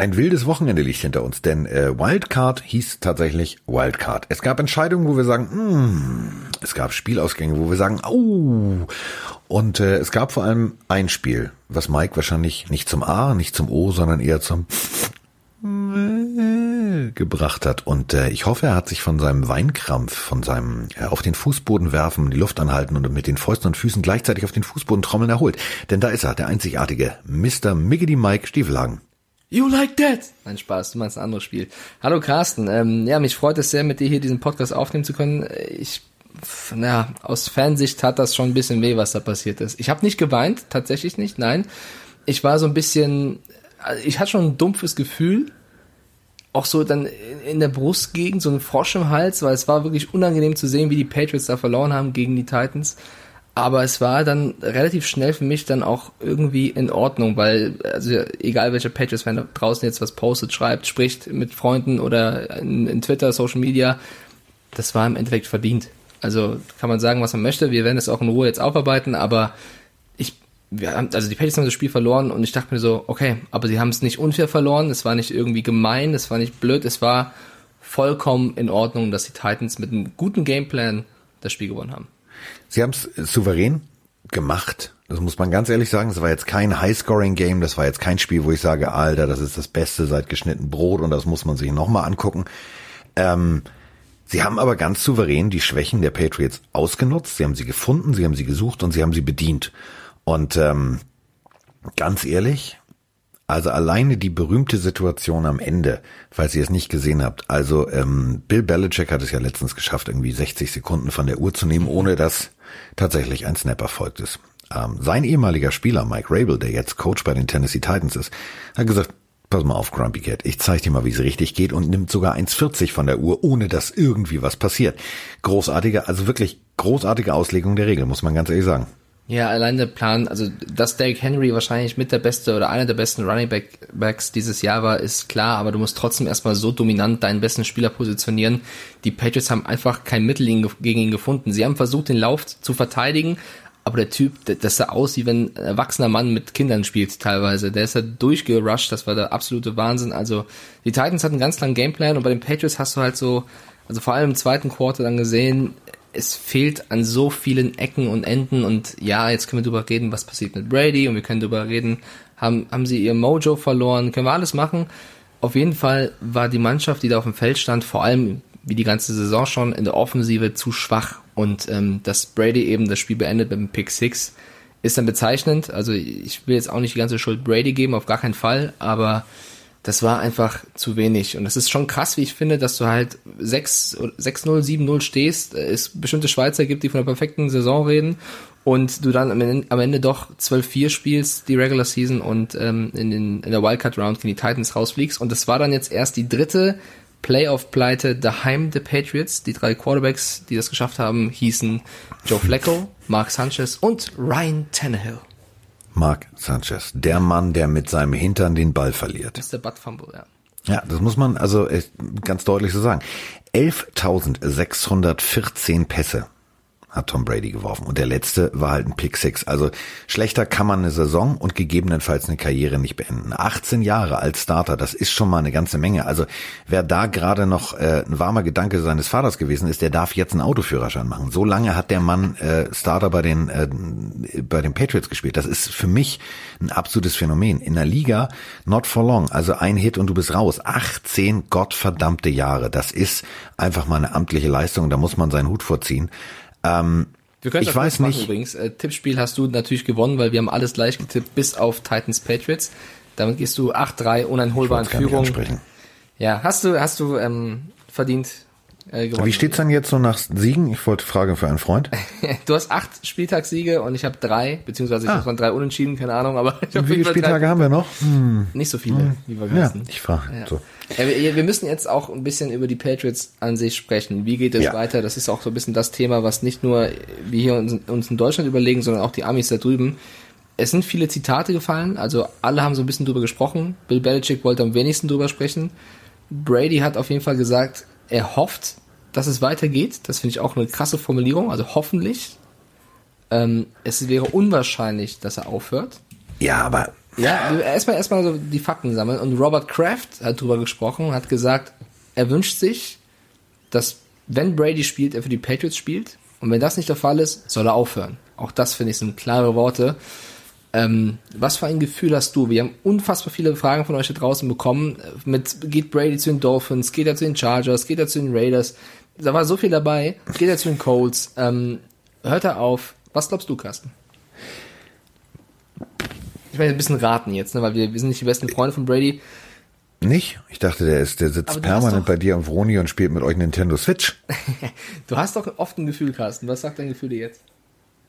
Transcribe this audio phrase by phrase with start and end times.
[0.00, 4.24] ein wildes Wochenende liegt hinter uns, denn äh, Wildcard hieß tatsächlich Wildcard.
[4.30, 6.32] Es gab Entscheidungen, wo wir sagen, mm,
[6.62, 8.86] es gab Spielausgänge, wo wir sagen, au.
[9.46, 13.54] Und äh, es gab vor allem ein Spiel, was Mike wahrscheinlich nicht zum A, nicht
[13.54, 14.66] zum O, sondern eher zum
[17.14, 17.86] gebracht hat.
[17.86, 21.34] Und äh, ich hoffe, er hat sich von seinem Weinkrampf, von seinem äh, auf den
[21.34, 25.02] Fußboden werfen, die Luft anhalten und mit den Fäusten und Füßen gleichzeitig auf den Fußboden
[25.02, 25.58] trommeln erholt.
[25.90, 27.74] Denn da ist er, der einzigartige Mr.
[27.74, 29.02] Miggity Mike Stiefelhagen.
[29.52, 30.20] You like that?
[30.44, 31.66] Mein Spaß, du meinst ein anderes Spiel.
[32.00, 35.12] Hallo Carsten, ähm, ja, mich freut es sehr, mit dir hier diesen Podcast aufnehmen zu
[35.12, 35.44] können.
[35.76, 36.02] Ich,
[36.72, 39.80] na, aus Fansicht hat das schon ein bisschen weh, was da passiert ist.
[39.80, 41.66] Ich habe nicht geweint, tatsächlich nicht, nein.
[42.26, 43.40] Ich war so ein bisschen,
[44.04, 45.46] ich hatte schon ein dumpfes Gefühl,
[46.52, 47.08] auch so dann
[47.44, 50.90] in der Brustgegend, so ein Frosch im Hals, weil es war wirklich unangenehm zu sehen,
[50.90, 52.96] wie die Patriots da verloren haben gegen die Titans.
[53.60, 58.22] Aber es war dann relativ schnell für mich dann auch irgendwie in Ordnung, weil, also
[58.38, 63.02] egal welcher Patriots-Fan da draußen jetzt was postet, schreibt, spricht mit Freunden oder in, in
[63.02, 63.98] Twitter, Social Media,
[64.70, 65.88] das war im Endeffekt verdient.
[66.22, 67.70] Also kann man sagen, was man möchte.
[67.70, 69.52] Wir werden es auch in Ruhe jetzt aufarbeiten, aber
[70.70, 73.36] wir haben, also die Patriots haben das Spiel verloren und ich dachte mir so, okay,
[73.50, 76.60] aber sie haben es nicht unfair verloren, es war nicht irgendwie gemein, es war nicht
[76.60, 77.34] blöd, es war
[77.80, 81.04] vollkommen in Ordnung, dass die Titans mit einem guten Gameplan
[81.40, 82.06] das Spiel gewonnen haben.
[82.70, 83.82] Sie haben es souverän
[84.30, 84.94] gemacht.
[85.08, 86.08] Das muss man ganz ehrlich sagen.
[86.08, 87.60] Das war jetzt kein High-Scoring-Game.
[87.60, 90.70] Das war jetzt kein Spiel, wo ich sage, Alter, das ist das Beste seit geschnitten
[90.70, 92.44] Brot und das muss man sich nochmal angucken.
[93.16, 93.62] Ähm,
[94.24, 97.36] sie haben aber ganz souverän die Schwächen der Patriots ausgenutzt.
[97.36, 99.72] Sie haben sie gefunden, sie haben sie gesucht und sie haben sie bedient.
[100.22, 101.00] Und ähm,
[101.96, 102.78] ganz ehrlich,
[103.48, 107.50] also alleine die berühmte Situation am Ende, falls ihr es nicht gesehen habt.
[107.50, 111.52] Also ähm, Bill Belichick hat es ja letztens geschafft, irgendwie 60 Sekunden von der Uhr
[111.52, 112.50] zu nehmen, ohne dass
[112.96, 114.38] tatsächlich ein Snap erfolgt ist.
[114.74, 118.32] Ähm, sein ehemaliger Spieler Mike Rabel, der jetzt Coach bei den Tennessee Titans ist,
[118.76, 119.10] hat gesagt,
[119.50, 122.10] pass mal auf, Grumpy Cat, ich zeig dir mal, wie es richtig geht und nimmt
[122.10, 124.98] sogar 1,40 von der Uhr, ohne dass irgendwie was passiert.
[125.42, 128.86] Großartige, also wirklich großartige Auslegung der Regel, muss man ganz ehrlich sagen.
[129.30, 132.94] Ja, allein der Plan, also dass Derrick Henry wahrscheinlich mit der beste oder einer der
[132.94, 136.72] besten Running Back Backs dieses Jahr war, ist klar, aber du musst trotzdem erstmal so
[136.72, 138.60] dominant deinen besten Spieler positionieren.
[139.04, 140.46] Die Patriots haben einfach kein Mittel
[140.80, 141.52] gegen ihn gefunden.
[141.52, 143.38] Sie haben versucht, den Lauf zu verteidigen,
[143.84, 147.70] aber der Typ, das sah aus, wie wenn ein erwachsener Mann mit Kindern spielt teilweise.
[147.70, 150.12] Der ist da durchgerusht, das war der absolute Wahnsinn.
[150.12, 150.44] Also
[150.84, 153.44] die Titans hatten einen ganz langen Gameplan und bei den Patriots hast du halt so,
[153.86, 155.74] also vor allem im zweiten Quarter dann gesehen,
[156.12, 160.12] es fehlt an so vielen Ecken und Enden und ja, jetzt können wir drüber reden,
[160.12, 161.98] was passiert mit Brady und wir können drüber reden,
[162.36, 164.86] haben, haben sie ihr Mojo verloren, können wir alles machen.
[165.40, 168.74] Auf jeden Fall war die Mannschaft, die da auf dem Feld stand, vor allem wie
[168.74, 172.98] die ganze Saison schon in der Offensive zu schwach und ähm, dass Brady eben das
[172.98, 174.34] Spiel beendet mit dem Pick 6
[174.82, 175.70] ist dann bezeichnend.
[175.70, 178.72] Also ich will jetzt auch nicht die ganze Schuld Brady geben, auf gar keinen Fall,
[178.78, 179.24] aber
[179.82, 181.36] das war einfach zu wenig.
[181.36, 185.88] Und das ist schon krass, wie ich finde, dass du halt 6-0, 7-0 stehst, es
[185.88, 188.16] bestimmte Schweizer gibt, die von einer perfekten Saison reden
[188.64, 192.92] und du dann am Ende, am Ende doch 12-4 spielst, die Regular Season und ähm,
[192.94, 195.20] in, den, in der Wildcard Round gegen die Titans rausfliegst.
[195.20, 196.78] Und das war dann jetzt erst die dritte
[197.22, 199.42] Playoff-Pleite daheim der Patriots.
[199.42, 201.80] Die drei Quarterbacks, die das geschafft haben, hießen
[202.26, 205.20] Joe Flacco, Mark Sanchez und Ryan Tannehill.
[205.94, 209.38] Mark Sanchez, der Mann, der mit seinem Hintern den Ball verliert.
[209.38, 210.24] Das ist der Butt Fumble, ja.
[210.66, 211.68] Ja, das muss man also
[212.22, 213.02] ganz deutlich so sagen.
[213.54, 216.26] 11.614 Pässe
[216.90, 217.86] hat Tom Brady geworfen.
[217.86, 219.44] Und der letzte war halt ein Pick Six.
[219.44, 219.70] Also
[220.06, 223.32] schlechter kann man eine Saison und gegebenenfalls eine Karriere nicht beenden.
[223.34, 226.06] 18 Jahre als Starter, das ist schon mal eine ganze Menge.
[226.06, 226.26] Also
[226.66, 230.32] wer da gerade noch äh, ein warmer Gedanke seines Vaters gewesen ist, der darf jetzt
[230.32, 231.30] einen Autoführerschein machen.
[231.30, 233.68] So lange hat der Mann äh, Starter bei den äh,
[234.42, 235.36] bei den Patriots gespielt.
[235.36, 236.18] Das ist für mich
[236.60, 237.60] ein absolutes Phänomen.
[237.60, 238.28] In der Liga
[238.64, 239.30] not for long.
[239.30, 240.60] Also ein Hit und du bist raus.
[240.64, 242.70] 18 gottverdammte Jahre.
[242.70, 243.24] Das ist
[243.56, 244.90] einfach mal eine amtliche Leistung.
[244.90, 246.10] Da muss man seinen Hut vorziehen.
[246.64, 247.06] Ähm,
[247.42, 248.24] wir können ich weiß nicht.
[248.24, 251.80] Übrigens, äh, Tippspiel hast du natürlich gewonnen, weil wir haben alles gleich getippt, bis auf
[251.80, 252.70] Titans Patriots.
[253.16, 255.28] Damit gehst du 8-3 uneinholbar in Führung.
[256.18, 258.28] Ja, hast du, hast du ähm, verdient
[258.92, 259.26] äh, gewonnen.
[259.26, 260.70] Wie steht's dann jetzt so nach Siegen?
[260.70, 261.90] Ich wollte fragen für einen Freund.
[262.46, 265.24] du hast acht Spieltagssiege und ich habe drei, beziehungsweise ich ah.
[265.24, 267.86] habe drei Unentschieden, keine Ahnung, aber ich Wie viele Spieltage haben wir noch?
[268.00, 268.48] Hm.
[268.52, 269.16] Nicht so viele, hm.
[269.26, 270.22] wie wir ja, ich frage.
[270.32, 270.46] Ja.
[270.46, 270.60] So.
[270.96, 274.26] Ja, wir, wir, müssen jetzt auch ein bisschen über die Patriots an sich sprechen.
[274.26, 274.72] Wie geht es ja.
[274.72, 275.02] weiter?
[275.02, 276.88] Das ist auch so ein bisschen das Thema, was nicht nur
[277.24, 279.98] wir hier uns, uns in Deutschland überlegen, sondern auch die Amis da drüben.
[280.56, 283.76] Es sind viele Zitate gefallen, also alle haben so ein bisschen drüber gesprochen.
[283.88, 285.70] Bill Belichick wollte am wenigsten drüber sprechen.
[286.28, 288.74] Brady hat auf jeden Fall gesagt, er hofft,
[289.12, 290.00] dass es weitergeht.
[290.04, 292.36] Das finde ich auch eine krasse Formulierung, also hoffentlich.
[293.30, 296.00] Ähm, es wäre unwahrscheinlich, dass er aufhört.
[296.38, 299.20] Ja, aber Ja, erstmal erstmal so die Fakten sammeln.
[299.20, 301.72] Und Robert Kraft hat drüber gesprochen, hat gesagt,
[302.14, 302.98] er wünscht sich,
[303.70, 303.96] dass
[304.26, 306.18] wenn Brady spielt, er für die Patriots spielt.
[306.40, 308.16] Und wenn das nicht der Fall ist, soll er aufhören.
[308.36, 309.96] Auch das finde ich sind klare Worte.
[310.72, 312.48] Ähm, was für ein Gefühl hast du?
[312.48, 314.96] Wir haben unfassbar viele Fragen von euch da draußen bekommen.
[315.24, 318.34] Mit geht Brady zu den Dolphins, geht er zu den Chargers, geht er zu den
[318.34, 318.76] Raiders?
[319.22, 320.16] Da war so viel dabei.
[320.38, 321.34] Geht er zu den Colts?
[321.36, 321.80] Ähm,
[322.22, 322.94] hört er auf?
[323.12, 323.90] Was glaubst du, Carsten?
[326.52, 328.72] Ich meine, ein bisschen raten jetzt, ne, weil wir, wir sind nicht die besten Freunde
[328.72, 329.20] von Brady.
[330.02, 330.40] Nicht?
[330.48, 333.36] Ich dachte, der ist, der sitzt permanent bei dir am Vroni und spielt mit euch
[333.36, 334.22] Nintendo Switch.
[335.06, 336.48] du hast doch oft ein Gefühl, Carsten.
[336.48, 337.42] Was sagt dein Gefühl dir jetzt?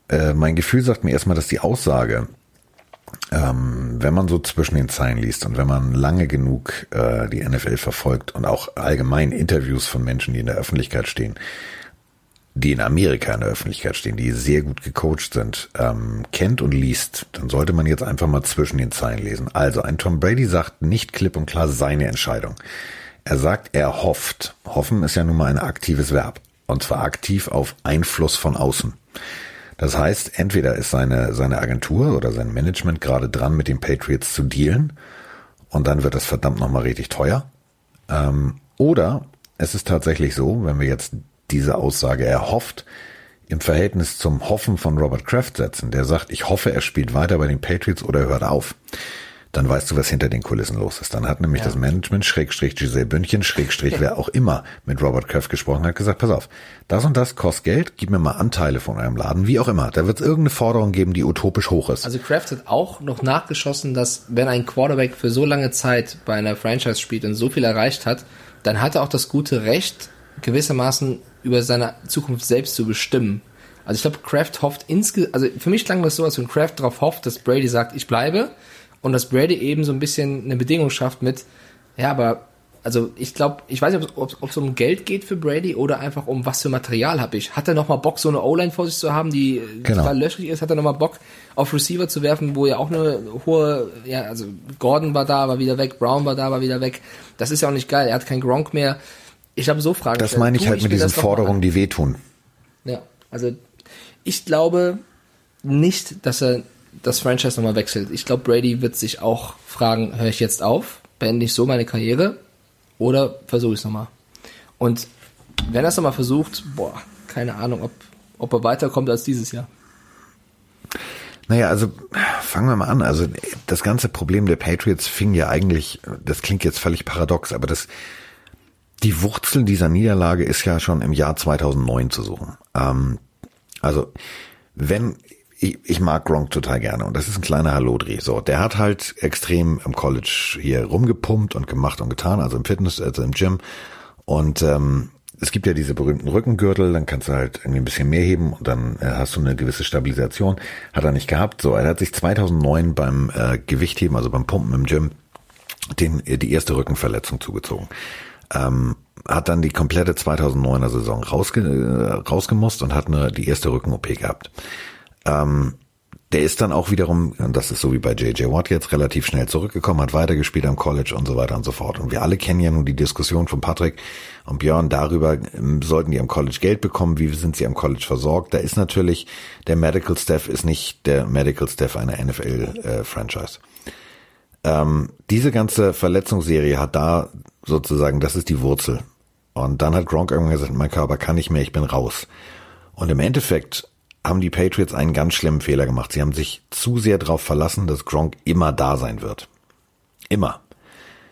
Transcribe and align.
Äh, 0.08 0.34
mein 0.34 0.56
Gefühl 0.56 0.82
sagt 0.82 1.04
mir 1.04 1.12
erstmal, 1.12 1.36
dass 1.36 1.48
die 1.48 1.60
Aussage, 1.60 2.28
ähm, 3.32 3.98
wenn 4.00 4.14
man 4.14 4.28
so 4.28 4.40
zwischen 4.40 4.76
den 4.76 4.90
Zeilen 4.90 5.18
liest 5.18 5.46
und 5.46 5.58
wenn 5.58 5.68
man 5.68 5.94
lange 5.94 6.28
genug 6.28 6.88
äh, 6.92 7.30
die 7.30 7.44
NFL 7.44 7.78
verfolgt 7.78 8.36
und 8.36 8.46
auch 8.46 8.76
allgemein 8.76 9.32
Interviews 9.32 9.88
von 9.88 10.04
Menschen, 10.04 10.34
die 10.34 10.42
in 10.42 10.46
der 10.48 10.56
Öffentlichkeit 10.56 11.08
stehen, 11.08 11.36
die 12.54 12.74
in 12.74 12.82
Amerika 12.82 13.34
in 13.34 13.40
der 13.40 13.50
Öffentlichkeit 13.50 13.96
stehen, 13.96 14.18
die 14.18 14.32
sehr 14.32 14.62
gut 14.62 14.84
gecoacht 14.84 15.34
sind, 15.34 15.70
ähm, 15.78 16.24
kennt 16.32 16.62
und 16.62 16.74
liest, 16.74 17.28
dann 17.32 17.50
sollte 17.50 17.72
man 17.72 17.86
jetzt 17.86 18.04
einfach 18.04 18.28
mal 18.28 18.44
zwischen 18.44 18.78
den 18.78 18.92
Zeilen 18.92 19.24
lesen. 19.24 19.50
Also 19.54 19.82
ein 19.82 19.98
Tom 19.98 20.20
Brady 20.20 20.46
sagt 20.46 20.82
nicht 20.82 21.14
klipp 21.14 21.38
und 21.38 21.46
klar 21.46 21.70
seine 21.70 22.08
Entscheidung. 22.08 22.56
Er 23.24 23.38
sagt, 23.38 23.70
er 23.74 24.04
hofft. 24.04 24.56
Hoffen 24.66 25.04
ist 25.04 25.16
ja 25.16 25.24
nun 25.24 25.38
mal 25.38 25.46
ein 25.46 25.60
aktives 25.60 26.12
Verb. 26.12 26.42
Und 26.66 26.84
zwar 26.84 27.04
aktiv 27.04 27.48
auf 27.48 27.76
Einfluss 27.84 28.36
von 28.36 28.58
außen. 28.58 28.94
Das 29.82 29.98
heißt, 29.98 30.38
entweder 30.38 30.76
ist 30.76 30.92
seine, 30.92 31.34
seine 31.34 31.58
Agentur 31.58 32.16
oder 32.16 32.32
sein 32.32 32.54
Management 32.54 33.02
gerade 33.02 33.30
dran, 33.30 33.58
mit 33.58 33.68
den 33.68 33.80
Patriots 33.80 34.32
zu 34.32 34.44
dealen. 34.44 34.94
Und 35.70 35.88
dann 35.88 36.04
wird 36.04 36.14
das 36.14 36.24
verdammt 36.24 36.60
nochmal 36.60 36.84
richtig 36.84 37.10
teuer. 37.10 37.50
Ähm, 38.08 38.58
oder 38.78 39.26
es 39.58 39.74
ist 39.74 39.88
tatsächlich 39.88 40.36
so, 40.36 40.64
wenn 40.66 40.80
wir 40.80 40.88
jetzt 40.88 41.14
diese 41.50 41.74
Aussage 41.74 42.28
erhofft, 42.28 42.86
im 43.48 43.60
Verhältnis 43.60 44.20
zum 44.20 44.48
Hoffen 44.50 44.78
von 44.78 45.00
Robert 45.00 45.26
Kraft 45.26 45.58
setzen, 45.58 45.90
der 45.90 46.06
sagt, 46.06 46.30
ich 46.30 46.48
hoffe, 46.48 46.72
er 46.72 46.82
spielt 46.82 47.16
weiter 47.16 47.40
bei 47.40 47.48
den 47.48 47.60
Patriots 47.60 48.04
oder 48.04 48.28
hört 48.28 48.44
auf. 48.44 48.76
Dann 49.52 49.68
weißt 49.68 49.92
du, 49.92 49.98
was 49.98 50.08
hinter 50.08 50.30
den 50.30 50.42
Kulissen 50.42 50.78
los 50.78 51.02
ist. 51.02 51.14
Dann 51.14 51.28
hat 51.28 51.42
nämlich 51.42 51.60
ja. 51.60 51.66
das 51.66 51.76
Management, 51.76 52.24
Schrägstrich 52.24 52.76
Giselle 52.76 53.06
Bündchen, 53.06 53.44
Schrägstrich 53.44 54.00
wer 54.00 54.18
auch 54.18 54.30
immer 54.30 54.64
mit 54.86 55.02
Robert 55.02 55.28
Kraft 55.28 55.50
gesprochen 55.50 55.86
hat, 55.86 55.96
gesagt, 55.96 56.20
pass 56.20 56.30
auf, 56.30 56.50
das 56.88 57.04
und 57.04 57.18
das 57.18 57.36
kostet 57.36 57.66
Geld, 57.66 57.98
gib 57.98 58.10
mir 58.10 58.20
mal 58.20 58.32
Anteile 58.32 58.80
von 58.80 58.98
eurem 58.98 59.18
Laden, 59.18 59.48
wie 59.48 59.60
auch 59.60 59.68
immer. 59.68 59.92
Da 59.92 60.08
wird 60.08 60.22
es 60.22 60.26
irgendeine 60.26 60.52
Forderung 60.52 60.94
geben, 60.94 61.14
die 61.14 61.26
utopisch 61.26 61.70
hoch 61.70 61.90
ist. 61.90 62.06
Also 62.06 62.20
Kraft 62.20 62.52
hat 62.52 62.68
auch 62.68 63.02
noch 63.02 63.22
nachgeschossen, 63.22 63.94
dass 63.94 64.26
wenn 64.30 64.48
ein 64.48 64.66
Quarterback 64.66 65.16
für 65.16 65.30
so 65.30 65.46
lange 65.46 65.72
Zeit 65.72 66.18
bei 66.26 66.36
einer 66.36 66.56
Franchise 66.56 67.00
spielt 67.00 67.26
und 67.26 67.34
so 67.34 67.50
viel 67.50 67.66
erreicht 67.66 68.06
hat, 68.06 68.24
dann 68.64 68.82
hat 68.82 68.96
er 68.96 69.04
auch 69.04 69.10
das 69.10 69.28
gute 69.28 69.64
Recht, 69.64 70.10
gewissermaßen 70.42 71.20
über 71.44 71.62
seine 71.62 71.96
Zukunft 72.08 72.46
selbst 72.46 72.76
zu 72.76 72.86
bestimmen. 72.86 73.42
Also 73.84 73.98
ich 73.98 74.02
glaube, 74.04 74.20
Kraft 74.20 74.62
hofft 74.62 74.86
insgesamt, 74.88 75.34
also 75.34 75.48
für 75.58 75.70
mich 75.70 75.86
klang 75.86 76.04
das 76.04 76.16
so, 76.16 76.24
als 76.24 76.38
wenn 76.38 76.48
Kraft 76.48 76.80
darauf 76.80 77.02
hofft, 77.02 77.26
dass 77.26 77.40
Brady 77.40 77.68
sagt, 77.68 77.96
ich 77.96 78.08
bleibe 78.08 78.52
und 79.02 79.14
dass 79.14 79.30
Brady 79.30 79.56
eben 79.56 79.84
so 79.84 79.92
ein 79.92 80.00
bisschen 80.00 80.46
eine 80.46 80.56
Bedingung 80.56 80.90
schafft 80.90 81.22
mit, 81.22 81.46
ja, 81.98 82.12
aber 82.12 82.48
also 82.84 83.12
ich 83.16 83.36
glaube, 83.36 83.58
ich 83.68 83.82
weiß 83.82 83.94
nicht, 83.94 84.14
ob 84.18 84.50
es 84.50 84.58
um 84.58 84.74
Geld 84.74 85.06
geht 85.06 85.24
für 85.24 85.36
Brady 85.36 85.76
oder 85.76 86.00
einfach 86.00 86.26
um 86.26 86.46
was 86.48 86.64
für 86.64 86.70
Material 86.70 87.22
habe 87.22 87.38
ich. 87.38 87.56
Hat 87.56 87.68
er 87.68 87.76
nochmal 87.76 88.00
Bock, 88.00 88.18
so 88.18 88.30
eine 88.30 88.42
O-Line 88.42 88.72
vor 88.72 88.88
sich 88.88 88.98
zu 88.98 89.14
haben, 89.14 89.30
die 89.30 89.62
genau. 89.84 90.00
total 90.00 90.18
löchrig 90.18 90.50
ist? 90.50 90.64
Hat 90.64 90.72
er 90.72 90.76
nochmal 90.76 90.96
Bock, 90.96 91.20
auf 91.56 91.74
Receiver 91.74 92.08
zu 92.08 92.24
werfen, 92.24 92.56
wo 92.56 92.66
ja 92.66 92.78
auch 92.78 92.90
eine 92.90 93.20
hohe, 93.46 93.92
ja, 94.06 94.22
also 94.22 94.46
Gordon 94.80 95.14
war 95.14 95.26
da, 95.26 95.48
war 95.48 95.60
wieder 95.60 95.78
weg, 95.78 96.00
Brown 96.00 96.26
war 96.26 96.36
da, 96.36 96.50
war 96.50 96.62
wieder 96.62 96.82
weg. 96.82 97.02
Das 97.38 97.52
ist 97.52 97.62
ja 97.62 97.70
auch 97.70 97.74
nicht 97.74 97.88
geil. 97.88 98.08
Er 98.08 98.16
hat 98.16 98.26
kein 98.26 98.42
Gronk 98.42 98.74
mehr. 98.74 98.98
Ich 99.54 99.70
habe 99.70 99.82
so 99.82 99.94
Fragen. 99.94 100.18
Das 100.18 100.38
meine 100.38 100.58
ich 100.58 100.68
halt 100.68 100.82
mit 100.82 100.92
diesen 100.92 101.10
Forderungen, 101.10 101.62
die 101.62 101.76
wehtun. 101.76 102.16
Ja, 102.84 103.04
also 103.30 103.52
ich 104.24 104.46
glaube 104.46 104.98
nicht, 105.62 106.26
dass 106.26 106.42
er 106.42 106.64
das 107.04 107.20
Franchise 107.20 107.60
nochmal 107.60 107.76
wechselt. 107.76 108.10
Ich 108.12 108.26
glaube, 108.26 108.44
Brady 108.44 108.82
wird 108.82 108.96
sich 108.96 109.22
auch 109.22 109.56
fragen, 109.66 110.18
höre 110.18 110.28
ich 110.28 110.40
jetzt 110.40 110.62
auf, 110.62 111.02
beende 111.20 111.46
ich 111.46 111.54
so 111.54 111.66
meine 111.66 111.86
Karriere 111.86 112.38
oder 112.98 113.40
versuche 113.48 113.74
ich 113.74 113.80
es 113.80 113.86
nochmal. 113.86 114.08
Und 114.78 115.08
wenn 115.72 115.84
er 115.84 115.90
es 115.90 115.98
nochmal 115.98 116.14
versucht, 116.14 116.64
boah, 116.76 117.02
keine 117.28 117.56
Ahnung, 117.56 117.84
ob, 117.84 117.92
ob 118.38 118.54
er 118.54 118.64
weiterkommt 118.64 119.10
als 119.10 119.24
dieses 119.24 119.52
Jahr. 119.52 119.68
Naja, 121.48 121.70
also 121.70 121.92
fangen 122.42 122.68
wir 122.68 122.76
mal 122.76 122.88
an. 122.88 123.02
Also 123.02 123.28
das 123.68 123.84
ganze 123.84 124.10
Problem 124.10 124.46
der 124.46 124.56
Patriots 124.56 125.08
fing 125.08 125.34
ja 125.34 125.50
eigentlich, 125.50 126.00
das 126.24 126.42
klingt 126.42 126.64
jetzt 126.64 126.80
völlig 126.80 127.06
paradox, 127.06 127.54
aber 127.54 127.68
das 127.68 127.88
die 129.04 129.22
Wurzel 129.22 129.64
dieser 129.64 129.90
Niederlage 129.90 130.44
ist 130.44 130.64
ja 130.64 130.80
schon 130.80 131.02
im 131.02 131.12
Jahr 131.12 131.36
2009 131.36 132.12
zu 132.12 132.24
suchen. 132.24 132.58
Ähm, 132.76 133.20
also 133.82 134.14
wenn 134.76 135.18
ich, 135.62 135.78
ich 135.84 136.00
mag 136.00 136.26
Gronk 136.26 136.50
total 136.50 136.80
gerne 136.80 137.06
und 137.06 137.16
das 137.16 137.28
ist 137.28 137.38
ein 137.38 137.42
kleiner 137.42 137.74
Hallodri. 137.74 138.20
So, 138.20 138.42
der 138.42 138.60
hat 138.60 138.78
halt 138.78 139.14
extrem 139.20 139.80
im 139.86 139.96
College 139.96 140.58
hier 140.60 140.86
rumgepumpt 140.86 141.56
und 141.56 141.68
gemacht 141.68 142.02
und 142.02 142.10
getan, 142.10 142.40
also 142.40 142.58
im 142.58 142.66
Fitness, 142.66 143.00
also 143.00 143.22
im 143.22 143.32
Gym. 143.32 143.60
Und 144.26 144.64
ähm, 144.64 145.12
es 145.40 145.52
gibt 145.52 145.68
ja 145.68 145.74
diese 145.74 145.94
berühmten 145.94 146.28
Rückengürtel, 146.28 146.92
dann 146.94 147.06
kannst 147.06 147.28
du 147.28 147.34
halt 147.34 147.60
irgendwie 147.60 147.80
ein 147.80 147.86
bisschen 147.86 148.10
mehr 148.10 148.24
heben 148.24 148.54
und 148.54 148.68
dann 148.68 148.98
äh, 149.02 149.06
hast 149.06 149.36
du 149.36 149.40
eine 149.40 149.56
gewisse 149.56 149.84
Stabilisation. 149.84 150.60
Hat 150.94 151.04
er 151.04 151.12
nicht 151.12 151.28
gehabt. 151.28 151.62
So, 151.62 151.76
er 151.76 151.88
hat 151.88 152.00
sich 152.00 152.14
2009 152.14 152.96
beim 152.96 153.32
äh, 153.36 153.60
Gewichtheben, 153.60 154.18
also 154.18 154.32
beim 154.32 154.48
Pumpen 154.48 154.74
im 154.74 154.86
Gym, 154.86 155.12
den, 156.00 156.26
äh, 156.26 156.40
die 156.40 156.52
erste 156.52 156.76
Rückenverletzung 156.76 157.40
zugezogen 157.40 157.88
ähm, 158.54 158.96
hat 159.28 159.50
dann 159.50 159.62
die 159.62 159.70
komplette 159.70 160.14
2009er 160.14 160.90
Saison 160.90 161.24
rausge 161.24 161.62
äh, 161.62 162.30
rausgemusst 162.30 162.82
und 162.82 162.94
hat 162.94 163.08
eine, 163.08 163.32
die 163.32 163.48
erste 163.48 163.72
Rücken-OP 163.72 164.08
gehabt. 164.08 164.52
Ähm, 165.26 165.76
der 166.32 166.44
ist 166.44 166.62
dann 166.62 166.72
auch 166.72 166.92
wiederum, 166.92 167.34
das 167.50 167.72
ist 167.72 167.82
so 167.82 167.92
wie 167.92 168.00
bei 168.00 168.14
JJ 168.14 168.46
Watt 168.46 168.70
jetzt, 168.70 168.94
relativ 168.94 169.26
schnell 169.26 169.50
zurückgekommen, 169.50 170.00
hat 170.00 170.14
weitergespielt 170.14 170.66
am 170.66 170.78
College 170.78 171.14
und 171.14 171.28
so 171.28 171.36
weiter 171.36 171.58
und 171.58 171.66
so 171.66 171.74
fort. 171.74 172.00
Und 172.00 172.12
wir 172.12 172.22
alle 172.22 172.38
kennen 172.38 172.62
ja 172.62 172.72
nun 172.72 172.86
die 172.86 172.96
Diskussion 172.96 173.50
von 173.50 173.60
Patrick 173.60 173.98
und 174.46 174.60
Björn 174.60 174.88
darüber, 174.88 175.34
ähm, 175.34 175.82
sollten 175.82 176.12
die 176.12 176.20
am 176.20 176.28
College 176.28 176.58
Geld 176.62 176.80
bekommen, 176.80 177.20
wie 177.20 177.28
sind 177.30 177.58
sie 177.58 177.66
am 177.66 177.74
College 177.74 178.06
versorgt. 178.06 178.54
Da 178.54 178.60
ist 178.60 178.78
natürlich, 178.78 179.28
der 179.68 179.76
Medical 179.76 180.18
Staff 180.18 180.48
ist 180.48 180.64
nicht 180.64 181.06
der 181.06 181.26
Medical 181.26 181.68
Staff 181.68 181.98
einer 181.98 182.14
NFL-Franchise. 182.14 183.60
Äh, 184.64 184.72
ähm, 184.72 185.10
diese 185.30 185.52
ganze 185.52 185.94
Verletzungsserie 185.94 186.80
hat 186.80 186.96
da 186.96 187.30
sozusagen, 187.66 188.22
das 188.22 188.38
ist 188.38 188.48
die 188.48 188.62
Wurzel. 188.62 189.02
Und 189.54 189.82
dann 189.82 189.96
hat 189.96 190.06
Gronk 190.06 190.32
irgendwann 190.32 190.54
gesagt, 190.54 190.74
mein 190.74 190.90
Körper 190.90 191.18
kann 191.18 191.36
nicht 191.36 191.50
mehr, 191.50 191.62
ich 191.62 191.74
bin 191.74 191.84
raus. 191.84 192.28
Und 192.94 193.10
im 193.10 193.20
Endeffekt 193.20 193.91
haben 194.24 194.42
die 194.42 194.50
Patriots 194.50 194.94
einen 194.94 195.14
ganz 195.14 195.34
schlimmen 195.34 195.62
Fehler 195.62 195.86
gemacht. 195.86 196.12
Sie 196.12 196.22
haben 196.22 196.34
sich 196.34 196.62
zu 196.70 197.00
sehr 197.00 197.18
darauf 197.18 197.42
verlassen, 197.42 197.88
dass 197.88 198.06
Gronk 198.06 198.36
immer 198.44 198.72
da 198.72 198.98
sein 198.98 199.22
wird. 199.22 199.48
Immer. 200.30 200.62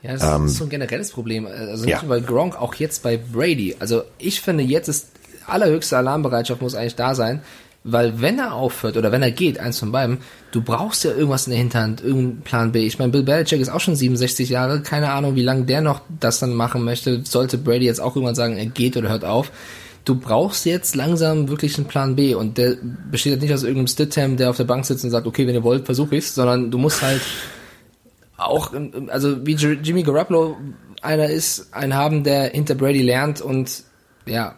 Ja, 0.01 0.13
das 0.13 0.23
ähm, 0.23 0.45
ist 0.45 0.57
so 0.57 0.63
ein 0.63 0.69
generelles 0.69 1.11
Problem. 1.11 1.45
Also 1.45 1.85
nicht 1.85 1.91
ja. 1.91 2.01
nur 2.01 2.09
bei 2.09 2.19
Gronk, 2.19 2.55
auch 2.59 2.73
jetzt 2.75 3.03
bei 3.03 3.17
Brady. 3.17 3.75
Also 3.79 4.03
ich 4.17 4.41
finde, 4.41 4.63
jetzt 4.63 4.87
ist 4.87 5.07
allerhöchste 5.45 5.97
Alarmbereitschaft 5.97 6.61
muss 6.61 6.75
eigentlich 6.75 6.95
da 6.95 7.15
sein, 7.15 7.41
weil 7.83 8.21
wenn 8.21 8.39
er 8.39 8.53
aufhört 8.53 8.97
oder 8.97 9.11
wenn 9.11 9.23
er 9.23 9.31
geht, 9.31 9.59
eins 9.59 9.79
von 9.79 9.91
beiden, 9.91 10.19
du 10.51 10.61
brauchst 10.61 11.03
ja 11.03 11.11
irgendwas 11.11 11.47
in 11.47 11.51
der 11.51 11.59
Hinterhand, 11.59 12.01
irgendeinen 12.01 12.41
Plan 12.41 12.71
B. 12.71 12.85
Ich 12.85 12.99
meine, 12.99 13.11
Bill 13.11 13.23
Belichick 13.23 13.61
ist 13.61 13.69
auch 13.69 13.79
schon 13.79 13.95
67 13.95 14.49
Jahre, 14.49 14.81
keine 14.81 15.11
Ahnung, 15.11 15.35
wie 15.35 15.43
lange 15.43 15.65
der 15.65 15.81
noch 15.81 16.01
das 16.19 16.39
dann 16.39 16.53
machen 16.53 16.83
möchte. 16.83 17.23
Sollte 17.25 17.57
Brady 17.57 17.85
jetzt 17.85 18.01
auch 18.01 18.15
irgendwann 18.15 18.35
sagen, 18.35 18.57
er 18.57 18.65
geht 18.65 18.97
oder 18.97 19.09
hört 19.09 19.25
auf. 19.25 19.51
Du 20.05 20.15
brauchst 20.15 20.65
jetzt 20.65 20.95
langsam 20.95 21.49
wirklich 21.49 21.77
einen 21.77 21.87
Plan 21.87 22.15
B 22.15 22.33
und 22.33 22.57
der 22.57 22.77
besteht 23.11 23.33
jetzt 23.33 23.41
nicht 23.41 23.53
aus 23.53 23.63
irgendeinem 23.63 23.87
Stidham, 23.87 24.37
der 24.37 24.49
auf 24.49 24.57
der 24.57 24.63
Bank 24.63 24.85
sitzt 24.85 25.03
und 25.03 25.11
sagt, 25.11 25.27
okay, 25.27 25.45
wenn 25.45 25.55
ihr 25.55 25.63
wollt, 25.63 25.85
versuche 25.85 26.15
ich's, 26.15 26.33
sondern 26.33 26.71
du 26.71 26.77
musst 26.77 27.01
halt 27.01 27.21
auch, 28.37 28.73
also 29.07 29.45
wie 29.45 29.53
Jimmy 29.53 30.03
Garoppolo 30.03 30.57
einer 31.01 31.29
ist, 31.29 31.73
einen 31.73 31.93
haben, 31.93 32.23
der 32.23 32.49
hinter 32.49 32.75
Brady 32.75 33.01
lernt 33.01 33.41
und 33.41 33.83
ja, 34.25 34.55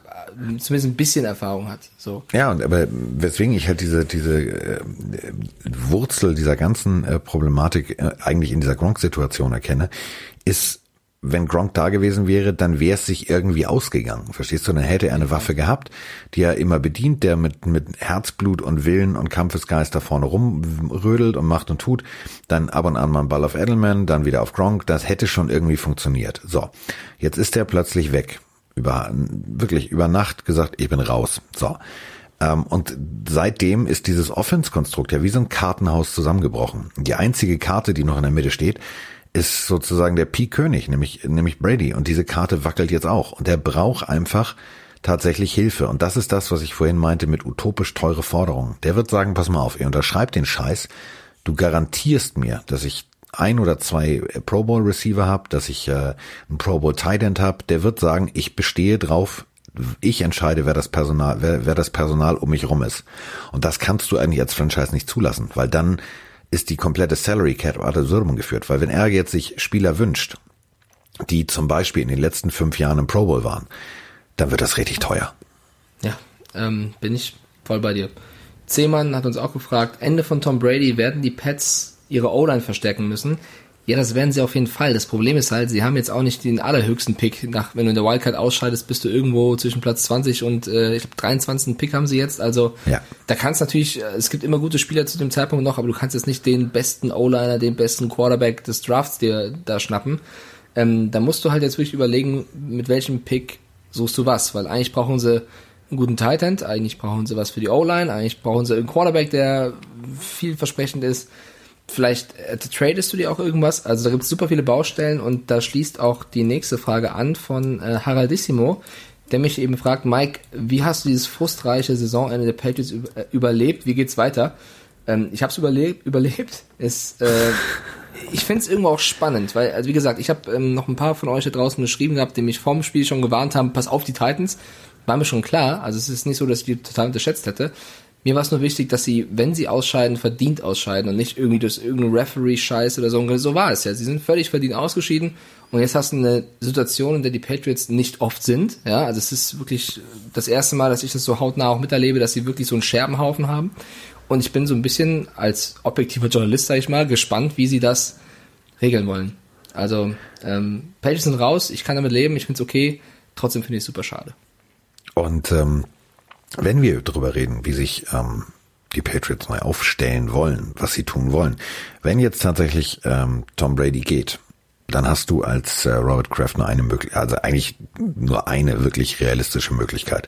zumindest 0.60 0.86
ein 0.86 0.96
bisschen 0.96 1.26
Erfahrung 1.26 1.70
hat. 1.70 1.80
So. 1.98 2.24
Ja, 2.32 2.52
und 2.52 2.62
aber 2.64 2.88
weswegen 2.90 3.54
ich 3.54 3.68
halt 3.68 3.82
diese 3.82 4.06
diese 4.06 4.42
äh, 4.42 4.80
Wurzel 5.66 6.36
dieser 6.36 6.56
ganzen 6.56 7.04
äh, 7.04 7.20
Problematik 7.20 8.00
äh, 8.00 8.12
eigentlich 8.22 8.52
in 8.52 8.62
dieser 8.62 8.76
Gronk-Situation 8.76 9.54
erkenne, 9.54 9.90
ist 10.46 10.82
wenn 11.24 11.46
Gronk 11.46 11.76
da 11.76 11.90
gewesen 11.90 12.28
wäre, 12.28 12.52
dann 12.52 12.80
wäre 12.80 12.96
es 12.96 13.06
sich 13.06 13.30
irgendwie 13.30 13.68
ausgegangen. 13.68 14.34
Verstehst 14.34 14.68
du? 14.68 14.74
Dann 14.74 14.84
hätte 14.84 15.10
er 15.10 15.16
eine 15.16 15.30
Waffe 15.30 15.54
gehabt, 15.54 15.92
die 16.34 16.42
er 16.42 16.58
immer 16.58 16.80
bedient, 16.80 17.22
der 17.22 17.38
mit, 17.38 17.68
mit 17.68 18.00
Herzblut 18.00 18.60
und 18.62 18.86
Willen 18.86 19.16
und 19.16 19.30
Kampfesgeist 19.30 19.94
da 19.94 20.00
vorne 20.00 20.26
rumrödelt 20.26 21.38
und 21.38 21.46
macht 21.46 21.70
und 21.70 21.80
tut. 21.80 22.04
Dann 22.48 22.70
ab 22.70 22.86
und 22.86 22.98
an 22.98 23.12
mal 23.12 23.20
einen 23.20 23.30
Ball 23.30 23.46
auf 23.46 23.54
Edelman, 23.54 24.08
dann 24.08 24.26
wieder 24.26 24.42
auf 24.42 24.54
Gronk. 24.54 24.88
Das 24.88 25.08
hätte 25.08 25.28
schon 25.28 25.50
irgendwie 25.52 25.78
funktioniert. 25.78 26.42
So. 26.44 26.70
Jetzt 27.20 27.38
ist 27.38 27.56
er 27.56 27.66
plötzlich 27.66 28.12
weg. 28.12 28.40
Über, 28.74 29.12
wirklich 29.14 29.92
über 29.92 30.08
Nacht 30.08 30.46
gesagt, 30.46 30.82
ich 30.82 30.90
bin 30.90 31.02
raus. 31.02 31.42
So. 31.56 31.78
Ähm, 32.40 32.64
und 32.64 32.98
seitdem 33.30 33.86
ist 33.86 34.08
dieses 34.08 34.32
Offense-Konstrukt 34.32 35.12
ja 35.12 35.22
wie 35.22 35.30
so 35.30 35.40
ein 35.40 35.50
Kartenhaus 35.50 36.16
zusammengebrochen. 36.16 36.90
Die 36.98 37.14
einzige 37.14 37.60
Karte, 37.60 37.94
die 37.94 38.04
noch 38.04 38.16
in 38.18 38.24
der 38.24 38.32
Mitte 38.32 38.50
steht, 38.50 38.80
ist 39.34 39.68
sozusagen 39.68 40.16
der 40.16 40.26
Pi-König, 40.26 40.90
nämlich, 40.90 41.24
nämlich 41.24 41.60
Brady. 41.60 41.94
Und 41.94 42.08
diese 42.08 42.26
Karte 42.26 42.66
wackelt 42.66 42.92
jetzt 42.92 43.08
auch. 43.08 43.32
Und 43.32 43.48
er 43.48 43.58
braucht 43.58 44.10
einfach 44.10 44.56
tatsächlich 45.02 45.54
Hilfe. 45.54 45.88
Und 45.88 46.02
das 46.02 46.18
ist 46.18 46.32
das, 46.32 46.52
was 46.52 46.62
ich 46.62 46.74
vorhin 46.74 46.98
meinte 46.98 47.28
mit 47.28 47.46
utopisch 47.46 47.94
teure 47.94 48.24
Forderungen. 48.24 48.76
Der 48.84 48.96
wird 48.96 49.10
sagen, 49.10 49.34
pass 49.34 49.50
mal 49.50 49.62
auf, 49.62 49.80
ihr 49.80 49.86
unterschreibt 49.86 50.36
den 50.36 50.46
Scheiß. 50.46 50.90
Du 51.44 51.56
garantierst 51.56 52.38
mir, 52.38 52.62
dass 52.68 52.84
ich 52.84 53.08
ein 53.32 53.60
oder 53.60 53.80
zwei 53.80 54.22
Pro 54.46 54.64
Bowl 54.64 54.84
Receiver 54.84 55.26
habe, 55.26 55.50
dass 55.50 55.70
ich 55.70 55.88
äh, 55.88 56.14
einen 56.50 56.58
Pro 56.58 56.80
Bowl 56.80 56.96
Tight 56.96 57.24
End 57.24 57.40
habe. 57.40 57.60
Der 57.70 57.84
wird 57.84 58.00
sagen, 58.00 58.30
ich 58.34 58.56
bestehe 58.56 59.00
drauf, 59.00 59.46
ich 60.02 60.22
entscheide, 60.22 60.66
wer 60.66 60.74
das 60.74 60.90
Personal, 60.90 61.38
wer, 61.40 61.66
wer 61.66 61.76
das 61.76 61.90
Personal 61.90 62.36
um 62.36 62.50
mich 62.50 62.70
rum 62.70 62.84
ist. 62.84 63.06
Und 63.54 63.64
das 63.64 63.80
kannst 63.80 64.12
du 64.12 64.18
eigentlich 64.18 64.42
als 64.42 64.54
Franchise 64.54 64.94
nicht 64.94 65.10
zulassen, 65.10 65.50
weil 65.56 65.70
dann 65.70 66.02
ist 66.52 66.70
die 66.70 66.78
komplette 66.78 67.16
Salary 67.16 67.56
Cap 67.56 67.80
ad 67.80 67.98
absurdum 67.98 68.36
geführt, 68.36 68.70
weil 68.70 68.82
wenn 68.82 68.90
er 68.90 69.08
jetzt 69.08 69.32
sich 69.32 69.56
Spieler 69.58 69.98
wünscht, 69.98 70.36
die 71.30 71.48
zum 71.48 71.68
Beispiel 71.68 72.04
in 72.04 72.10
den 72.10 72.20
letzten 72.20 72.52
fünf 72.52 72.78
Jahren 72.78 73.00
im 73.00 73.08
Pro 73.08 73.26
Bowl 73.26 73.44
waren, 73.44 73.68
dann 74.36 74.52
wird 74.52 74.62
das 74.62 74.78
richtig 74.78 75.00
teuer. 75.00 75.34
Ja, 76.02 76.18
ähm, 76.54 76.94
bin 77.00 77.16
ich 77.16 77.36
voll 77.64 77.80
bei 77.80 77.94
dir. 77.94 78.10
Zehmann 78.66 79.16
hat 79.16 79.26
uns 79.26 79.38
auch 79.38 79.54
gefragt, 79.54 79.98
Ende 80.02 80.24
von 80.24 80.42
Tom 80.42 80.60
Brady, 80.60 80.98
werden 80.98 81.22
die 81.22 81.32
Pets 81.32 81.98
ihre 82.10 82.32
O-Line 82.32 82.62
verstärken 82.62 83.08
müssen? 83.08 83.38
Ja, 83.88 83.98
das 83.98 84.14
werden 84.14 84.32
sie 84.32 84.42
auf 84.42 84.54
jeden 84.54 84.68
Fall. 84.68 84.94
Das 84.94 85.08
Problem 85.08 85.38
ist 85.38 85.52
halt, 85.52 85.72
sie 85.72 85.84
haben 85.84 85.96
jetzt 85.96 86.12
auch 86.12 86.22
nicht 86.22 86.44
den 86.44 86.60
allerhöchsten 86.60 87.16
Pick. 87.16 87.50
Nach, 87.50 87.76
wenn 87.76 87.86
du 87.86 87.90
in 87.90 87.96
der 87.96 88.04
Wildcard 88.04 88.36
ausscheidest, 88.36 88.88
bist 88.88 89.04
du 89.04 89.10
irgendwo 89.10 89.56
zwischen 89.56 89.82
Platz 89.82 90.04
20 90.04 90.44
und 90.44 90.68
äh, 90.68 90.96
ich 90.96 91.02
glaube 91.02 91.16
23. 91.18 91.78
Pick 91.78 91.94
haben 91.94 92.06
sie 92.06 92.18
jetzt. 92.18 92.40
Also 92.40 92.76
ja. 92.86 93.02
da 93.26 93.34
kannst 93.34 93.60
natürlich, 93.60 94.00
äh, 94.00 94.06
es 94.16 94.30
gibt 94.30 94.44
immer 94.44 94.60
gute 94.60 94.78
Spieler 94.78 95.08
zu 95.08 95.18
dem 95.18 95.32
Zeitpunkt 95.32 95.66
noch, 95.66 95.80
aber 95.80 95.88
du 95.88 95.94
kannst 95.94 96.14
jetzt 96.14 96.28
nicht 96.28 96.46
den 96.46 96.70
besten 96.70 97.12
O-Liner, 97.12 97.58
den 97.58 97.76
besten 97.76 98.08
Quarterback 98.08 98.64
des 98.64 98.82
Drafts 98.82 99.18
dir 99.18 99.52
da 99.66 99.80
schnappen. 99.80 100.22
Ähm, 100.76 101.10
da 101.10 101.20
musst 101.20 101.44
du 101.44 101.52
halt 101.52 101.64
jetzt 101.64 101.80
wirklich 101.80 101.94
überlegen, 101.94 102.46
mit 102.54 102.88
welchem 102.88 103.22
Pick 103.22 103.60
suchst 103.90 104.18
du 104.18 104.28
was, 104.28 104.54
weil 104.54 104.68
eigentlich 104.68 104.94
brauchen 104.94 105.20
sie 105.20 105.42
einen 105.90 105.98
guten 105.98 106.18
Tight 106.18 106.44
End, 106.44 106.64
eigentlich 106.64 107.00
brauchen 107.00 107.26
sie 107.26 107.36
was 107.36 107.50
für 107.50 107.60
die 107.60 107.68
O-Line, 107.68 108.14
eigentlich 108.14 108.42
brauchen 108.42 108.66
sie 108.66 108.76
einen 108.76 108.88
Quarterback, 108.88 109.32
der 109.32 109.74
vielversprechend 110.20 111.04
ist 111.04 111.30
Vielleicht 111.88 112.38
äh, 112.38 112.58
tradest 112.58 113.12
du 113.12 113.18
dir 113.18 113.32
auch 113.32 113.40
irgendwas. 113.40 113.86
Also 113.86 114.06
da 114.06 114.10
gibt 114.12 114.24
es 114.24 114.30
super 114.30 114.48
viele 114.48 114.64
Baustellen 114.64 115.20
und 115.20 115.52
da 115.52 115.62
schließt 115.62 116.00
auch 116.00 116.24
die 116.24 116.44
nächste 116.44 116.78
Frage 116.78 117.14
an 117.14 117.36
von 117.36 117.82
äh, 117.82 118.00
Haraldissimo, 118.00 118.82
der 119.32 119.40
mich 119.40 119.60
eben 119.60 119.78
fragt, 119.78 120.06
Mike, 120.06 120.40
wie 120.52 120.84
hast 120.84 121.06
du 121.06 121.10
dieses 121.10 121.28
frustreiche 121.28 121.96
Saisonende 121.96 122.46
der 122.46 122.54
Patriots 122.54 122.92
äh, 122.92 123.26
überlebt? 123.32 123.86
Wie 123.86 123.94
geht's 123.94 124.18
weiter? 124.18 124.56
Ähm, 125.08 125.30
ich 125.32 125.44
habe 125.44 125.52
es 125.52 125.58
überlebt. 125.58 126.06
Überlebt. 126.06 126.64
Ist, 126.78 127.22
äh, 127.22 127.52
ich 128.32 128.46
finde 128.46 128.62
es 128.62 128.68
irgendwo 128.70 128.90
auch 128.90 129.00
spannend, 129.00 129.56
weil, 129.56 129.72
also 129.72 129.90
wie 129.90 129.94
gesagt, 129.94 130.20
ich 130.20 130.30
habe 130.30 130.52
ähm, 130.52 130.74
noch 130.74 130.88
ein 130.88 130.96
paar 130.96 131.16
von 131.16 131.30
euch 131.30 131.44
da 131.44 131.50
draußen 131.50 131.82
geschrieben 131.82 132.16
gehabt, 132.16 132.38
die 132.38 132.42
mich 132.42 132.60
vorm 132.60 132.84
Spiel 132.84 133.06
schon 133.06 133.22
gewarnt 133.22 133.56
haben, 133.56 133.74
pass 133.74 133.88
auf 133.88 134.04
die 134.04 134.14
Titans. 134.14 134.58
War 135.08 135.18
mir 135.18 135.26
schon 135.26 135.42
klar. 135.42 135.82
Also 135.82 135.98
es 135.98 136.10
ist 136.10 136.26
nicht 136.26 136.38
so, 136.38 136.46
dass 136.46 136.60
ich 136.60 136.66
die 136.66 136.76
total 136.78 137.08
unterschätzt 137.08 137.48
hätte. 137.48 137.72
Mir 138.24 138.36
war 138.36 138.44
es 138.44 138.52
nur 138.52 138.62
wichtig, 138.62 138.90
dass 138.90 139.04
sie, 139.04 139.28
wenn 139.32 139.56
sie 139.56 139.68
ausscheiden, 139.68 140.16
verdient 140.16 140.62
ausscheiden 140.62 141.10
und 141.10 141.16
nicht 141.16 141.38
irgendwie 141.38 141.58
durch 141.58 141.80
irgendeinen 141.84 142.14
Referee-Scheiß 142.14 143.00
oder 143.00 143.10
so. 143.10 143.38
So 143.38 143.56
war 143.56 143.72
es 143.72 143.84
ja. 143.84 143.96
Sie 143.96 144.06
sind 144.06 144.22
völlig 144.22 144.52
verdient 144.52 144.76
ausgeschieden 144.76 145.34
und 145.72 145.80
jetzt 145.80 145.96
hast 145.96 146.14
du 146.14 146.18
eine 146.18 146.44
Situation, 146.60 147.16
in 147.16 147.24
der 147.24 147.32
die 147.32 147.40
Patriots 147.40 147.90
nicht 147.90 148.22
oft 148.22 148.44
sind. 148.44 148.78
Ja, 148.86 149.06
also 149.06 149.18
es 149.18 149.32
ist 149.32 149.58
wirklich 149.58 150.02
das 150.34 150.48
erste 150.48 150.76
Mal, 150.76 150.90
dass 150.90 151.02
ich 151.02 151.12
das 151.12 151.24
so 151.24 151.40
hautnah 151.40 151.70
auch 151.70 151.80
miterlebe, 151.80 152.20
dass 152.20 152.34
sie 152.34 152.46
wirklich 152.46 152.68
so 152.68 152.76
einen 152.76 152.84
Scherbenhaufen 152.84 153.48
haben. 153.48 153.72
Und 154.28 154.42
ich 154.42 154.52
bin 154.52 154.68
so 154.68 154.76
ein 154.76 154.82
bisschen 154.82 155.28
als 155.36 155.76
objektiver 155.84 156.28
Journalist, 156.28 156.68
sag 156.68 156.78
ich 156.78 156.90
mal, 156.90 157.08
gespannt, 157.08 157.58
wie 157.58 157.68
sie 157.68 157.80
das 157.80 158.20
regeln 158.82 159.08
wollen. 159.08 159.36
Also, 159.74 160.14
ähm, 160.44 160.94
Patriots 161.02 161.24
sind 161.24 161.36
raus, 161.36 161.70
ich 161.70 161.84
kann 161.84 161.96
damit 161.96 162.12
leben, 162.12 162.36
ich 162.36 162.46
finde 162.46 162.62
es 162.62 162.62
okay, 162.62 163.02
trotzdem 163.36 163.64
finde 163.64 163.78
ich 163.78 163.82
es 163.82 163.86
super 163.86 164.04
schade. 164.04 164.34
Und 165.16 165.52
ähm, 165.52 165.86
wenn 166.58 166.82
wir 166.82 167.02
darüber 167.02 167.36
reden, 167.36 167.66
wie 167.66 167.74
sich 167.74 168.08
ähm, 168.14 168.46
die 168.96 169.02
Patriots 169.02 169.50
neu 169.50 169.60
aufstellen 169.60 170.34
wollen, 170.34 170.74
was 170.76 170.94
sie 170.94 171.04
tun 171.04 171.32
wollen, 171.32 171.56
wenn 172.02 172.20
jetzt 172.20 172.42
tatsächlich 172.42 173.02
ähm, 173.06 173.46
Tom 173.56 173.76
Brady 173.76 174.02
geht, 174.02 174.40
dann 174.88 175.08
hast 175.08 175.30
du 175.30 175.44
als 175.44 175.86
äh, 175.86 175.94
Robert 175.94 176.30
Kraft 176.30 176.58
nur 176.58 176.68
eine 176.68 176.84
Möglichkeit, 176.84 177.22
also 177.22 177.36
eigentlich 177.38 177.76
nur 177.98 178.48
eine 178.48 178.84
wirklich 178.84 179.20
realistische 179.22 179.74
Möglichkeit. 179.74 180.28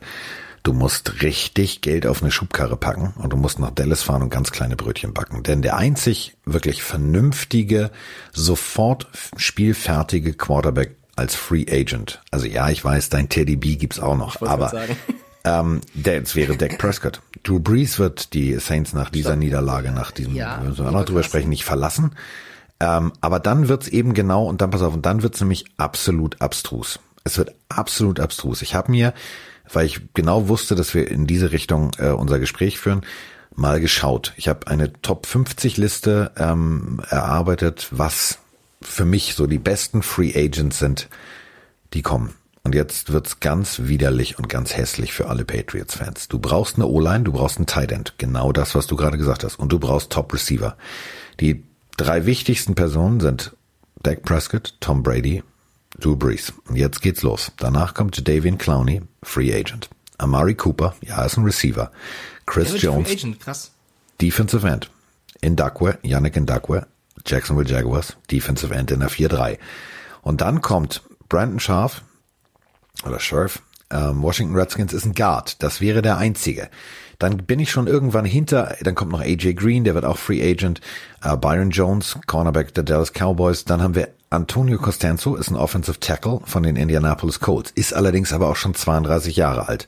Du 0.63 0.72
musst 0.72 1.22
richtig 1.22 1.82
Geld 1.82 2.08
auf 2.08 2.22
eine 2.22 2.32
Schubkarre 2.32 2.77
packen 2.77 3.13
und 3.18 3.34
du 3.34 3.38
musst 3.38 3.60
nach 3.60 3.72
Dallas 3.72 4.01
fahren 4.01 4.22
und 4.22 4.30
ganz 4.30 4.51
kleine 4.51 4.77
Brötchen 4.77 5.13
backen. 5.13 5.44
Denn 5.44 5.62
der 5.62 5.75
einzig 5.75 6.38
wirklich 6.46 6.84
vernünftige, 6.84 7.92
sofort 8.32 9.08
spielfertige 9.36 10.34
Quarterback 10.34 10.96
als 11.18 11.36
Free 11.36 11.65
Agent. 11.70 12.22
Also 12.32 12.46
ja, 12.46 12.70
ich 12.70 12.84
weiß, 12.84 13.10
dein 13.10 13.27
Teddy 13.27 13.58
B 13.58 13.75
gibt's 13.75 14.00
auch 14.00 14.15
noch, 14.15 14.42
aber 14.42 14.72
ähm, 15.43 15.81
der, 15.93 16.21
es 16.21 16.35
wäre 16.35 16.55
Dak 16.55 16.77
Prescott. 16.77 17.21
Drew 17.43 17.59
Brees 17.59 18.00
wird 18.00 18.33
die 18.33 18.55
Saints 18.59 18.93
nach 18.93 19.09
dieser 19.09 19.35
Niederlage, 19.35 19.91
nach 19.91 20.12
diesem, 20.12 20.35
ja, 20.35 20.62
wir 20.62 20.69
müssen 20.69 20.85
wir 20.85 20.91
noch 20.91 21.05
drüber 21.05 21.23
sprechen, 21.23 21.50
nicht 21.50 21.65
verlassen. 21.65 22.15
Ähm, 22.79 23.12
aber 23.21 23.39
dann 23.39 23.67
wird's 23.67 23.88
eben 23.88 24.13
genau, 24.13 24.45
und 24.45 24.62
dann 24.62 24.71
pass 24.71 24.81
auf, 24.81 24.93
und 24.93 25.05
dann 25.05 25.21
wird's 25.21 25.41
nämlich 25.41 25.65
absolut 25.77 26.41
abstrus. 26.41 27.00
Es 27.23 27.38
wird 27.38 27.53
absolut 27.69 28.19
abstrus. 28.19 28.62
Ich 28.62 28.75
habe 28.75 28.91
mir, 28.91 29.13
weil 29.71 29.85
ich 29.85 30.01
genau 30.13 30.47
wusste, 30.47 30.75
dass 30.75 30.93
wir 30.93 31.09
in 31.09 31.27
diese 31.27 31.51
Richtung 31.51 31.91
äh, 31.97 32.09
unser 32.09 32.39
Gespräch 32.39 32.79
führen, 32.79 33.01
mal 33.55 33.79
geschaut. 33.79 34.33
Ich 34.38 34.47
habe 34.47 34.67
eine 34.67 34.93
Top 35.01 35.25
50 35.25 35.77
Liste 35.77 36.31
ähm, 36.38 37.01
erarbeitet, 37.09 37.88
was 37.91 38.39
für 38.81 39.05
mich 39.05 39.35
so 39.35 39.47
die 39.47 39.59
besten 39.59 40.01
Free 40.01 40.33
Agents 40.35 40.79
sind, 40.79 41.09
die 41.93 42.01
kommen. 42.01 42.33
Und 42.65 42.75
jetzt 42.75 43.12
wird's 43.12 43.41
ganz 43.41 43.82
widerlich 43.84 44.39
und 44.39 44.48
ganz 44.48 44.75
hässlich 44.75 45.12
für 45.12 45.27
alle 45.27 45.43
Patriots-Fans. 45.43 46.29
Du 46.29 46.39
brauchst 46.39 46.75
eine 46.77 46.88
O-Line, 46.88 47.25
du 47.25 47.34
brauchst 47.34 47.58
einen 47.58 47.67
Tight 47.67 47.91
End. 47.91 48.13
Genau 48.17 48.53
das, 48.53 48.74
was 48.74 48.88
du 48.88 48.96
gerade 48.96 49.17
gesagt 49.17 49.43
hast. 49.43 49.60
Und 49.60 49.74
du 49.74 49.79
brauchst 49.79 50.12
Top 50.12 50.34
Receiver. 50.34 50.77
Die 51.41 51.65
drei 51.98 52.25
wichtigsten 52.25 52.74
Personen 52.74 53.20
sind 53.20 53.55
Dak 54.01 54.24
Prescott, 54.24 54.75
Tom 54.79 55.03
Brady, 55.03 55.43
Drew 56.00 56.15
Brees. 56.15 56.53
Und 56.67 56.77
jetzt 56.77 57.01
geht's 57.01 57.22
los. 57.22 57.51
Danach 57.58 57.93
kommt 57.93 58.25
Davian 58.27 58.58
Clowney, 58.58 59.01
Free 59.24 59.53
Agent. 59.53 59.89
Amari 60.17 60.55
Cooper, 60.55 60.96
ja, 61.01 61.25
ist 61.25 61.38
ein 61.38 61.43
Receiver. 61.43 61.91
Chris 62.46 62.82
Jones, 62.82 63.12
Agent, 63.12 63.38
Defensive 64.22 64.65
End. 64.67 64.89
Indakwe, 65.41 65.98
Yannick 66.01 66.38
Indakwe, 66.38 66.88
Jacksonville 67.25 67.70
Jaguars, 67.70 68.15
Defensive 68.32 68.74
End 68.74 68.91
in 68.91 69.01
der 69.01 69.10
4-3. 69.10 69.58
Und 70.22 70.39
dann 70.39 70.62
kommt 70.62 71.01
Brandon 71.27 71.60
Scharf, 71.60 72.03
oder 73.05 73.19
Sheriff. 73.19 73.62
Ähm, 73.89 74.21
Washington 74.21 74.55
Redskins 74.55 74.93
ist 74.93 75.05
ein 75.05 75.13
Guard. 75.13 75.62
Das 75.62 75.81
wäre 75.81 76.01
der 76.01 76.17
einzige. 76.17 76.69
Dann 77.19 77.38
bin 77.38 77.59
ich 77.59 77.71
schon 77.71 77.88
irgendwann 77.88 78.25
hinter, 78.25 78.75
dann 78.81 78.95
kommt 78.95 79.12
noch 79.12 79.21
AJ 79.21 79.53
Green, 79.53 79.83
der 79.83 79.93
wird 79.93 80.03
auch 80.03 80.17
Free 80.17 80.41
Agent, 80.41 80.81
äh, 81.23 81.38
Byron 81.38 81.69
Jones, 81.69 82.17
Cornerback 82.25 82.73
der 82.73 82.83
Dallas 82.83 83.13
Cowboys, 83.13 83.65
dann 83.65 83.81
haben 83.81 83.95
wir 83.95 84.09
Antonio 84.29 84.79
Costanzo, 84.79 85.35
ist 85.35 85.51
ein 85.51 85.55
Offensive 85.55 86.00
Tackle 86.00 86.41
von 86.43 86.63
den 86.63 86.75
Indianapolis 86.75 87.39
Colts, 87.39 87.71
ist 87.71 87.93
allerdings 87.93 88.33
aber 88.33 88.50
auch 88.50 88.55
schon 88.55 88.73
32 88.73 89.35
Jahre 89.35 89.69
alt. 89.69 89.88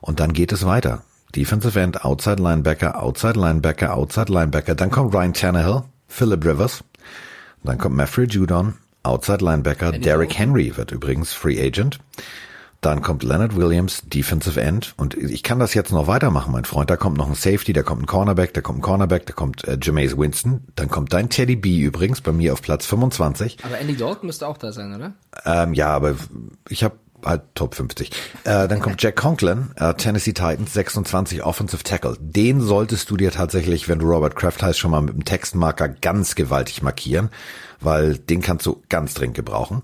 Und 0.00 0.20
dann 0.20 0.32
geht 0.32 0.52
es 0.52 0.66
weiter. 0.66 1.04
Defensive 1.34 1.80
End, 1.80 2.04
Outside 2.04 2.42
Linebacker, 2.42 3.00
Outside 3.00 3.38
Linebacker, 3.38 3.94
Outside 3.94 4.32
Linebacker, 4.32 4.74
dann 4.74 4.90
kommt 4.90 5.14
Ryan 5.14 5.32
Tannehill, 5.32 5.82
Philip 6.08 6.44
Rivers, 6.44 6.84
dann 7.62 7.78
kommt 7.78 7.96
Maffrey 7.96 8.26
Judon, 8.26 8.74
Outside 9.04 9.44
Linebacker, 9.44 9.92
Derrick 9.92 10.36
Henry 10.36 10.76
wird 10.76 10.90
übrigens 10.90 11.32
Free 11.32 11.60
Agent. 11.60 12.00
Dann 12.80 13.00
kommt 13.00 13.22
Leonard 13.22 13.56
Williams, 13.56 14.02
Defensive 14.04 14.60
End. 14.60 14.92
Und 14.98 15.14
ich 15.14 15.42
kann 15.42 15.58
das 15.58 15.72
jetzt 15.72 15.90
noch 15.90 16.06
weitermachen, 16.06 16.52
mein 16.52 16.66
Freund. 16.66 16.90
Da 16.90 16.96
kommt 16.96 17.16
noch 17.16 17.28
ein 17.28 17.34
Safety, 17.34 17.72
da 17.72 17.82
kommt 17.82 18.02
ein 18.02 18.06
Cornerback, 18.06 18.52
da 18.52 18.60
kommt 18.60 18.80
ein 18.80 18.82
Cornerback, 18.82 19.24
da 19.24 19.32
kommt 19.32 19.66
äh, 19.66 19.78
Jameis 19.80 20.18
Winston. 20.18 20.64
Dann 20.76 20.90
kommt 20.90 21.14
dein 21.14 21.30
Teddy 21.30 21.56
B 21.56 21.80
übrigens 21.80 22.20
bei 22.20 22.32
mir 22.32 22.52
auf 22.52 22.60
Platz 22.60 22.84
25. 22.84 23.64
Aber 23.64 23.78
Andy 23.78 23.96
Dalton 23.96 24.26
müsste 24.26 24.46
auch 24.46 24.58
da 24.58 24.70
sein, 24.70 24.94
oder? 24.94 25.14
Ähm, 25.46 25.72
ja, 25.72 25.88
aber 25.88 26.16
ich 26.68 26.84
habe 26.84 26.96
halt 27.24 27.42
Top 27.54 27.74
50. 27.74 28.10
Äh, 28.44 28.68
dann 28.68 28.80
kommt 28.80 29.02
Jack 29.02 29.16
Conklin, 29.16 29.70
äh, 29.76 29.94
Tennessee 29.94 30.32
Titans, 30.32 30.74
26 30.74 31.42
Offensive 31.42 31.82
Tackle. 31.82 32.16
Den 32.20 32.60
solltest 32.60 33.10
du 33.10 33.16
dir 33.16 33.30
tatsächlich, 33.30 33.88
wenn 33.88 33.98
du 33.98 34.06
Robert 34.06 34.36
Kraft 34.36 34.62
heißt, 34.62 34.78
schon 34.78 34.90
mal 34.90 35.00
mit 35.00 35.14
dem 35.14 35.24
Textmarker 35.24 35.88
ganz 35.88 36.34
gewaltig 36.34 36.82
markieren, 36.82 37.30
weil 37.84 38.18
den 38.18 38.40
kannst 38.40 38.66
du 38.66 38.82
ganz 38.88 39.14
dringend 39.14 39.36
gebrauchen. 39.36 39.82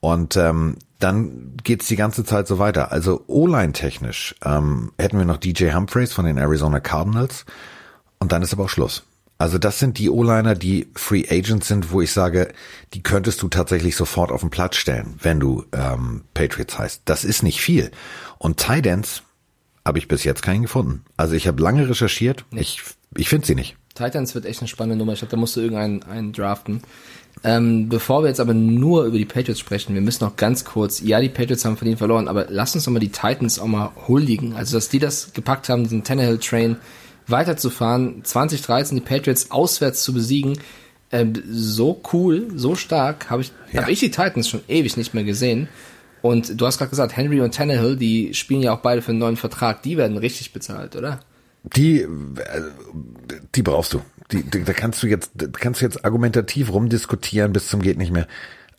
Und 0.00 0.36
ähm, 0.36 0.76
dann 0.98 1.56
geht's 1.62 1.86
die 1.86 1.96
ganze 1.96 2.24
Zeit 2.24 2.48
so 2.48 2.58
weiter. 2.58 2.92
Also 2.92 3.24
O-Line 3.28 3.72
technisch 3.72 4.34
ähm, 4.44 4.92
hätten 4.98 5.18
wir 5.18 5.24
noch 5.24 5.36
DJ 5.36 5.72
Humphreys 5.72 6.12
von 6.12 6.24
den 6.24 6.38
Arizona 6.38 6.80
Cardinals 6.80 7.44
und 8.18 8.32
dann 8.32 8.42
ist 8.42 8.52
aber 8.52 8.64
auch 8.64 8.68
Schluss. 8.68 9.04
Also 9.38 9.58
das 9.58 9.80
sind 9.80 9.98
die 9.98 10.08
O-Liner, 10.08 10.54
die 10.54 10.88
Free 10.94 11.24
Agents 11.28 11.66
sind, 11.66 11.90
wo 11.90 12.00
ich 12.00 12.12
sage, 12.12 12.52
die 12.94 13.02
könntest 13.02 13.42
du 13.42 13.48
tatsächlich 13.48 13.96
sofort 13.96 14.30
auf 14.30 14.40
den 14.40 14.50
Platz 14.50 14.76
stellen, 14.76 15.14
wenn 15.20 15.40
du 15.40 15.64
ähm, 15.72 16.22
Patriots 16.32 16.78
heißt. 16.78 17.02
Das 17.06 17.24
ist 17.24 17.42
nicht 17.42 17.60
viel. 17.60 17.90
Und 18.38 18.58
Tidance 18.58 19.22
habe 19.84 19.98
ich 19.98 20.06
bis 20.06 20.22
jetzt 20.22 20.42
keinen 20.42 20.62
gefunden. 20.62 21.04
Also 21.16 21.34
ich 21.34 21.48
habe 21.48 21.60
lange 21.60 21.88
recherchiert. 21.88 22.44
Ich, 22.52 22.82
ich 23.16 23.28
finde 23.28 23.46
sie 23.46 23.56
nicht. 23.56 23.76
Titans 23.94 24.34
wird 24.34 24.46
echt 24.46 24.60
eine 24.60 24.68
spannende 24.68 24.96
Nummer. 24.96 25.12
Ich 25.12 25.20
glaube, 25.20 25.30
da 25.30 25.36
musst 25.36 25.56
du 25.56 25.60
irgendeinen 25.60 26.02
einen 26.04 26.32
draften. 26.32 26.82
Ähm, 27.44 27.88
bevor 27.88 28.22
wir 28.22 28.28
jetzt 28.28 28.40
aber 28.40 28.54
nur 28.54 29.04
über 29.04 29.18
die 29.18 29.24
Patriots 29.24 29.60
sprechen, 29.60 29.94
wir 29.94 30.00
müssen 30.00 30.24
noch 30.24 30.36
ganz 30.36 30.64
kurz, 30.64 31.00
ja, 31.00 31.20
die 31.20 31.28
Patriots 31.28 31.64
haben 31.64 31.76
verdient 31.76 31.98
verloren, 31.98 32.28
aber 32.28 32.46
lass 32.48 32.74
uns 32.74 32.84
doch 32.84 32.92
mal 32.92 33.00
die 33.00 33.10
Titans 33.10 33.58
auch 33.58 33.66
mal 33.66 33.90
huldigen. 34.06 34.54
Also, 34.54 34.76
dass 34.76 34.88
die 34.88 34.98
das 34.98 35.32
gepackt 35.32 35.68
haben, 35.68 35.82
diesen 35.82 36.04
Tannehill-Train 36.04 36.76
weiterzufahren, 37.26 38.24
2013 38.24 38.98
die 38.98 39.04
Patriots 39.04 39.50
auswärts 39.50 40.04
zu 40.04 40.12
besiegen, 40.12 40.58
ähm, 41.10 41.32
so 41.50 42.00
cool, 42.12 42.48
so 42.54 42.74
stark, 42.74 43.30
habe 43.30 43.42
ich, 43.42 43.52
ja. 43.72 43.82
hab 43.82 43.88
ich 43.88 44.00
die 44.00 44.10
Titans 44.10 44.48
schon 44.48 44.62
ewig 44.68 44.96
nicht 44.96 45.14
mehr 45.14 45.24
gesehen. 45.24 45.68
Und 46.22 46.60
du 46.60 46.66
hast 46.66 46.78
gerade 46.78 46.90
gesagt, 46.90 47.16
Henry 47.16 47.40
und 47.40 47.54
Tannehill, 47.54 47.96
die 47.96 48.32
spielen 48.34 48.62
ja 48.62 48.72
auch 48.72 48.80
beide 48.80 49.02
für 49.02 49.10
einen 49.10 49.18
neuen 49.18 49.36
Vertrag, 49.36 49.82
die 49.82 49.96
werden 49.96 50.16
richtig 50.16 50.52
bezahlt, 50.52 50.94
oder? 50.94 51.20
Die, 51.64 52.00
äh, 52.00 52.08
die 53.54 53.62
brauchst 53.62 53.92
du. 53.94 54.02
Die, 54.30 54.42
die, 54.42 54.64
da 54.64 54.72
kannst 54.72 55.02
du 55.02 55.06
jetzt, 55.06 55.32
kannst 55.54 55.80
du 55.80 55.84
jetzt 55.84 56.04
argumentativ 56.04 56.72
rumdiskutieren 56.72 57.52
bis 57.52 57.68
zum 57.68 57.82
geht 57.82 57.98
nicht 57.98 58.12
mehr. 58.12 58.26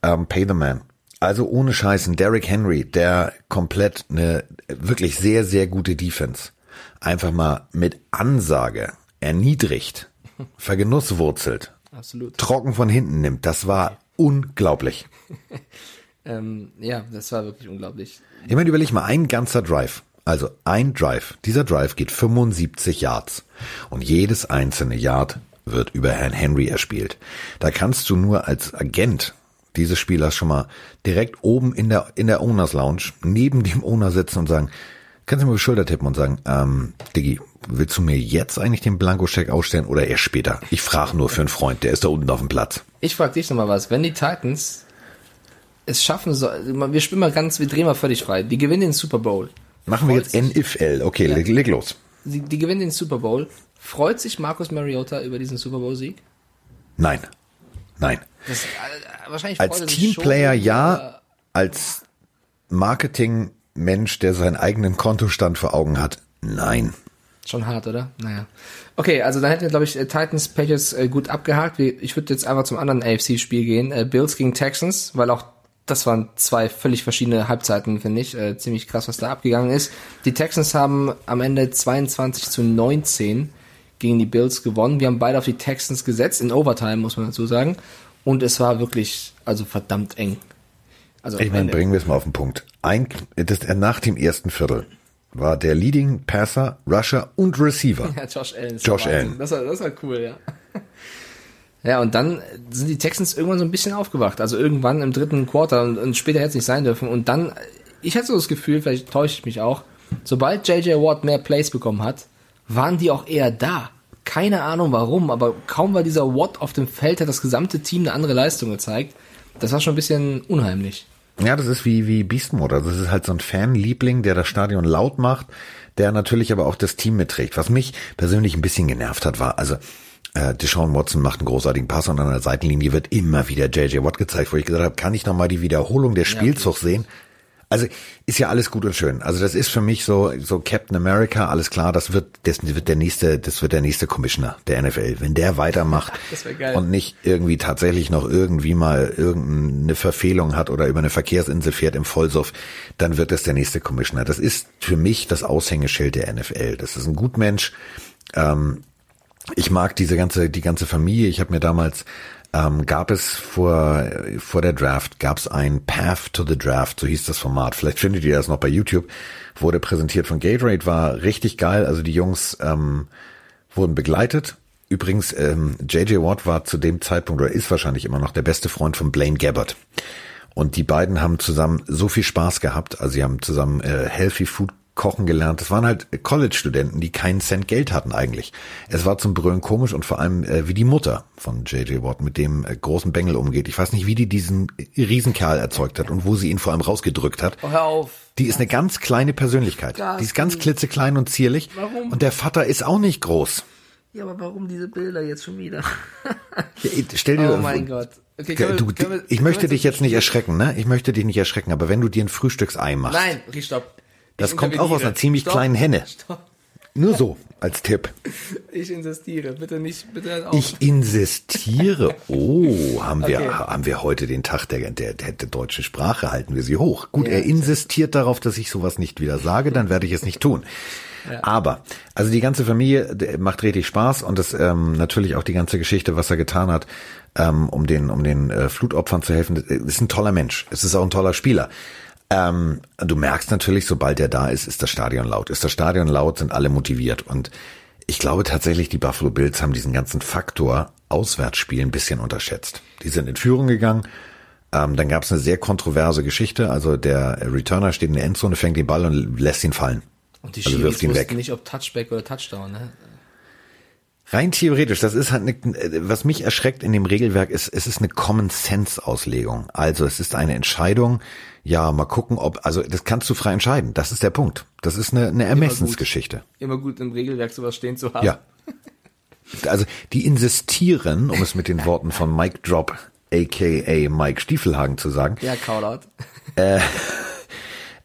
Um, 0.05 0.27
pay 0.27 0.45
the 0.47 0.53
man. 0.53 0.81
Also 1.19 1.47
ohne 1.47 1.73
Scheißen, 1.73 2.17
Derrick 2.17 2.49
Henry, 2.49 2.83
der 2.83 3.33
komplett 3.47 4.05
eine 4.09 4.43
wirklich 4.67 5.15
sehr, 5.15 5.45
sehr 5.45 5.67
gute 5.67 5.95
Defense 5.95 6.49
einfach 6.99 7.31
mal 7.31 7.67
mit 7.71 7.99
Ansage 8.11 8.93
erniedrigt, 9.19 10.11
vergenusswurzelt, 10.57 11.73
Absolut. 11.91 12.37
trocken 12.37 12.73
von 12.73 12.89
hinten 12.89 13.21
nimmt. 13.21 13.45
Das 13.45 13.67
war 13.67 13.99
unglaublich. 14.15 15.07
ähm, 16.25 16.73
ja, 16.79 17.05
das 17.11 17.31
war 17.31 17.45
wirklich 17.45 17.69
unglaublich. 17.69 18.19
Ich 18.47 18.55
meine, 18.55 18.69
überleg 18.69 18.91
mal, 18.91 19.03
ein 19.03 19.27
ganzer 19.27 19.61
Drive. 19.61 20.03
Also 20.25 20.49
ein 20.63 20.93
Drive. 20.93 21.37
Dieser 21.45 21.63
Drive 21.63 21.95
geht 21.95 22.11
75 22.11 23.01
Yards. 23.01 23.43
Und 23.89 24.03
jedes 24.03 24.45
einzelne 24.45 24.95
Yard 24.95 25.39
wird 25.65 25.91
über 25.93 26.11
Herrn 26.11 26.33
Henry 26.33 26.67
erspielt. 26.67 27.17
Da 27.59 27.71
kannst 27.71 28.09
du 28.09 28.15
nur 28.15 28.47
als 28.47 28.73
Agent 28.73 29.33
dieses 29.75 29.97
Spielers 29.99 30.35
schon 30.35 30.49
mal 30.49 30.67
direkt 31.05 31.37
oben 31.41 31.73
in 31.73 31.89
der, 31.89 32.07
in 32.15 32.27
der 32.27 32.41
Owners 32.41 32.73
Lounge 32.73 33.11
neben 33.23 33.63
dem 33.63 33.83
Owner 33.83 34.11
sitzen 34.11 34.39
und 34.39 34.47
sagen, 34.47 34.69
kannst 35.25 35.43
du 35.43 35.47
mir 35.47 35.53
die 35.53 35.59
Schulter 35.59 35.85
tippen 35.85 36.07
und 36.07 36.15
sagen, 36.15 36.39
ähm, 36.45 36.93
Diggi, 37.15 37.39
willst 37.67 37.97
du 37.97 38.01
mir 38.01 38.17
jetzt 38.17 38.59
eigentlich 38.59 38.81
den 38.81 38.97
Blankoscheck 38.97 39.49
ausstellen 39.49 39.85
oder 39.85 40.07
erst 40.07 40.23
später? 40.23 40.59
Ich 40.69 40.81
frage 40.81 41.17
nur 41.17 41.29
für 41.29 41.41
einen 41.41 41.47
Freund, 41.47 41.83
der 41.83 41.91
ist 41.91 42.03
da 42.03 42.09
unten 42.09 42.29
auf 42.29 42.39
dem 42.39 42.49
Platz. 42.49 42.83
Ich 42.99 43.15
frage 43.15 43.33
dich 43.33 43.49
nochmal 43.49 43.67
was. 43.67 43.89
Wenn 43.89 44.03
die 44.03 44.13
Titans 44.13 44.85
es 45.85 46.03
schaffen 46.03 46.33
sollen, 46.33 46.93
wir 46.93 47.01
spielen 47.01 47.19
mal 47.19 47.31
ganz, 47.31 47.59
wir 47.59 47.67
drehen 47.67 47.85
mal 47.85 47.95
völlig 47.95 48.23
frei. 48.23 48.43
Die 48.43 48.57
gewinnen 48.57 48.81
den 48.81 48.93
Super 48.93 49.19
Bowl. 49.19 49.49
Machen 49.85 50.07
wir 50.07 50.15
jetzt 50.15 50.33
NFL. 50.33 51.01
Okay, 51.03 51.27
ja. 51.27 51.35
leg, 51.35 51.47
leg, 51.47 51.67
los. 51.67 51.95
Die, 52.23 52.39
die 52.39 52.57
gewinnen 52.57 52.79
den 52.79 52.91
Super 52.91 53.19
Bowl. 53.19 53.49
Freut 53.77 54.19
sich 54.19 54.39
Markus 54.39 54.71
Mariota 54.71 55.21
über 55.21 55.39
diesen 55.39 55.57
Super 55.57 55.79
Bowl-Sieg? 55.79 56.17
Nein. 56.95 57.19
Nein. 57.99 58.19
Das, 58.47 58.63
äh, 58.63 58.67
wahrscheinlich 59.29 59.59
als 59.59 59.85
Teamplayer 59.85 60.53
ja, 60.53 61.21
als 61.51 62.03
Marketing-Mensch, 62.69 64.19
der 64.19 64.33
seinen 64.33 64.55
eigenen 64.55 64.95
Kontostand 64.95 65.57
vor 65.57 65.73
Augen 65.73 65.99
hat, 65.99 66.19
nein. 66.41 66.93
Schon 67.45 67.67
hart, 67.67 67.87
oder? 67.87 68.11
Naja. 68.21 68.45
Okay, 68.95 69.21
also 69.21 69.41
da 69.41 69.49
hätten 69.49 69.63
wir, 69.63 69.69
glaube 69.69 69.83
ich, 69.83 69.97
äh, 69.97 70.05
Titans 70.05 70.47
Patriots 70.47 70.93
äh, 70.93 71.09
gut 71.09 71.27
abgehakt. 71.27 71.79
Ich 71.79 72.15
würde 72.15 72.33
jetzt 72.33 72.47
einfach 72.47 72.63
zum 72.63 72.77
anderen 72.77 73.03
AFC-Spiel 73.03 73.65
gehen. 73.65 74.09
Bills 74.09 74.37
gegen 74.37 74.53
Texans, 74.53 75.11
weil 75.15 75.29
auch 75.29 75.52
das 75.85 76.05
waren 76.05 76.29
zwei 76.35 76.69
völlig 76.69 77.03
verschiedene 77.03 77.47
Halbzeiten, 77.47 77.99
finde 77.99 78.21
ich. 78.21 78.37
Äh, 78.37 78.57
ziemlich 78.57 78.87
krass, 78.87 79.07
was 79.07 79.17
da 79.17 79.31
abgegangen 79.31 79.69
ist. 79.69 79.91
Die 80.25 80.33
Texans 80.33 80.73
haben 80.73 81.13
am 81.25 81.41
Ende 81.41 81.69
22 81.69 82.49
zu 82.49 82.63
19 82.63 83.49
gegen 83.99 84.19
die 84.19 84.25
Bills 84.25 84.63
gewonnen. 84.63 84.99
Wir 84.99 85.07
haben 85.07 85.19
beide 85.19 85.37
auf 85.37 85.45
die 85.45 85.53
Texans 85.53 86.05
gesetzt, 86.05 86.41
in 86.41 86.51
Overtime, 86.51 86.97
muss 86.97 87.17
man 87.17 87.27
dazu 87.27 87.45
sagen. 87.47 87.77
Und 88.23 88.43
es 88.43 88.59
war 88.59 88.79
wirklich, 88.79 89.33
also 89.43 89.65
verdammt 89.65 90.17
eng. 90.17 90.37
Also 91.21 91.39
ich 91.39 91.51
meine, 91.51 91.71
bringen 91.71 91.91
wir 91.91 91.99
es 91.99 92.05
mal 92.05 92.15
auf 92.15 92.23
den 92.23 92.33
Punkt. 92.33 92.65
Ein, 92.81 93.07
das, 93.35 93.59
nach 93.75 93.99
dem 93.99 94.17
ersten 94.17 94.49
Viertel 94.49 94.85
war 95.31 95.57
der 95.57 95.73
Leading 95.73 96.23
Passer, 96.25 96.77
Rusher 96.85 97.29
und 97.35 97.59
Receiver. 97.59 98.13
Ja, 98.15 98.25
Josh 98.25 98.53
Allen. 98.55 98.77
Josh 98.77 99.07
Allen. 99.07 99.37
Das 99.37 99.51
war, 99.51 99.63
das 99.63 99.79
war 99.79 99.91
cool, 100.03 100.19
ja. 100.19 100.37
Ja, 101.83 102.01
und 102.01 102.15
dann 102.15 102.41
sind 102.69 102.87
die 102.87 102.97
Texans 102.97 103.33
irgendwann 103.33 103.59
so 103.59 103.65
ein 103.65 103.71
bisschen 103.71 103.93
aufgewacht. 103.93 104.39
Also 104.39 104.57
irgendwann 104.57 105.01
im 105.01 105.11
dritten 105.11 105.45
Quarter 105.45 105.83
und, 105.83 105.97
und 105.97 106.15
später 106.15 106.39
hätte 106.39 106.49
es 106.49 106.55
nicht 106.55 106.65
sein 106.65 106.85
dürfen. 106.85 107.09
Und 107.09 107.27
dann, 107.27 107.53
ich 108.01 108.15
hatte 108.15 108.27
so 108.27 108.35
das 108.35 108.47
Gefühl, 108.47 108.81
vielleicht 108.81 109.11
täusche 109.11 109.39
ich 109.39 109.45
mich 109.45 109.59
auch, 109.59 109.83
sobald 110.23 110.67
JJ 110.67 110.93
Watt 110.93 111.25
mehr 111.25 111.39
Plays 111.39 111.71
bekommen 111.71 112.01
hat, 112.01 112.25
waren 112.67 112.97
die 112.97 113.11
auch 113.11 113.27
eher 113.27 113.51
da. 113.51 113.89
Keine 114.23 114.61
Ahnung 114.61 114.93
warum, 114.93 115.29
aber 115.29 115.53
kaum 115.67 115.93
war 115.93 116.03
dieser 116.03 116.33
Watt 116.33 116.61
auf 116.61 116.71
dem 116.71 116.87
Feld, 116.87 117.19
hat 117.19 117.27
das 117.27 117.41
gesamte 117.41 117.81
Team 117.81 118.03
eine 118.03 118.13
andere 118.13 118.33
Leistung 118.33 118.69
gezeigt. 118.69 119.13
Das 119.59 119.73
war 119.73 119.81
schon 119.81 119.93
ein 119.93 119.97
bisschen 119.97 120.41
unheimlich. 120.41 121.05
Ja, 121.43 121.55
das 121.55 121.65
ist 121.65 121.83
wie, 121.83 122.07
wie 122.07 122.23
Beast 122.23 122.53
Mode. 122.53 122.81
Das 122.81 122.97
ist 122.97 123.11
halt 123.11 123.25
so 123.25 123.33
ein 123.33 123.39
Fanliebling, 123.39 124.23
der 124.23 124.35
das 124.35 124.47
Stadion 124.47 124.85
laut 124.85 125.17
macht, 125.19 125.47
der 125.97 126.11
natürlich 126.13 126.53
aber 126.53 126.65
auch 126.65 126.75
das 126.75 126.95
Team 126.95 127.17
mitträgt. 127.17 127.57
Was 127.57 127.69
mich 127.69 127.93
persönlich 128.15 128.55
ein 128.55 128.61
bisschen 128.61 128.87
genervt 128.87 129.25
hat, 129.25 129.39
war, 129.39 129.59
also 129.59 129.75
äh, 130.33 130.53
Deshaun 130.55 130.93
Watson 130.93 131.21
macht 131.21 131.39
einen 131.39 131.47
großartigen 131.47 131.87
Pass 131.87 132.07
und 132.07 132.19
an 132.19 132.29
der 132.29 132.39
Seitenlinie 132.39 132.91
wird 132.91 133.11
immer 133.11 133.49
wieder 133.49 133.69
JJ 133.69 134.03
Watt 134.03 134.17
gezeigt, 134.17 134.51
wo 134.51 134.57
ich 134.57 134.65
gesagt 134.65 134.83
habe, 134.83 134.95
kann 134.95 135.13
ich 135.13 135.25
nochmal 135.25 135.47
die 135.47 135.61
Wiederholung 135.61 136.15
der 136.15 136.25
Spielzug 136.25 136.75
ja, 136.77 136.81
sehen? 136.81 137.05
Also 137.69 137.87
ist 138.27 138.37
ja 138.37 138.49
alles 138.49 138.69
gut 138.69 138.85
und 138.85 138.95
schön. 138.95 139.23
Also 139.23 139.39
das 139.39 139.55
ist 139.55 139.69
für 139.69 139.81
mich 139.81 140.05
so 140.05 140.31
so 140.37 140.59
Captain 140.59 140.95
America, 140.95 141.47
alles 141.47 141.71
klar, 141.71 141.91
das 141.91 142.13
wird 142.13 142.27
das 142.43 142.59
wird 142.63 142.87
der 142.87 142.95
nächste 142.95 143.39
das 143.39 143.63
wird 143.63 143.73
der 143.73 143.81
nächste 143.81 144.05
Commissioner 144.05 144.57
der 144.67 144.79
NFL, 144.83 145.15
wenn 145.19 145.33
der 145.33 145.57
weitermacht 145.57 146.13
und 146.75 146.91
nicht 146.91 147.15
irgendwie 147.23 147.57
tatsächlich 147.57 148.11
noch 148.11 148.29
irgendwie 148.29 148.75
mal 148.75 149.11
irgendeine 149.17 149.95
Verfehlung 149.95 150.55
hat 150.55 150.69
oder 150.69 150.85
über 150.85 150.99
eine 150.99 151.09
Verkehrsinsel 151.09 151.71
fährt 151.71 151.95
im 151.95 152.05
Vollsuff, 152.05 152.53
dann 152.99 153.17
wird 153.17 153.31
es 153.31 153.41
der 153.41 153.55
nächste 153.55 153.79
Commissioner. 153.79 154.23
Das 154.23 154.37
ist 154.37 154.67
für 154.79 154.97
mich 154.97 155.27
das 155.27 155.41
Aushängeschild 155.41 156.13
der 156.13 156.31
NFL. 156.31 156.77
Das 156.77 156.95
ist 156.95 157.07
ein 157.07 157.15
Gutmensch. 157.15 157.73
Ähm, 158.35 158.83
ich 159.55 159.71
mag 159.71 159.95
diese 159.95 160.15
ganze, 160.15 160.49
die 160.49 160.61
ganze 160.61 160.85
Familie. 160.85 161.27
Ich 161.27 161.39
habe 161.39 161.51
mir 161.51 161.59
damals 161.59 162.05
ähm, 162.53 162.85
gab 162.85 163.09
es 163.09 163.29
vor 163.29 164.09
vor 164.37 164.61
der 164.61 164.73
Draft 164.73 165.19
gab 165.19 165.37
es 165.37 165.47
ein 165.47 165.83
Path 165.85 166.33
to 166.33 166.45
the 166.45 166.57
Draft, 166.57 166.99
so 166.99 167.07
hieß 167.07 167.25
das 167.25 167.39
Format. 167.39 167.75
Vielleicht 167.75 167.99
findet 167.99 168.23
ihr 168.23 168.35
das 168.35 168.47
noch 168.47 168.57
bei 168.57 168.67
YouTube. 168.67 169.09
Wurde 169.55 169.79
präsentiert 169.79 170.27
von 170.27 170.39
Gatorade, 170.39 170.85
war 170.85 171.21
richtig 171.23 171.57
geil. 171.57 171.85
Also 171.85 172.03
die 172.03 172.13
Jungs 172.13 172.57
ähm, 172.61 173.07
wurden 173.73 173.95
begleitet. 173.95 174.55
Übrigens, 174.89 175.33
ähm, 175.33 175.75
JJ 175.89 176.17
Watt 176.17 176.45
war 176.45 176.65
zu 176.65 176.77
dem 176.77 177.01
Zeitpunkt 177.01 177.41
oder 177.41 177.51
ist 177.51 177.71
wahrscheinlich 177.71 178.05
immer 178.05 178.19
noch 178.19 178.31
der 178.31 178.43
beste 178.43 178.69
Freund 178.69 178.95
von 178.95 179.11
Blaine 179.11 179.37
Gabbard. 179.37 179.75
Und 180.53 180.75
die 180.75 180.83
beiden 180.83 181.19
haben 181.21 181.39
zusammen 181.39 181.81
so 181.87 182.07
viel 182.07 182.21
Spaß 182.23 182.59
gehabt. 182.59 183.01
Also 183.01 183.13
sie 183.13 183.23
haben 183.23 183.41
zusammen 183.41 183.81
äh, 183.81 184.07
Healthy 184.07 184.45
Food 184.45 184.71
kochen 184.95 185.25
gelernt. 185.25 185.59
Das 185.61 185.71
waren 185.71 185.85
halt 185.85 186.07
College-Studenten, 186.23 186.99
die 186.99 187.11
keinen 187.11 187.41
Cent 187.41 187.67
Geld 187.67 187.91
hatten 187.91 188.11
eigentlich. 188.11 188.53
Es 188.89 189.05
war 189.05 189.17
zum 189.17 189.33
Brüllen 189.33 189.61
komisch 189.61 189.93
und 189.93 190.05
vor 190.05 190.19
allem 190.19 190.43
äh, 190.43 190.67
wie 190.67 190.73
die 190.73 190.83
Mutter 190.83 191.25
von 191.35 191.65
J.J. 191.65 192.03
Watt 192.03 192.21
mit 192.21 192.37
dem 192.37 192.65
äh, 192.65 192.75
großen 192.75 193.11
Bengel 193.11 193.35
umgeht. 193.35 193.67
Ich 193.67 193.77
weiß 193.77 193.93
nicht, 193.93 194.05
wie 194.05 194.15
die 194.15 194.29
diesen 194.29 194.71
Riesenkerl 194.95 195.57
erzeugt 195.57 195.99
hat 195.99 196.11
und 196.11 196.25
wo 196.25 196.35
sie 196.35 196.49
ihn 196.51 196.59
vor 196.59 196.73
allem 196.73 196.81
rausgedrückt 196.81 197.41
hat. 197.41 197.57
Oh, 197.63 197.69
hör 197.69 197.83
auf. 197.83 198.11
Die 198.37 198.45
ist 198.45 198.57
eine 198.57 198.67
ganz 198.67 198.99
kleine 198.99 199.33
Persönlichkeit. 199.33 199.99
Das 199.99 200.17
die 200.17 200.23
ist 200.23 200.35
ganz 200.35 200.59
klitzeklein 200.59 201.17
und 201.17 201.29
zierlich. 201.29 201.69
Warum? 201.75 202.11
Und 202.11 202.21
der 202.21 202.31
Vater 202.31 202.65
ist 202.65 202.83
auch 202.83 202.99
nicht 202.99 203.21
groß. 203.21 203.63
Ja, 204.13 204.23
aber 204.23 204.39
warum 204.39 204.67
diese 204.67 204.87
Bilder 204.87 205.23
jetzt 205.23 205.43
schon 205.43 205.57
wieder? 205.57 205.83
ja, 206.83 206.91
stell 207.15 207.37
dir, 207.37 207.51
oh 207.51 207.57
mein 207.57 207.87
Gott. 207.87 208.09
Okay, 208.39 208.57
wir, 208.57 208.75
du, 208.75 208.87
wir, 208.87 209.23
ich 209.27 209.41
möchte 209.41 209.67
dich 209.67 209.83
jetzt 209.83 210.01
nicht 210.01 210.13
erschrecken, 210.13 210.57
ne? 210.57 210.75
Ich 210.77 210.85
möchte 210.85 211.13
dich 211.13 211.25
nicht 211.25 211.37
erschrecken, 211.37 211.71
aber 211.71 211.89
wenn 211.89 212.01
du 212.01 212.09
dir 212.09 212.23
ein 212.23 212.29
Frühstücksei 212.29 212.95
machst. 212.95 213.19
Nein, 213.19 213.41
okay, 213.47 213.61
stopp. 213.61 213.95
Das 214.37 214.55
kommt 214.55 214.79
auch 214.79 214.91
aus 214.91 215.01
einer 215.01 215.15
ziemlich 215.15 215.41
Stopp. 215.41 215.53
kleinen 215.53 215.75
Henne. 215.75 216.03
Stopp. 216.07 216.39
Nur 216.95 217.15
so 217.15 217.37
als 217.59 217.81
Tipp. 217.81 218.09
Ich 218.75 218.89
insistiere, 218.89 219.53
bitte 219.53 219.79
nicht, 219.79 220.11
bitte 220.15 220.49
auf. 220.49 220.57
Ich 220.57 220.81
insistiere. 220.81 222.15
Oh, 222.27 223.03
haben 223.03 223.27
wir, 223.27 223.39
okay. 223.39 223.49
haben 223.49 223.85
wir 223.85 224.01
heute 224.01 224.25
den 224.25 224.41
Tag 224.41 224.65
der, 224.65 224.89
der, 224.89 225.13
der, 225.13 225.31
der 225.31 225.47
deutschen 225.47 225.83
Sprache, 225.83 226.31
halten 226.31 226.55
wir 226.55 226.63
sie 226.63 226.77
hoch. 226.77 227.09
Gut, 227.11 227.27
ja, 227.27 227.33
er 227.33 227.43
insistiert 227.43 228.15
darauf, 228.15 228.39
dass 228.39 228.57
ich 228.57 228.71
sowas 228.71 228.97
nicht 228.97 229.21
wieder 229.21 229.37
sage, 229.37 229.71
dann 229.71 229.89
werde 229.89 230.07
ich 230.07 230.11
es 230.11 230.25
nicht 230.25 230.39
tun. 230.39 230.63
Ja. 231.29 231.43
Aber, 231.43 231.83
also 232.15 232.31
die 232.31 232.41
ganze 232.41 232.65
Familie 232.65 233.15
macht 233.37 233.61
richtig 233.61 233.85
Spaß 233.85 234.23
und 234.23 234.39
das 234.39 234.55
ähm, 234.55 234.93
natürlich 234.93 235.35
auch 235.35 235.43
die 235.43 235.53
ganze 235.53 235.77
Geschichte, 235.77 236.15
was 236.15 236.31
er 236.31 236.37
getan 236.37 236.71
hat, 236.71 236.87
ähm, 237.35 237.69
um 237.69 237.85
den, 237.85 238.09
um 238.09 238.23
den 238.23 238.49
äh, 238.49 238.69
Flutopfern 238.69 239.21
zu 239.21 239.35
helfen, 239.35 239.57
ist 239.57 240.01
ein 240.01 240.07
toller 240.07 240.31
Mensch. 240.31 240.65
Es 240.71 240.83
ist 240.83 240.95
auch 240.95 241.03
ein 241.03 241.11
toller 241.11 241.33
Spieler. 241.33 241.69
Ähm, 242.33 242.81
du 242.97 243.15
merkst 243.15 243.51
natürlich, 243.51 243.85
sobald 243.85 244.19
er 244.19 244.27
da 244.27 244.47
ist, 244.47 244.67
ist 244.67 244.81
das 244.81 244.89
Stadion 244.89 245.27
laut. 245.27 245.51
Ist 245.51 245.63
das 245.63 245.71
Stadion 245.71 246.07
laut, 246.07 246.39
sind 246.39 246.51
alle 246.51 246.69
motiviert. 246.69 247.21
Und 247.21 247.51
ich 248.07 248.17
glaube 248.17 248.43
tatsächlich, 248.43 248.89
die 248.89 248.97
Buffalo 248.97 249.29
Bills 249.29 249.61
haben 249.61 249.73
diesen 249.73 249.93
ganzen 249.93 250.19
Faktor 250.19 250.91
Auswärtsspiel 251.09 251.81
ein 251.81 251.91
bisschen 251.91 252.19
unterschätzt. 252.19 252.81
Die 253.03 253.09
sind 253.09 253.29
in 253.29 253.35
Führung 253.35 253.67
gegangen. 253.67 254.07
Ähm, 254.71 254.95
dann 254.95 255.09
gab 255.09 255.23
es 255.23 255.31
eine 255.31 255.39
sehr 255.39 255.57
kontroverse 255.57 256.23
Geschichte. 256.23 256.71
Also 256.71 256.97
der 256.97 257.37
Returner 257.53 257.93
steht 257.93 258.09
in 258.09 258.15
der 258.15 258.23
Endzone, 258.23 258.55
fängt 258.55 258.77
den 258.77 258.87
Ball 258.87 259.05
und 259.05 259.39
lässt 259.39 259.63
ihn 259.63 259.73
fallen. 259.73 260.01
Und 260.41 260.55
die 260.55 260.65
also 260.65 260.77
Schiris 260.77 260.95
wussten 260.95 261.13
weg. 261.13 261.33
nicht, 261.35 261.51
ob 261.51 261.63
Touchback 261.63 262.11
oder 262.11 262.23
Touchdown. 262.23 262.71
Ne? 262.71 262.91
Rein 264.33 264.51
theoretisch, 264.51 264.99
das 264.99 265.13
ist 265.13 265.31
halt, 265.31 265.43
eine, 265.43 266.09
was 266.09 266.25
mich 266.25 266.43
erschreckt 266.43 266.81
in 266.81 266.91
dem 266.91 267.05
Regelwerk 267.05 267.49
ist, 267.51 267.67
es 267.67 267.85
ist 267.85 267.99
eine 267.99 268.09
Common 268.09 268.49
Sense 268.49 269.05
Auslegung. 269.05 269.67
Also 269.73 270.05
es 270.05 270.19
ist 270.19 270.33
eine 270.33 270.55
Entscheidung, 270.55 271.21
ja, 271.63 271.91
mal 271.91 272.05
gucken, 272.05 272.37
ob, 272.37 272.59
also 272.63 272.81
das 272.81 273.03
kannst 273.03 273.29
du 273.29 273.35
frei 273.35 273.53
entscheiden. 273.53 273.93
Das 273.93 274.11
ist 274.11 274.23
der 274.23 274.31
Punkt. 274.31 274.65
Das 274.81 274.97
ist 274.97 275.13
eine, 275.13 275.27
eine 275.27 275.45
Ermessensgeschichte. 275.45 276.43
Immer 276.59 276.77
gut, 276.77 276.83
immer 276.83 276.91
gut 276.93 276.99
im 276.99 277.11
Regelwerk 277.13 277.51
sowas 277.51 277.75
stehen 277.75 277.95
zu 277.95 278.13
haben. 278.13 278.25
Ja. 278.25 278.39
Also 279.67 279.85
die 280.13 280.25
insistieren, 280.25 281.29
um 281.29 281.41
es 281.41 281.53
mit 281.53 281.67
den 281.67 281.85
Worten 281.85 282.11
von 282.11 282.35
Mike 282.35 282.59
Drop, 282.63 282.97
aka 283.31 284.09
Mike 284.09 284.41
Stiefelhagen 284.41 284.97
zu 284.97 285.09
sagen. 285.09 285.35
Ja, 285.41 285.55
Callout. 285.55 285.99
Äh, 286.55 286.79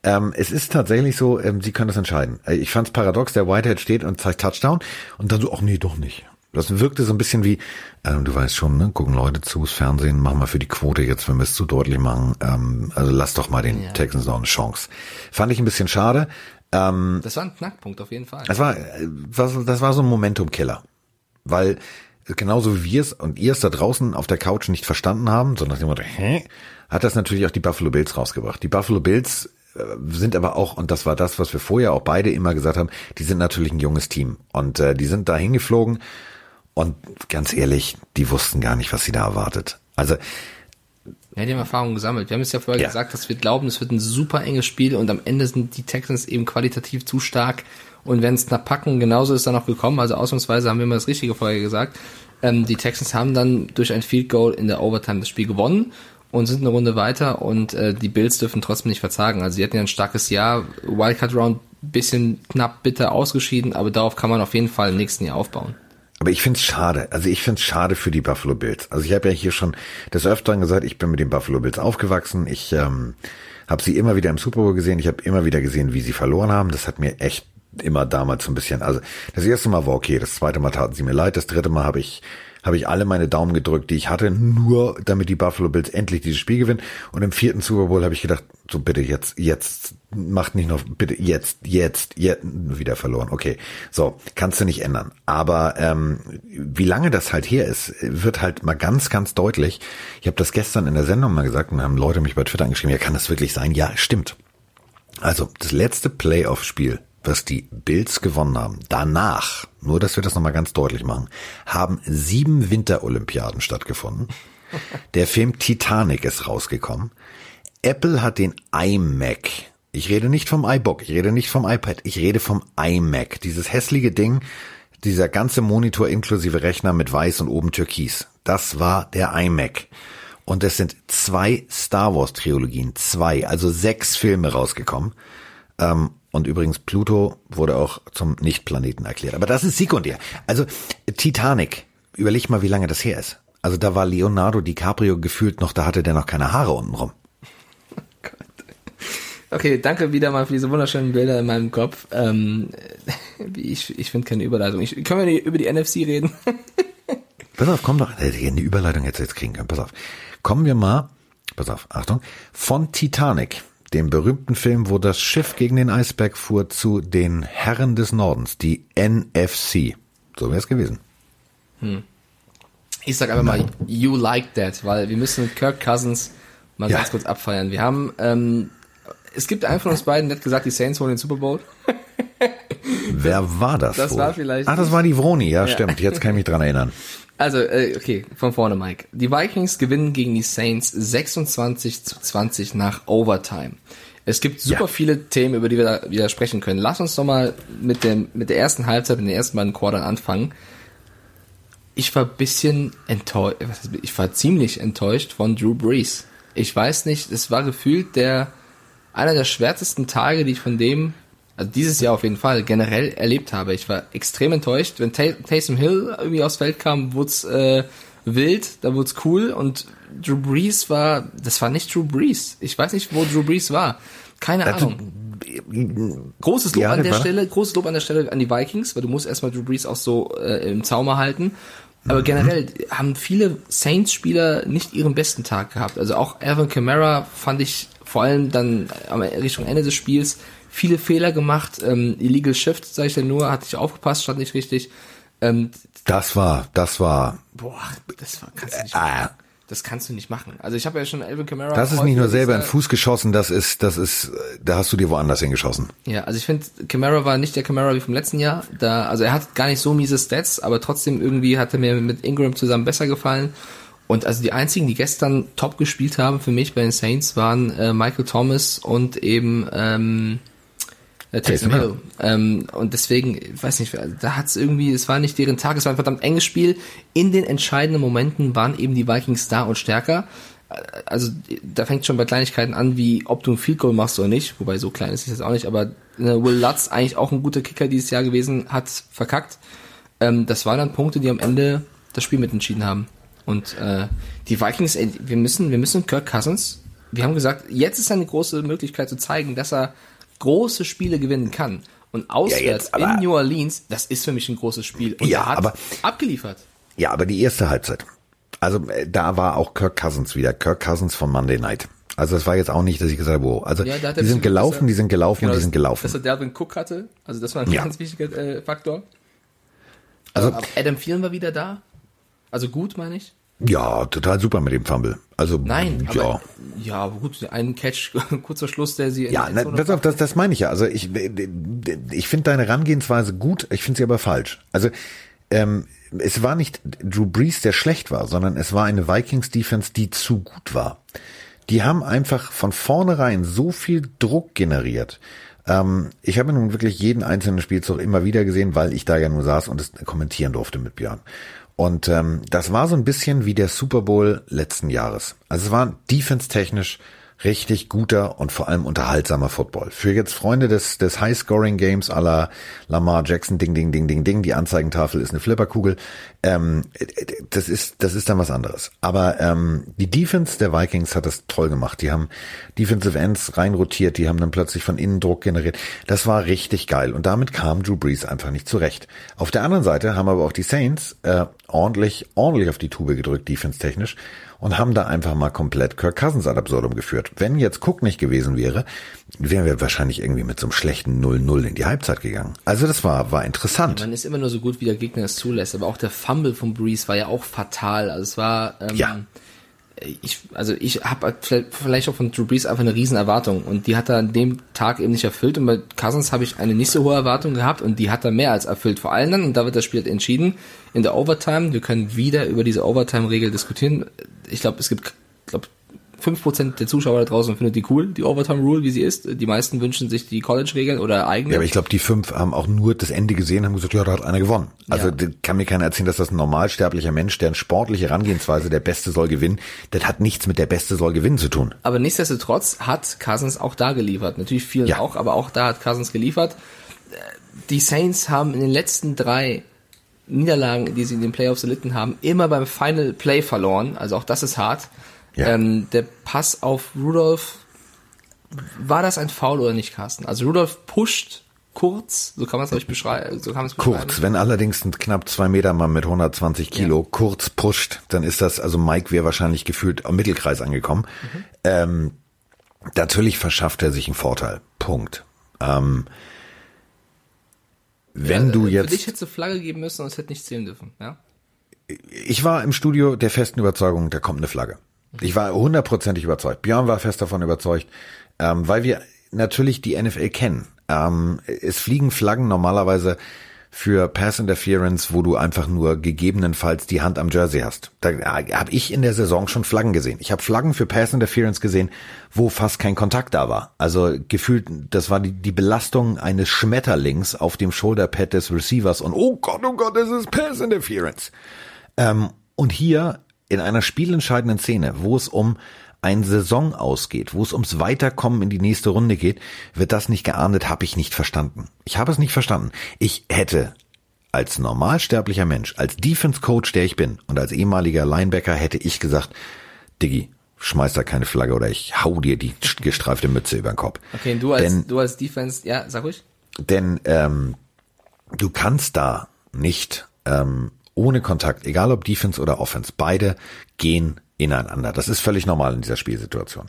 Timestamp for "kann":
64.17-64.31, 102.99-103.15, 186.21-186.33, 301.51-301.83, 425.43-425.57, 452.45-452.59, 453.53-453.67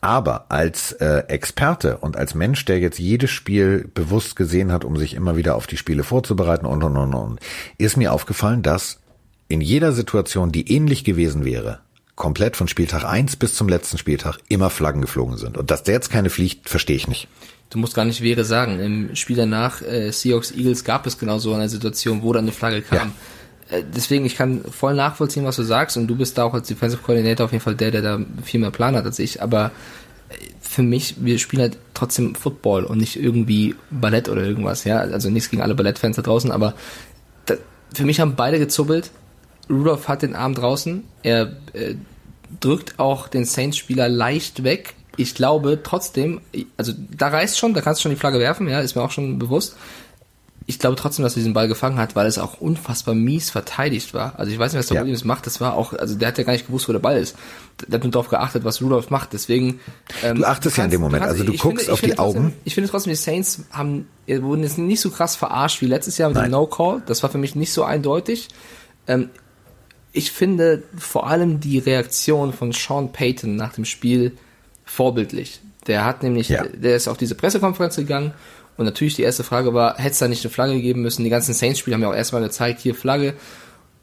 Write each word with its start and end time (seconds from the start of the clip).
Aber 0.00 0.50
als 0.50 0.92
äh, 0.92 1.24
Experte 1.28 1.96
und 1.96 2.18
als 2.18 2.34
Mensch, 2.34 2.66
der 2.66 2.78
jetzt 2.78 2.98
jedes 2.98 3.30
Spiel 3.30 3.90
bewusst 3.94 4.36
gesehen 4.36 4.70
hat, 4.70 4.84
um 4.84 4.98
sich 4.98 5.14
immer 5.14 5.36
wieder 5.36 5.54
auf 5.54 5.66
die 5.66 5.78
Spiele 5.78 6.04
vorzubereiten 6.04 6.66
und 6.66 6.82
und 6.82 6.96
und 6.98 7.14
und, 7.14 7.40
ist 7.78 7.96
mir 7.96 8.12
aufgefallen, 8.12 8.62
dass 8.62 8.98
in 9.48 9.62
jeder 9.62 9.92
Situation, 9.92 10.52
die 10.52 10.70
ähnlich 10.70 11.04
gewesen 11.04 11.44
wäre, 11.46 11.80
komplett 12.16 12.56
von 12.56 12.68
Spieltag 12.68 13.04
eins 13.04 13.36
bis 13.36 13.54
zum 13.54 13.68
letzten 13.68 13.96
Spieltag 13.96 14.38
immer 14.48 14.68
Flaggen 14.68 15.00
geflogen 15.00 15.36
sind. 15.36 15.56
Und 15.56 15.70
dass 15.70 15.82
der 15.82 15.94
jetzt 15.94 16.10
keine 16.10 16.30
fliegt, 16.30 16.68
verstehe 16.68 16.96
ich 16.96 17.08
nicht. 17.08 17.28
Du 17.70 17.78
musst 17.78 17.94
gar 17.94 18.04
nicht 18.04 18.20
wäre 18.20 18.44
sagen. 18.44 18.78
Im 18.78 19.16
Spiel 19.16 19.36
danach, 19.36 19.82
äh, 19.82 20.10
Seahawks 20.12 20.52
Eagles, 20.52 20.84
gab 20.84 21.06
es 21.06 21.18
genau 21.18 21.38
so 21.38 21.54
eine 21.54 21.68
Situation, 21.68 22.22
wo 22.22 22.32
dann 22.32 22.44
eine 22.44 22.52
Flagge 22.52 22.82
kam. 22.82 23.08
Ja. 23.08 23.12
Äh, 23.74 23.84
deswegen, 23.84 24.24
ich 24.24 24.36
kann 24.36 24.62
voll 24.64 24.94
nachvollziehen, 24.94 25.44
was 25.44 25.56
du 25.56 25.62
sagst, 25.62 25.96
und 25.96 26.06
du 26.06 26.16
bist 26.16 26.38
da 26.38 26.44
auch 26.44 26.54
als 26.54 26.68
Defensive 26.68 27.02
Coordinator 27.02 27.46
auf 27.46 27.52
jeden 27.52 27.62
Fall 27.62 27.74
der, 27.74 27.90
der 27.90 28.02
da 28.02 28.20
viel 28.42 28.60
mehr 28.60 28.70
Plan 28.70 28.96
hat 28.96 29.04
als 29.04 29.18
ich. 29.18 29.42
Aber 29.42 29.70
äh, 30.28 30.34
für 30.60 30.82
mich, 30.82 31.16
wir 31.18 31.38
spielen 31.38 31.62
halt 31.62 31.78
trotzdem 31.94 32.34
Football 32.34 32.84
und 32.84 32.98
nicht 32.98 33.16
irgendwie 33.16 33.74
Ballett 33.90 34.28
oder 34.28 34.42
irgendwas, 34.42 34.84
ja. 34.84 34.98
Also 34.98 35.30
nichts 35.30 35.50
gegen 35.50 35.62
alle 35.62 35.74
Ballettfans 35.74 36.16
da 36.16 36.22
draußen, 36.22 36.50
aber 36.50 36.74
da, 37.46 37.54
für 37.92 38.04
mich 38.04 38.20
haben 38.20 38.36
beide 38.36 38.58
gezubbelt. 38.58 39.10
Rudolph 39.70 40.08
hat 40.08 40.22
den 40.22 40.34
Arm 40.34 40.54
draußen. 40.54 41.04
Er 41.22 41.56
äh, 41.72 41.94
drückt 42.60 42.98
auch 42.98 43.28
den 43.28 43.44
Saints-Spieler 43.44 44.08
leicht 44.08 44.62
weg 44.62 44.94
ich 45.16 45.34
glaube 45.34 45.80
trotzdem, 45.82 46.40
also 46.76 46.92
da 47.10 47.28
reißt 47.28 47.58
schon, 47.58 47.74
da 47.74 47.80
kannst 47.80 48.00
du 48.00 48.02
schon 48.02 48.10
die 48.10 48.18
Flagge 48.18 48.38
werfen, 48.38 48.68
ja, 48.68 48.80
ist 48.80 48.96
mir 48.96 49.02
auch 49.02 49.10
schon 49.10 49.38
bewusst. 49.38 49.76
Ich 50.66 50.78
glaube 50.78 50.96
trotzdem, 50.96 51.24
dass 51.24 51.34
er 51.34 51.40
diesen 51.40 51.52
Ball 51.52 51.68
gefangen 51.68 51.98
hat, 51.98 52.16
weil 52.16 52.26
es 52.26 52.38
auch 52.38 52.58
unfassbar 52.58 53.14
mies 53.14 53.50
verteidigt 53.50 54.14
war. 54.14 54.38
Also 54.38 54.50
ich 54.50 54.58
weiß 54.58 54.72
nicht, 54.72 54.78
was 54.78 54.86
der 54.86 54.96
ja. 54.96 55.02
Williams 55.02 55.24
macht. 55.24 55.46
Das 55.46 55.60
war 55.60 55.74
auch, 55.74 55.92
also 55.92 56.14
der 56.14 56.28
hat 56.28 56.38
ja 56.38 56.44
gar 56.44 56.54
nicht 56.54 56.66
gewusst, 56.66 56.88
wo 56.88 56.92
der 56.92 57.00
Ball 57.00 57.18
ist. 57.18 57.36
Der 57.86 57.96
hat 57.96 58.04
nur 58.04 58.10
darauf 58.10 58.28
geachtet, 58.28 58.64
was 58.64 58.80
Rudolph 58.80 59.10
macht. 59.10 59.34
Deswegen. 59.34 59.80
Ähm, 60.22 60.38
du 60.38 60.44
achtest 60.44 60.76
kannst, 60.76 60.78
ja 60.78 60.84
in 60.84 60.90
dem 60.90 61.00
Moment. 61.02 61.22
Kannst, 61.22 61.40
also 61.40 61.52
du 61.52 61.58
guckst 61.58 61.86
finde, 61.86 61.92
auf 61.92 62.00
die 62.00 62.06
trotzdem, 62.12 62.24
Augen. 62.24 62.54
Ich 62.64 62.74
finde 62.74 62.88
trotzdem, 62.88 63.10
die 63.10 63.16
Saints 63.16 63.64
haben 63.70 64.08
wurden 64.26 64.62
jetzt 64.62 64.78
nicht 64.78 65.00
so 65.00 65.10
krass 65.10 65.36
verarscht 65.36 65.82
wie 65.82 65.86
letztes 65.86 66.16
Jahr 66.16 66.30
mit 66.30 66.36
Nein. 66.36 66.46
dem 66.46 66.52
No 66.52 66.66
Call. 66.66 67.02
Das 67.04 67.22
war 67.22 67.28
für 67.28 67.36
mich 67.36 67.54
nicht 67.54 67.72
so 67.72 67.84
eindeutig. 67.84 68.48
Ähm, 69.06 69.28
ich 70.12 70.32
finde 70.32 70.82
vor 70.96 71.26
allem 71.26 71.60
die 71.60 71.78
Reaktion 71.78 72.54
von 72.54 72.72
Sean 72.72 73.12
Payton 73.12 73.56
nach 73.56 73.74
dem 73.74 73.84
Spiel 73.84 74.32
vorbildlich. 74.86 75.60
Der 75.86 76.06
hat 76.06 76.22
nämlich, 76.22 76.48
ja. 76.48 76.64
der 76.64 76.96
ist 76.96 77.08
auf 77.08 77.18
diese 77.18 77.34
Pressekonferenz 77.34 77.96
gegangen 77.96 78.32
und 78.76 78.84
natürlich 78.84 79.14
die 79.16 79.22
erste 79.22 79.44
Frage 79.44 79.72
war, 79.74 79.96
hätte 79.96 80.10
es 80.10 80.18
da 80.18 80.28
nicht 80.28 80.44
eine 80.44 80.52
Flagge 80.52 80.80
geben 80.80 81.02
müssen? 81.02 81.24
Die 81.24 81.30
ganzen 81.30 81.54
Saints-Spieler 81.54 81.94
haben 81.94 82.02
ja 82.02 82.10
auch 82.10 82.14
erstmal 82.14 82.42
gezeigt, 82.42 82.80
hier 82.80 82.94
Flagge. 82.94 83.34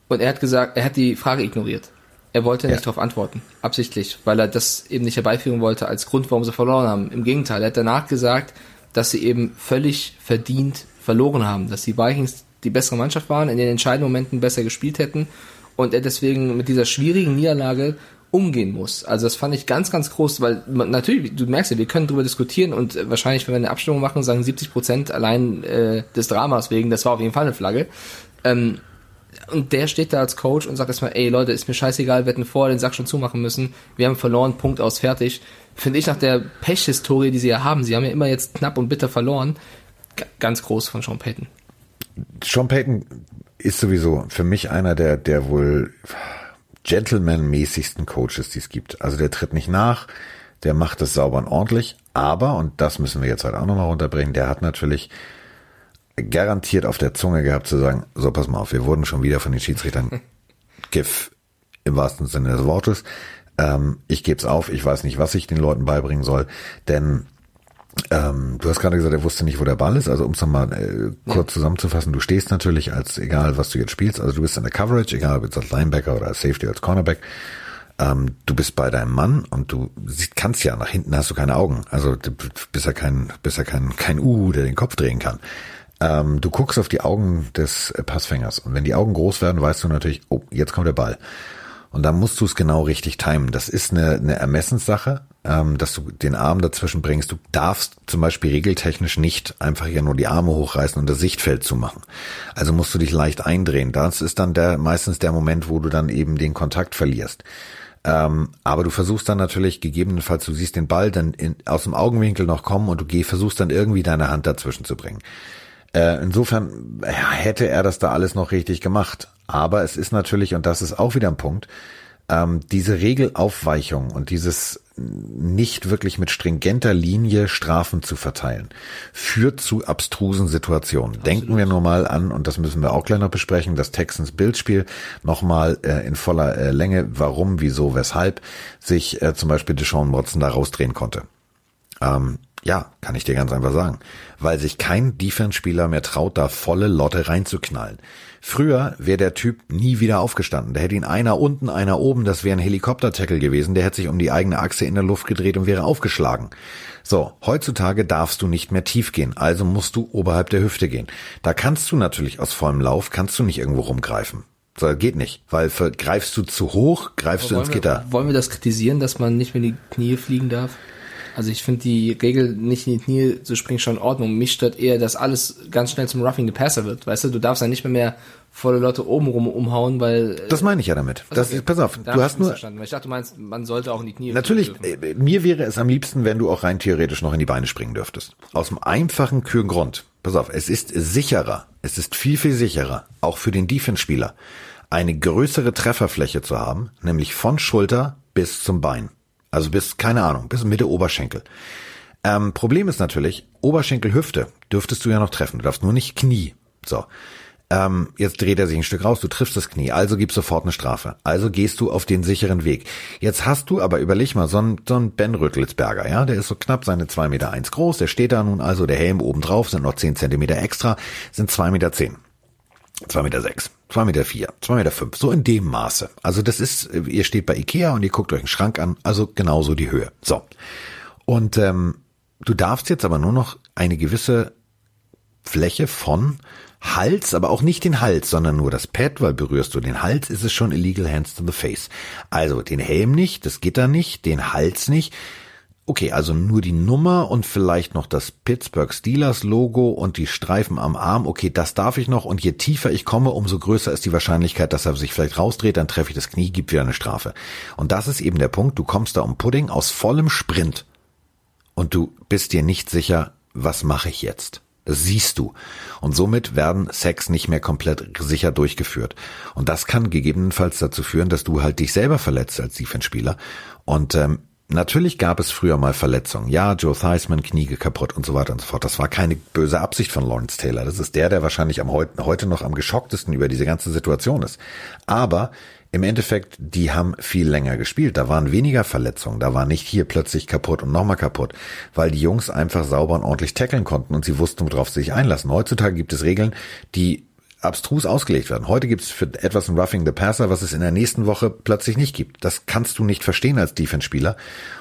Und 0.08 0.22
er 0.22 0.30
hat 0.30 0.40
gesagt, 0.40 0.78
er 0.78 0.86
hat 0.86 0.96
die 0.96 1.16
Frage 1.16 1.44
ignoriert. 1.44 1.90
Er 2.34 2.46
wollte 2.46 2.68
ja. 2.68 2.74
nicht 2.74 2.86
darauf 2.86 2.98
antworten, 2.98 3.42
absichtlich, 3.62 4.20
weil 4.24 4.40
er 4.40 4.48
das 4.48 4.86
eben 4.88 5.04
nicht 5.04 5.18
herbeiführen 5.18 5.60
wollte 5.60 5.88
als 5.88 6.06
Grund, 6.06 6.32
warum 6.32 6.46
sie 6.46 6.54
verloren 6.54 6.88
haben. 6.88 7.12
Im 7.12 7.24
Gegenteil, 7.24 7.62
er 7.62 7.68
hat 7.68 7.78
danach 7.78 8.08
gesagt, 8.08 8.54
dass 8.94 9.12
sie 9.12 9.24
eben 9.24 9.54
völlig 9.58 10.18
verdient 10.22 10.86
verloren 11.02 11.46
haben, 11.46 11.70
dass 11.70 11.84
die 11.84 11.98
Vikings 11.98 12.46
die 12.64 12.70
bessere 12.70 12.96
Mannschaft 12.96 13.30
waren, 13.30 13.50
in 13.50 13.58
den 13.58 13.68
entscheidenden 13.68 14.12
Momenten 14.12 14.40
besser 14.40 14.64
gespielt 14.64 15.00
hätten 15.00 15.28
und 15.76 15.94
er 15.94 16.02
deswegen 16.02 16.56
mit 16.56 16.68
dieser 16.68 16.86
schwierigen 16.86 17.36
Niederlage 17.36 17.96
umgehen 18.32 18.72
muss. 18.72 19.04
Also 19.04 19.26
das 19.26 19.36
fand 19.36 19.54
ich 19.54 19.66
ganz, 19.66 19.92
ganz 19.92 20.10
groß, 20.10 20.40
weil 20.40 20.64
man, 20.68 20.90
natürlich, 20.90 21.36
du 21.36 21.46
merkst 21.46 21.72
ja, 21.72 21.78
wir 21.78 21.86
können 21.86 22.08
darüber 22.08 22.24
diskutieren 22.24 22.74
und 22.74 22.96
äh, 22.96 23.10
wahrscheinlich, 23.10 23.48
wenn 23.48 23.54
wir 23.54 23.58
eine 23.58 23.70
Abstimmung 23.70 24.00
machen, 24.00 24.24
sagen 24.24 24.42
70 24.42 24.72
Prozent 24.72 25.12
allein 25.12 25.64
äh, 25.66 26.04
des 26.16 26.30
Dramas 26.30 26.72
wegen, 26.72 26.90
das 26.90 27.06
war 27.06 27.14
auf 27.14 27.20
jeden 27.20 27.34
Fall 27.34 27.44
eine 27.44 27.54
Flagge. 27.54 27.88
Ähm, 28.44 28.80
und 29.52 29.74
der 29.74 29.88
steht 29.88 30.14
da 30.14 30.20
als 30.20 30.36
Coach 30.38 30.66
und 30.66 30.78
sagt 30.78 30.90
erstmal, 30.90 31.12
ey 31.16 31.30
Leute, 31.30 31.52
ist 31.52 31.68
mir 31.68 31.74
scheißegal, 31.74 32.26
wir 32.26 32.32
hätten 32.32 32.46
vorher 32.46 32.74
den 32.74 32.80
Sack 32.80 32.96
schon 32.96 33.06
zumachen 33.06 33.42
müssen, 33.42 33.74
wir 33.98 34.08
haben 34.08 34.16
verloren, 34.16 34.58
Punkt 34.58 34.80
aus, 34.80 35.00
fertig. 35.00 35.42
Finde 35.76 36.00
ich 36.00 36.08
nach 36.08 36.18
der 36.18 36.40
Pechhistorie, 36.62 37.32
die 37.32 37.40
sie 37.40 37.50
ja 37.50 37.64
haben, 37.64 37.84
sie 37.84 37.96
haben 37.96 38.04
ja 38.04 38.12
immer 38.12 38.28
jetzt 38.28 38.56
knapp 38.56 38.78
und 38.78 38.88
bitter 38.90 39.10
verloren, 39.10 39.58
ganz 40.40 40.64
groß 40.64 40.88
von 40.88 41.02
Sean 41.02 41.18
Payton. 41.18 41.48
Sean 42.44 42.68
Payton 42.68 43.06
ist 43.58 43.80
sowieso 43.80 44.26
für 44.30 44.44
mich 44.44 44.70
einer 44.70 44.96
der, 44.96 45.18
der 45.18 45.50
wohl 45.50 45.94
Gentleman-mäßigsten 46.84 48.06
Coaches, 48.06 48.50
die 48.50 48.60
es 48.60 48.70
gibt. 48.70 49.02
Also 49.02 49.18
der 49.18 49.32
tritt 49.32 49.54
nicht 49.54 49.68
nach, 49.68 50.08
der 50.64 50.74
macht 50.74 51.02
es 51.02 51.14
sauber 51.14 51.38
und 51.38 51.48
ordentlich, 51.48 51.98
aber, 52.14 52.56
und 52.56 52.82
das 52.82 53.00
müssen 53.00 53.22
wir 53.22 53.30
jetzt 53.30 53.44
halt 53.44 53.56
auch 53.56 53.66
nochmal 53.66 53.88
runterbringen, 53.88 54.34
der 54.34 54.48
hat 54.48 54.62
natürlich 54.62 55.10
garantiert 56.16 56.86
auf 56.86 56.98
der 56.98 57.14
Zunge 57.14 57.44
gehabt 57.44 57.68
zu 57.68 57.78
sagen, 57.78 58.06
so 58.16 58.32
pass 58.32 58.48
mal 58.48 58.60
auf, 58.60 58.74
wir 58.74 58.86
wurden 58.86 59.06
schon 59.06 59.24
wieder 59.24 59.40
von 59.40 59.52
den 59.52 59.62
Schiedsrichtern 59.62 60.22
GIF 60.92 61.32
im 61.84 61.96
wahrsten 61.96 62.28
Sinne 62.28 62.50
des 62.50 62.64
Wortes. 62.64 63.04
Ähm, 63.58 64.00
ich 64.08 64.24
gebe 64.24 64.38
es 64.38 64.46
auf, 64.46 64.70
ich 64.70 64.84
weiß 64.84 65.04
nicht, 65.04 65.18
was 65.18 65.36
ich 65.36 65.48
den 65.48 65.58
Leuten 65.58 65.86
beibringen 65.86 66.24
soll, 66.24 66.48
denn 66.88 67.28
ähm, 68.10 68.58
du 68.60 68.70
hast 68.70 68.80
gerade 68.80 68.96
gesagt, 68.96 69.14
er 69.14 69.24
wusste 69.24 69.44
nicht, 69.44 69.60
wo 69.60 69.66
der 69.66 69.76
Ball 69.76 69.96
ist. 69.98 70.08
Also 70.08 70.26
um 70.26 70.32
es 70.32 70.42
nochmal 70.42 70.72
äh, 70.74 71.32
kurz 71.32 71.52
ja. 71.52 71.54
zusammenzufassen, 71.56 72.14
du 72.14 72.20
stehst 72.20 72.52
natürlich 72.52 72.94
als, 72.94 73.18
egal 73.18 73.58
was 73.58 73.70
du 73.70 73.80
jetzt 73.80 73.92
spielst, 73.92 74.20
also 74.20 74.34
du 74.34 74.42
bist 74.42 74.58
in 74.58 74.64
der 74.64 74.72
Coverage, 74.72 75.16
egal 75.16 75.38
ob 75.38 75.44
jetzt 75.44 75.58
als 75.58 75.72
Linebacker 75.72 76.16
oder 76.16 76.28
als 76.28 76.42
Safety 76.42 76.66
oder 76.66 76.74
als 76.74 76.82
Cornerback, 76.82 77.20
ähm, 78.00 78.38
du 78.46 78.56
bist 78.56 78.76
bei 78.76 78.90
deinem 78.90 79.12
Mann 79.12 79.46
und 79.50 79.72
du 79.72 79.92
kannst 80.36 80.64
ja, 80.64 80.76
nach 80.76 80.90
hinten 80.90 81.16
hast 81.16 81.30
du 81.30 81.36
keine 81.36 81.56
Augen. 81.56 81.82
Also 81.90 82.16
du 82.16 82.32
bist 82.72 82.86
ja 82.86 82.94
kein, 82.94 83.32
bist 83.44 83.58
ja 83.58 83.64
kein, 83.64 83.96
kein 83.96 84.20
Uhu, 84.20 84.52
der 84.52 84.64
den 84.64 84.76
Kopf 84.76 84.96
drehen 84.96 85.20
kann. 85.20 85.40
Ähm, 86.00 86.42
du 86.42 86.50
guckst 86.50 86.80
auf 86.80 86.90
die 86.90 87.02
Augen 87.02 87.50
des 87.56 87.94
Passfängers 88.06 88.60
und 88.60 88.74
wenn 88.74 88.84
die 88.84 88.96
Augen 88.96 89.14
groß 89.14 89.42
werden, 89.42 89.62
weißt 89.62 89.84
du 89.84 89.88
natürlich, 89.88 90.22
oh, 90.30 90.42
jetzt 90.50 90.74
kommt 90.74 90.88
der 90.88 90.94
Ball. 90.94 91.18
Und 91.92 92.04
dann 92.04 92.18
musst 92.18 92.40
du 92.40 92.46
es 92.46 92.56
genau 92.56 92.84
richtig 92.84 93.18
timen. 93.18 93.52
Das 93.52 93.70
ist 93.70 93.92
eine, 93.92 94.12
eine 94.12 94.36
Ermessenssache, 94.36 95.22
ähm, 95.44 95.78
dass 95.78 95.94
du 95.94 96.12
den 96.12 96.36
Arm 96.36 96.62
dazwischen 96.62 97.02
bringst. 97.02 97.32
Du 97.32 97.38
darfst 97.52 97.96
zum 98.06 98.22
Beispiel 98.22 98.52
regeltechnisch 98.52 99.18
nicht 99.18 99.56
einfach 99.60 99.88
hier 99.88 100.02
nur 100.02 100.16
die 100.16 100.28
Arme 100.28 100.52
hochreißen 100.52 101.00
und 101.00 101.10
das 101.10 101.20
Sichtfeld 101.20 101.64
zumachen. 101.64 102.04
Also 102.56 102.74
musst 102.74 102.94
du 102.94 103.00
dich 103.00 103.12
leicht 103.12 103.46
eindrehen. 103.46 103.92
Das 103.92 104.22
ist 104.22 104.40
dann 104.40 104.54
der 104.54 104.78
meistens 104.78 105.20
der 105.20 105.32
Moment, 105.32 105.70
wo 105.70 105.80
du 105.80 105.90
dann 105.90 106.10
eben 106.10 106.38
den 106.38 106.54
Kontakt 106.54 106.94
verlierst. 106.94 107.44
Ähm, 108.04 108.50
aber 108.64 108.84
du 108.84 108.90
versuchst 108.90 109.30
dann 109.30 109.38
natürlich 109.38 109.80
gegebenenfalls, 109.82 110.46
du 110.46 110.54
siehst 110.54 110.76
den 110.76 110.88
Ball 110.88 111.12
dann 111.12 111.34
in, 111.34 111.56
aus 111.66 111.84
dem 111.84 111.94
Augenwinkel 111.94 112.46
noch 112.46 112.64
kommen 112.64 112.90
und 112.90 113.00
du 113.00 113.06
geh, 113.06 113.24
versuchst 113.24 113.60
dann 113.60 113.70
irgendwie 113.70 114.04
deine 114.04 114.30
Hand 114.30 114.48
dazwischen 114.48 114.86
zu 114.86 114.96
bringen. 114.96 115.20
Äh, 115.94 116.22
insofern 116.22 117.02
hätte 117.04 117.68
er 117.68 117.84
das 117.84 118.00
da 118.00 118.12
alles 118.12 118.34
noch 118.34 118.52
richtig 118.52 118.82
gemacht. 118.82 119.28
Aber 119.48 119.84
es 119.84 119.98
ist 119.98 120.12
natürlich, 120.12 120.56
und 120.56 120.66
das 120.66 120.82
ist 120.82 120.98
auch 120.98 121.14
wieder 121.14 121.28
ein 121.28 121.38
Punkt, 121.38 121.68
ähm, 122.32 122.62
diese 122.72 123.00
Regelaufweichung 123.00 124.10
und 124.10 124.32
dieses 124.32 124.80
nicht 124.98 125.90
wirklich 125.90 126.18
mit 126.18 126.32
stringenter 126.32 126.94
Linie 126.94 127.48
Strafen 127.48 128.04
zu 128.04 128.16
verteilen, 128.16 128.70
führt 129.14 129.60
zu 129.60 129.86
abstrusen 129.86 130.48
Situationen. 130.48 131.18
Absolut. 131.18 131.28
Denken 131.28 131.58
wir 131.58 131.66
nur 131.66 131.82
mal 131.82 132.08
an, 132.08 132.32
und 132.32 132.48
das 132.48 132.58
müssen 132.58 132.82
wir 132.82 132.94
auch 132.94 133.06
gleich 133.06 133.20
noch 133.20 133.30
besprechen, 133.30 133.76
das 133.76 133.92
Texans 133.92 134.32
Bildspiel 134.32 134.86
nochmal 135.24 135.78
äh, 135.84 136.06
in 136.06 136.16
voller 136.16 136.58
äh, 136.58 136.72
Länge, 136.72 137.08
warum, 137.12 137.62
wieso, 137.62 137.96
weshalb 137.96 138.42
sich 138.80 139.22
äh, 139.22 139.34
zum 139.34 139.50
Beispiel 139.50 139.76
Deshaun 139.76 140.14
Watson 140.14 140.40
da 140.40 140.50
rausdrehen 140.50 140.94
konnte. 140.94 141.24
Ähm, 142.02 142.38
ja, 142.64 142.92
kann 143.02 143.16
ich 143.16 143.24
dir 143.24 143.36
ganz 143.36 143.52
einfach 143.52 143.74
sagen. 143.74 144.00
Weil 144.40 144.60
sich 144.60 144.78
kein 144.78 145.18
Defense-Spieler 145.18 145.88
mehr 145.88 146.02
traut, 146.02 146.38
da 146.38 146.48
volle 146.48 146.88
Lotte 146.88 147.28
reinzuknallen. 147.28 147.98
Früher 148.44 148.96
wäre 148.98 149.18
der 149.18 149.34
Typ 149.36 149.60
nie 149.72 150.00
wieder 150.00 150.20
aufgestanden. 150.20 150.74
Da 150.74 150.80
hätte 150.80 150.96
ihn 150.96 151.04
einer 151.04 151.40
unten, 151.40 151.70
einer 151.70 152.00
oben, 152.00 152.24
das 152.24 152.44
wäre 152.44 152.58
ein 152.58 152.64
Helikopter-Tackle 152.64 153.40
gewesen. 153.40 153.76
Der 153.76 153.84
hätte 153.84 153.98
sich 153.98 154.08
um 154.08 154.18
die 154.18 154.32
eigene 154.32 154.60
Achse 154.60 154.86
in 154.86 154.96
der 154.96 155.04
Luft 155.04 155.28
gedreht 155.28 155.58
und 155.58 155.68
wäre 155.68 155.84
aufgeschlagen. 155.84 156.50
So, 157.04 157.34
heutzutage 157.46 158.06
darfst 158.06 158.42
du 158.42 158.48
nicht 158.48 158.72
mehr 158.72 158.84
tief 158.84 159.12
gehen, 159.12 159.36
also 159.36 159.66
musst 159.66 159.96
du 159.96 160.10
oberhalb 160.12 160.50
der 160.50 160.62
Hüfte 160.62 160.88
gehen. 160.88 161.08
Da 161.42 161.54
kannst 161.54 161.92
du 161.92 161.96
natürlich 161.96 162.40
aus 162.40 162.54
vollem 162.54 162.82
Lauf, 162.82 163.10
kannst 163.10 163.38
du 163.40 163.44
nicht 163.44 163.58
irgendwo 163.58 163.82
rumgreifen. 163.82 164.44
So, 164.78 164.96
geht 164.96 165.16
nicht, 165.16 165.44
weil 165.50 165.70
für, 165.70 165.92
greifst 165.92 166.36
du 166.38 166.44
zu 166.44 166.74
hoch, 166.74 167.12
greifst 167.16 167.48
Aber 167.48 167.56
du 167.56 167.60
ins 167.62 167.72
Gitter. 167.72 168.06
wollen 168.10 168.28
wir 168.28 168.34
das 168.34 168.50
kritisieren, 168.50 169.00
dass 169.00 169.20
man 169.20 169.38
nicht 169.38 169.54
mehr 169.54 169.64
in 169.64 169.72
die 169.72 169.78
Knie 169.94 170.18
fliegen 170.18 170.50
darf? 170.50 170.78
Also 171.36 171.52
ich 171.52 171.64
finde 171.64 171.82
die 171.82 172.12
Regel, 172.12 172.54
nicht 172.54 172.88
in 172.88 172.98
die 172.98 173.04
Knie 173.04 173.44
zu 173.44 173.56
springen, 173.56 173.80
schon 173.80 173.96
in 173.96 174.02
Ordnung. 174.02 174.38
Mich 174.38 174.52
stört 174.52 174.78
eher, 174.80 175.00
dass 175.00 175.16
alles 175.16 175.58
ganz 175.72 175.92
schnell 175.92 176.08
zum 176.08 176.22
Roughing 176.22 176.46
the 176.46 176.52
Passer 176.52 176.86
wird. 176.86 177.08
Weißt 177.08 177.24
du, 177.24 177.30
du 177.30 177.40
darfst 177.40 177.62
ja 177.62 177.68
nicht 177.68 177.84
mehr 177.84 177.92
mehr 177.92 178.16
volle 178.52 178.80
Leute 178.80 179.08
oben 179.08 179.28
rum 179.28 179.48
umhauen, 179.48 180.00
weil. 180.00 180.32
Äh, 180.32 180.48
das 180.50 180.62
meine 180.62 180.82
ich 180.82 180.88
ja 180.88 180.96
damit. 180.96 181.24
Also 181.30 181.42
das, 181.42 181.52
okay. 181.52 181.62
pass 181.66 181.80
auf, 181.80 182.00
da 182.04 182.14
du 182.14 182.22
hast 182.22 182.40
nur. 182.40 182.50
Verstanden. 182.50 182.84
Ich 182.84 182.90
dachte, 182.90 183.04
du 183.04 183.10
meinst, 183.10 183.38
man 183.38 183.66
sollte 183.66 183.94
auch 183.94 184.02
in 184.02 184.08
die 184.08 184.14
Knie. 184.14 184.34
Natürlich, 184.34 184.72
äh, 184.84 185.14
mir 185.16 185.44
wäre 185.44 185.64
es 185.64 185.78
am 185.78 185.88
liebsten, 185.88 186.26
wenn 186.26 186.38
du 186.38 186.50
auch 186.50 186.64
rein 186.64 186.80
theoretisch 186.80 187.22
noch 187.22 187.34
in 187.34 187.40
die 187.40 187.46
Beine 187.46 187.68
springen 187.68 187.94
dürftest. 187.94 188.36
Aus 188.54 188.68
dem 188.68 188.78
einfachen, 188.80 189.44
kühlen 189.44 189.68
Grund. 189.68 190.04
Pass 190.24 190.36
auf, 190.36 190.50
es 190.50 190.70
ist 190.70 190.90
sicherer. 190.94 191.66
Es 191.82 191.98
ist 191.98 192.16
viel, 192.16 192.38
viel 192.38 192.54
sicherer. 192.54 193.06
Auch 193.22 193.38
für 193.38 193.52
den 193.52 193.68
Defense-Spieler. 193.68 194.36
Eine 194.90 195.18
größere 195.18 195.74
Trefferfläche 195.74 196.42
zu 196.42 196.60
haben, 196.60 196.92
nämlich 197.02 197.34
von 197.34 197.58
Schulter 197.58 198.18
bis 198.34 198.62
zum 198.62 198.82
Bein. 198.82 199.10
Also 199.52 199.70
bis, 199.70 199.98
keine 199.98 200.24
Ahnung, 200.24 200.48
bis 200.50 200.64
Mitte 200.64 200.90
Oberschenkel. 200.90 201.44
Ähm, 202.24 202.54
Problem 202.54 202.88
ist 202.88 203.00
natürlich, 203.00 203.48
Oberschenkel, 203.62 204.14
Hüfte 204.14 204.48
dürftest 204.72 205.04
du 205.06 205.10
ja 205.10 205.20
noch 205.20 205.30
treffen. 205.30 205.60
Du 205.60 205.64
darfst 205.64 205.84
nur 205.84 205.94
nicht 205.94 206.16
Knie. 206.16 206.56
So. 206.86 207.06
ähm, 207.72 208.10
jetzt 208.18 208.42
dreht 208.42 208.60
er 208.60 208.68
sich 208.68 208.78
ein 208.78 208.84
Stück 208.84 209.04
raus, 209.06 209.20
du 209.22 209.28
triffst 209.28 209.56
das 209.56 209.70
Knie, 209.70 209.92
also 209.92 210.18
gibst 210.18 210.36
sofort 210.36 210.64
eine 210.64 210.72
Strafe. 210.72 211.16
Also 211.24 211.50
gehst 211.50 211.80
du 211.80 211.92
auf 211.92 212.06
den 212.06 212.24
sicheren 212.24 212.64
Weg. 212.66 212.86
Jetzt 213.20 213.46
hast 213.46 213.70
du 213.70 213.82
aber, 213.82 214.00
überleg 214.00 214.36
mal, 214.36 214.48
so 214.48 214.62
ein, 214.62 214.82
so 214.88 214.96
ein 214.98 215.12
Ben 215.12 215.36
Rüttelsberger, 215.36 216.08
ja, 216.10 216.26
der 216.26 216.36
ist 216.36 216.48
so 216.48 216.56
knapp 216.56 216.86
seine 216.86 217.08
zwei 217.08 217.30
Meter 217.30 217.52
eins 217.52 217.72
groß, 217.72 217.98
der 217.98 218.08
steht 218.08 218.34
da 218.34 218.44
nun 218.44 218.62
also, 218.62 218.86
der 218.86 218.98
Helm 218.98 219.22
oben 219.22 219.42
drauf, 219.42 219.70
sind 219.70 219.84
noch 219.84 219.96
zehn 219.96 220.16
Zentimeter 220.16 220.58
extra, 220.58 220.98
sind 221.32 221.50
zwei 221.50 221.72
Meter. 221.72 221.92
zehn. 221.92 222.18
2,6 223.08 223.24
Meter, 223.24 223.42
sechs, 223.42 223.72
2,4 223.92 224.06
Meter, 224.06 224.26
vier, 224.26 224.48
2,5 224.62 224.76
Meter, 224.76 224.92
fünf, 224.92 225.18
so 225.18 225.32
in 225.32 225.44
dem 225.44 225.66
Maße. 225.66 226.10
Also 226.24 226.42
das 226.42 226.60
ist, 226.60 226.90
ihr 226.94 227.24
steht 227.24 227.46
bei 227.46 227.56
Ikea 227.56 227.94
und 227.94 228.04
ihr 228.04 228.10
guckt 228.10 228.32
euch 228.34 228.40
einen 228.40 228.48
Schrank 228.48 228.80
an, 228.80 228.98
also 229.04 229.28
genauso 229.28 229.76
die 229.76 229.92
Höhe. 229.92 230.12
So. 230.22 230.44
Und 231.26 231.58
ähm, 231.58 231.96
du 232.40 232.54
darfst 232.54 232.90
jetzt 232.90 233.06
aber 233.06 233.20
nur 233.20 233.34
noch 233.34 233.58
eine 233.76 233.98
gewisse 233.98 234.54
Fläche 235.44 235.88
von 235.88 236.38
Hals, 236.82 237.36
aber 237.36 237.52
auch 237.52 237.62
nicht 237.62 237.84
den 237.84 238.02
Hals, 238.02 238.30
sondern 238.30 238.56
nur 238.56 238.72
das 238.72 238.88
Pad, 238.88 239.22
weil 239.22 239.34
berührst 239.34 239.76
du 239.76 239.80
den 239.80 240.02
Hals, 240.02 240.30
ist 240.30 240.44
es 240.44 240.52
schon 240.52 240.72
illegal 240.72 241.12
hands 241.12 241.36
to 241.36 241.46
the 241.46 241.52
face. 241.52 241.90
Also 242.30 242.62
den 242.62 242.80
Helm 242.80 243.12
nicht, 243.12 243.46
das 243.46 243.62
Gitter 243.62 243.88
nicht, 243.88 244.26
den 244.26 244.54
Hals 244.54 244.88
nicht. 244.88 245.14
Okay, 245.88 246.12
also 246.12 246.34
nur 246.34 246.62
die 246.62 246.72
Nummer 246.72 247.32
und 247.32 247.46
vielleicht 247.46 247.96
noch 247.96 248.06
das 248.06 248.32
Pittsburgh 248.32 248.94
Steelers 248.94 249.44
Logo 249.44 249.90
und 249.90 250.18
die 250.18 250.28
Streifen 250.28 250.78
am 250.78 250.96
Arm. 250.96 251.26
Okay, 251.26 251.50
das 251.50 251.74
darf 251.74 251.98
ich 251.98 252.08
noch. 252.08 252.24
Und 252.24 252.42
je 252.42 252.52
tiefer 252.54 252.92
ich 252.92 253.04
komme, 253.04 253.32
umso 253.32 253.58
größer 253.58 253.92
ist 253.92 254.06
die 254.06 254.14
Wahrscheinlichkeit, 254.14 254.74
dass 254.74 254.86
er 254.86 254.96
sich 254.96 255.12
vielleicht 255.12 255.40
rausdreht, 255.40 255.78
dann 255.78 255.88
treffe 255.88 256.12
ich 256.12 256.16
das 256.16 256.30
Knie, 256.30 256.52
gibt 256.52 256.72
wieder 256.72 256.84
eine 256.84 256.94
Strafe. 256.94 257.34
Und 257.78 257.92
das 257.92 258.08
ist 258.08 258.22
eben 258.22 258.38
der 258.38 258.48
Punkt. 258.48 258.78
Du 258.78 258.84
kommst 258.84 259.18
da 259.18 259.22
um 259.22 259.38
Pudding 259.38 259.70
aus 259.70 259.90
vollem 259.90 260.30
Sprint 260.30 260.86
und 261.74 261.96
du 261.96 262.14
bist 262.30 262.54
dir 262.54 262.62
nicht 262.62 262.90
sicher, 262.90 263.34
was 263.54 263.84
mache 263.84 264.10
ich 264.10 264.22
jetzt? 264.22 264.62
Das 264.86 265.04
siehst 265.04 265.40
du. 265.40 265.54
Und 266.00 266.16
somit 266.16 266.56
werden 266.56 266.90
Sex 266.92 267.30
nicht 267.30 267.48
mehr 267.48 267.60
komplett 267.60 268.18
sicher 268.20 268.52
durchgeführt. 268.52 269.16
Und 269.56 269.70
das 269.70 269.86
kann 269.86 270.10
gegebenenfalls 270.10 270.80
dazu 270.80 271.04
führen, 271.04 271.30
dass 271.30 271.44
du 271.44 271.62
halt 271.62 271.80
dich 271.80 271.94
selber 271.94 272.18
verletzt 272.18 272.60
als 272.60 272.76
Defense-Spieler. 272.76 273.38
Und 273.86 274.16
ähm, 274.16 274.40
natürlich 274.74 275.18
gab 275.18 275.40
es 275.40 275.52
früher 275.52 275.78
mal 275.78 275.94
Verletzungen. 275.94 276.48
Ja, 276.50 276.74
Joe 276.74 276.96
Theismann, 276.96 277.44
Knie 277.44 277.66
kaputt 277.66 278.16
und 278.16 278.26
so 278.26 278.34
weiter 278.34 278.54
und 278.54 278.62
so 278.62 278.68
fort. 278.68 278.84
Das 278.84 279.00
war 279.00 279.08
keine 279.08 279.36
böse 279.36 279.80
Absicht 279.80 280.12
von 280.12 280.28
Lawrence 280.28 280.58
Taylor. 280.58 280.86
Das 280.86 281.00
ist 281.00 281.16
der, 281.16 281.30
der 281.30 281.42
wahrscheinlich 281.42 281.82
am 281.82 281.92
heute 281.92 282.48
noch 282.48 282.62
am 282.62 282.76
geschocktesten 282.76 283.34
über 283.34 283.48
diese 283.48 283.66
ganze 283.66 283.92
Situation 283.92 284.44
ist. 284.44 284.60
Aber 285.06 285.52
im 285.94 286.04
Endeffekt, 286.04 286.56
die 286.58 286.92
haben 286.92 287.16
viel 287.20 287.50
länger 287.50 287.76
gespielt. 287.76 288.16
Da 288.16 288.30
waren 288.30 288.54
weniger 288.54 288.86
Verletzungen. 288.86 289.42
Da 289.42 289.54
war 289.54 289.66
nicht 289.66 289.86
hier 289.86 290.06
plötzlich 290.06 290.48
kaputt 290.48 290.84
und 290.84 290.92
nochmal 290.92 291.18
kaputt, 291.18 291.54
weil 291.94 292.12
die 292.12 292.22
Jungs 292.22 292.50
einfach 292.50 292.86
sauber 292.86 293.16
und 293.16 293.24
ordentlich 293.24 293.54
tackeln 293.54 293.84
konnten 293.84 294.16
und 294.16 294.24
sie 294.24 294.40
wussten, 294.40 294.72
worauf 294.72 294.90
sie 294.90 295.02
sich 295.02 295.14
einlassen. 295.14 295.52
Heutzutage 295.52 295.96
gibt 295.96 296.14
es 296.14 296.24
Regeln, 296.24 296.56
die 296.96 297.26
abstrus 297.62 298.06
ausgelegt 298.06 298.50
werden. 298.50 298.68
Heute 298.68 298.88
gibt 298.88 299.02
es 299.02 299.12
für 299.12 299.26
etwas 299.26 299.70
ein 299.70 299.78
Roughing 299.78 300.06
the 300.06 300.12
Passer, 300.12 300.50
was 300.50 300.64
es 300.64 300.74
in 300.74 300.82
der 300.82 300.92
nächsten 300.92 301.28
Woche 301.28 301.50
plötzlich 301.50 301.96
nicht 301.96 302.16
gibt. 302.16 302.44
Das 302.44 302.66
kannst 302.66 302.98
du 302.98 303.04
nicht 303.04 303.24
verstehen 303.24 303.60
als 303.60 303.76
Defense-Spieler. 303.76 304.36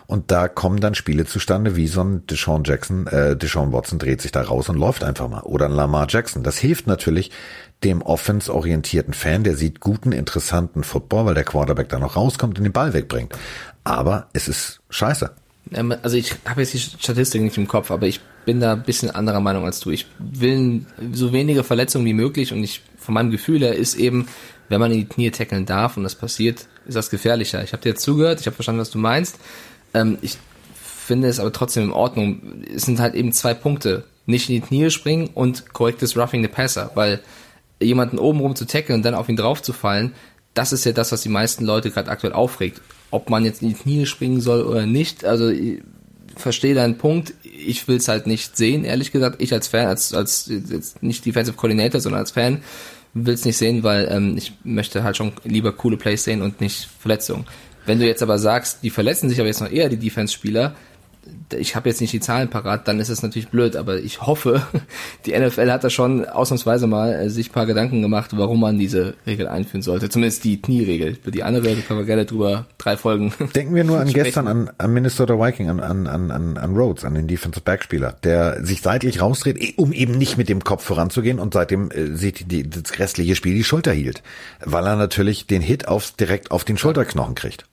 Und 0.06 0.30
da 0.30 0.48
kommen 0.48 0.80
dann 0.80 0.94
Spiele 0.94 1.26
zustande, 1.26 1.76
wie 1.76 1.88
so 1.88 2.02
ein 2.02 2.26
Deshaun 2.26 2.64
Jackson, 2.64 3.06
äh, 3.06 3.36
Deshaun 3.36 3.72
Watson 3.72 3.98
dreht 3.98 4.22
sich 4.22 4.32
da 4.32 4.42
raus 4.42 4.68
und 4.68 4.76
läuft 4.76 5.04
einfach 5.04 5.28
mal. 5.28 5.42
Oder 5.42 5.66
ein 5.66 5.72
Lamar 5.72 6.06
Jackson. 6.08 6.42
Das 6.42 6.58
hilft 6.58 6.86
natürlich 6.86 7.30
dem 7.84 8.02
offense-orientierten 8.02 9.14
Fan, 9.14 9.44
der 9.44 9.56
sieht 9.56 9.80
guten, 9.80 10.12
interessanten 10.12 10.82
Football, 10.82 11.26
weil 11.26 11.34
der 11.34 11.44
Quarterback 11.44 11.88
da 11.88 11.98
noch 11.98 12.16
rauskommt 12.16 12.58
und 12.58 12.64
den 12.64 12.72
Ball 12.72 12.92
wegbringt. 12.92 13.34
Aber 13.84 14.28
es 14.32 14.48
ist 14.48 14.80
scheiße. 14.90 15.30
Ähm, 15.72 15.94
also 16.02 16.16
ich 16.16 16.34
habe 16.46 16.62
jetzt 16.62 16.74
die 16.74 16.78
Statistik 16.78 17.42
nicht 17.42 17.56
im 17.56 17.68
Kopf, 17.68 17.90
aber 17.90 18.06
ich 18.06 18.20
bin 18.44 18.60
da 18.60 18.72
ein 18.72 18.82
bisschen 18.82 19.10
anderer 19.10 19.40
Meinung 19.40 19.64
als 19.64 19.80
du. 19.80 19.90
Ich 19.90 20.06
will 20.18 20.84
so 21.12 21.32
wenige 21.32 21.64
Verletzungen 21.64 22.04
wie 22.06 22.14
möglich 22.14 22.52
und 22.52 22.62
ich 22.62 22.82
von 22.98 23.14
meinem 23.14 23.30
Gefühl 23.30 23.60
her 23.60 23.74
ist 23.74 23.94
eben, 23.94 24.28
wenn 24.68 24.80
man 24.80 24.92
in 24.92 24.98
die 24.98 25.06
Knie 25.06 25.30
tackeln 25.30 25.66
darf 25.66 25.96
und 25.96 26.04
das 26.04 26.14
passiert, 26.14 26.66
ist 26.86 26.94
das 26.94 27.10
gefährlicher. 27.10 27.62
Ich 27.62 27.72
habe 27.72 27.82
dir 27.82 27.90
jetzt 27.90 28.02
zugehört, 28.02 28.40
ich 28.40 28.46
habe 28.46 28.54
verstanden, 28.54 28.80
was 28.80 28.90
du 28.90 28.98
meinst. 28.98 29.38
Ähm, 29.94 30.18
ich 30.22 30.38
finde 30.74 31.28
es 31.28 31.40
aber 31.40 31.52
trotzdem 31.52 31.84
in 31.84 31.90
Ordnung. 31.90 32.64
Es 32.74 32.82
sind 32.82 33.00
halt 33.00 33.14
eben 33.14 33.32
zwei 33.32 33.52
Punkte. 33.52 34.04
Nicht 34.26 34.48
in 34.48 34.56
die 34.56 34.60
Knie 34.60 34.90
springen 34.90 35.30
und 35.34 35.72
korrektes 35.72 36.16
Roughing 36.16 36.42
the 36.42 36.48
Passer, 36.48 36.92
weil 36.94 37.20
jemanden 37.80 38.18
oben 38.18 38.40
rum 38.40 38.54
zu 38.54 38.66
tackeln 38.66 38.98
und 38.98 39.02
dann 39.04 39.14
auf 39.14 39.28
ihn 39.28 39.36
drauf 39.36 39.60
zu 39.60 39.72
fallen, 39.72 40.12
das 40.54 40.72
ist 40.72 40.84
ja 40.84 40.92
das, 40.92 41.10
was 41.10 41.22
die 41.22 41.28
meisten 41.28 41.64
Leute 41.64 41.90
gerade 41.90 42.10
aktuell 42.10 42.32
aufregt. 42.32 42.80
Ob 43.10 43.28
man 43.28 43.44
jetzt 43.44 43.62
in 43.62 43.68
die 43.68 43.74
Knie 43.74 44.06
springen 44.06 44.40
soll 44.40 44.62
oder 44.62 44.86
nicht, 44.86 45.24
also 45.24 45.50
verstehe 46.40 46.74
deinen 46.74 46.98
Punkt. 46.98 47.34
Ich 47.42 47.86
will 47.88 47.96
es 47.96 48.08
halt 48.08 48.26
nicht 48.26 48.56
sehen, 48.56 48.84
ehrlich 48.84 49.12
gesagt. 49.12 49.40
Ich 49.40 49.52
als 49.52 49.68
Fan, 49.68 49.86
als, 49.86 50.12
als 50.14 50.46
jetzt 50.48 51.02
nicht 51.02 51.24
Defensive 51.24 51.56
Coordinator, 51.56 52.00
sondern 52.00 52.20
als 52.20 52.32
Fan 52.32 52.62
will 53.14 53.34
es 53.34 53.44
nicht 53.44 53.56
sehen, 53.56 53.82
weil 53.82 54.08
ähm, 54.10 54.36
ich 54.36 54.52
möchte 54.64 55.02
halt 55.02 55.16
schon 55.16 55.32
lieber 55.44 55.72
coole 55.72 55.96
Plays 55.96 56.24
sehen 56.24 56.42
und 56.42 56.60
nicht 56.60 56.88
Verletzungen. 56.98 57.46
Wenn 57.86 57.98
du 57.98 58.06
jetzt 58.06 58.22
aber 58.22 58.38
sagst, 58.38 58.82
die 58.82 58.90
verletzen 58.90 59.28
sich 59.28 59.40
aber 59.40 59.48
jetzt 59.48 59.60
noch 59.60 59.70
eher 59.70 59.88
die 59.88 59.96
Defense-Spieler, 59.96 60.74
ich 61.52 61.76
habe 61.76 61.88
jetzt 61.88 62.00
nicht 62.00 62.12
die 62.12 62.20
Zahlen 62.20 62.48
parat, 62.48 62.86
dann 62.88 63.00
ist 63.00 63.08
es 63.08 63.22
natürlich 63.22 63.48
blöd, 63.48 63.76
aber 63.76 63.98
ich 63.98 64.22
hoffe, 64.22 64.62
die 65.26 65.38
NFL 65.38 65.70
hat 65.70 65.84
da 65.84 65.90
schon 65.90 66.24
ausnahmsweise 66.24 66.86
mal 66.86 67.12
äh, 67.12 67.30
sich 67.30 67.52
paar 67.52 67.66
Gedanken 67.66 68.02
gemacht, 68.02 68.30
warum 68.34 68.60
man 68.60 68.78
diese 68.78 69.14
Regel 69.26 69.48
einführen 69.48 69.82
sollte. 69.82 70.08
Zumindest 70.08 70.44
die 70.44 70.60
Knieregel. 70.60 71.16
Für 71.22 71.30
die 71.30 71.42
andere 71.42 71.74
können 71.76 72.00
wir 72.00 72.06
gerne 72.06 72.26
drüber 72.26 72.66
drei 72.78 72.96
Folgen. 72.96 73.32
Denken 73.54 73.74
wir 73.74 73.84
nur 73.84 74.00
an 74.00 74.08
gestern 74.12 74.46
an, 74.46 74.70
an 74.78 74.92
Minnesota 74.92 75.38
Viking, 75.38 75.68
an, 75.68 75.80
an, 75.80 76.06
an, 76.30 76.56
an 76.56 76.76
Rhodes, 76.76 77.04
an 77.04 77.14
den 77.14 77.26
Defensive 77.26 77.64
Backspieler, 77.64 78.16
der 78.22 78.64
sich 78.64 78.82
seitlich 78.82 79.20
rausdreht, 79.20 79.60
eh, 79.60 79.74
um 79.76 79.92
eben 79.92 80.18
nicht 80.18 80.38
mit 80.38 80.48
dem 80.48 80.64
Kopf 80.64 80.84
voranzugehen 80.84 81.38
und 81.38 81.54
seitdem 81.54 81.90
äh, 81.90 82.16
sieht 82.16 82.50
die, 82.50 82.68
das 82.68 82.98
restliche 82.98 83.36
Spiel 83.36 83.54
die 83.54 83.64
Schulter 83.64 83.92
hielt, 83.92 84.22
weil 84.64 84.86
er 84.86 84.96
natürlich 84.96 85.46
den 85.46 85.62
Hit 85.62 85.88
aufs, 85.88 86.16
direkt 86.16 86.50
auf 86.50 86.64
den 86.64 86.76
Schulterknochen 86.76 87.34
kriegt. 87.34 87.64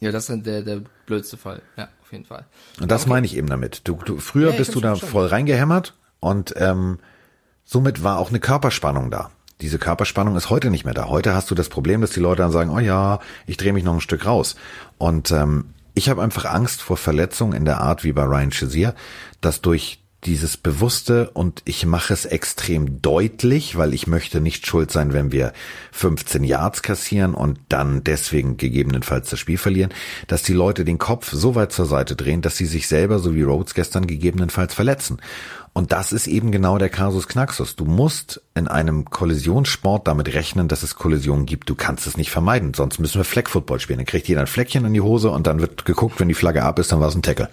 Ja, 0.00 0.12
das 0.12 0.30
ist 0.30 0.46
der, 0.46 0.62
der 0.62 0.80
blödste 1.04 1.36
Fall. 1.36 1.60
Ja 1.76 1.88
auf 2.10 2.12
jeden 2.12 2.24
Fall. 2.24 2.44
Und 2.80 2.90
das 2.90 3.02
okay. 3.02 3.10
meine 3.10 3.26
ich 3.26 3.36
eben 3.36 3.48
damit. 3.48 3.82
Du, 3.84 3.94
du 4.04 4.18
früher 4.18 4.50
ja, 4.50 4.56
bist 4.56 4.74
du 4.74 4.80
da 4.80 4.96
voll 4.96 5.26
reingehämmert 5.26 5.96
und 6.18 6.52
ähm, 6.56 6.98
somit 7.64 8.02
war 8.02 8.18
auch 8.18 8.30
eine 8.30 8.40
Körperspannung 8.40 9.12
da. 9.12 9.30
Diese 9.60 9.78
Körperspannung 9.78 10.36
ist 10.36 10.50
heute 10.50 10.70
nicht 10.70 10.84
mehr 10.84 10.94
da. 10.94 11.06
Heute 11.06 11.34
hast 11.34 11.52
du 11.52 11.54
das 11.54 11.68
Problem, 11.68 12.00
dass 12.00 12.10
die 12.10 12.18
Leute 12.18 12.42
dann 12.42 12.50
sagen, 12.50 12.70
oh 12.70 12.80
ja, 12.80 13.20
ich 13.46 13.58
drehe 13.58 13.72
mich 13.72 13.84
noch 13.84 13.94
ein 13.94 14.00
Stück 14.00 14.26
raus. 14.26 14.56
Und 14.98 15.30
ähm, 15.30 15.66
ich 15.94 16.08
habe 16.08 16.20
einfach 16.20 16.46
Angst 16.46 16.82
vor 16.82 16.96
Verletzungen 16.96 17.52
in 17.52 17.64
der 17.64 17.80
Art 17.80 18.02
wie 18.02 18.12
bei 18.12 18.24
Ryan 18.24 18.50
Shazier, 18.50 18.94
dass 19.40 19.60
durch 19.60 19.99
dieses 20.24 20.58
Bewusste 20.58 21.30
und 21.30 21.62
ich 21.64 21.86
mache 21.86 22.12
es 22.12 22.26
extrem 22.26 23.00
deutlich, 23.00 23.76
weil 23.76 23.94
ich 23.94 24.06
möchte 24.06 24.40
nicht 24.40 24.66
schuld 24.66 24.90
sein, 24.90 25.14
wenn 25.14 25.32
wir 25.32 25.52
15 25.92 26.44
Yards 26.44 26.82
kassieren 26.82 27.34
und 27.34 27.58
dann 27.70 28.04
deswegen 28.04 28.58
gegebenenfalls 28.58 29.30
das 29.30 29.38
Spiel 29.38 29.56
verlieren, 29.56 29.92
dass 30.26 30.42
die 30.42 30.52
Leute 30.52 30.84
den 30.84 30.98
Kopf 30.98 31.32
so 31.32 31.54
weit 31.54 31.72
zur 31.72 31.86
Seite 31.86 32.16
drehen, 32.16 32.42
dass 32.42 32.56
sie 32.56 32.66
sich 32.66 32.86
selber, 32.86 33.18
so 33.18 33.34
wie 33.34 33.42
Rhodes 33.42 33.72
gestern, 33.74 34.06
gegebenenfalls 34.06 34.74
verletzen. 34.74 35.18
Und 35.72 35.92
das 35.92 36.12
ist 36.12 36.26
eben 36.26 36.50
genau 36.50 36.78
der 36.78 36.88
Kasus 36.88 37.28
Knaxus. 37.28 37.76
Du 37.76 37.84
musst 37.84 38.42
in 38.54 38.68
einem 38.68 39.04
Kollisionssport 39.06 40.06
damit 40.06 40.34
rechnen, 40.34 40.68
dass 40.68 40.82
es 40.82 40.96
Kollisionen 40.96 41.46
gibt. 41.46 41.70
Du 41.70 41.76
kannst 41.76 42.06
es 42.06 42.16
nicht 42.16 42.30
vermeiden, 42.30 42.74
sonst 42.74 42.98
müssen 42.98 43.18
wir 43.20 43.24
Flag 43.24 43.48
Football 43.48 43.80
spielen. 43.80 44.00
Dann 44.00 44.06
kriegt 44.06 44.28
jeder 44.28 44.40
ein 44.40 44.48
Fleckchen 44.48 44.84
in 44.84 44.92
die 44.92 45.00
Hose 45.00 45.30
und 45.30 45.46
dann 45.46 45.60
wird 45.60 45.84
geguckt, 45.84 46.18
wenn 46.18 46.28
die 46.28 46.34
Flagge 46.34 46.64
ab 46.64 46.78
ist, 46.78 46.92
dann 46.92 47.00
war 47.00 47.08
es 47.08 47.14
ein 47.14 47.22
Tackle 47.22 47.48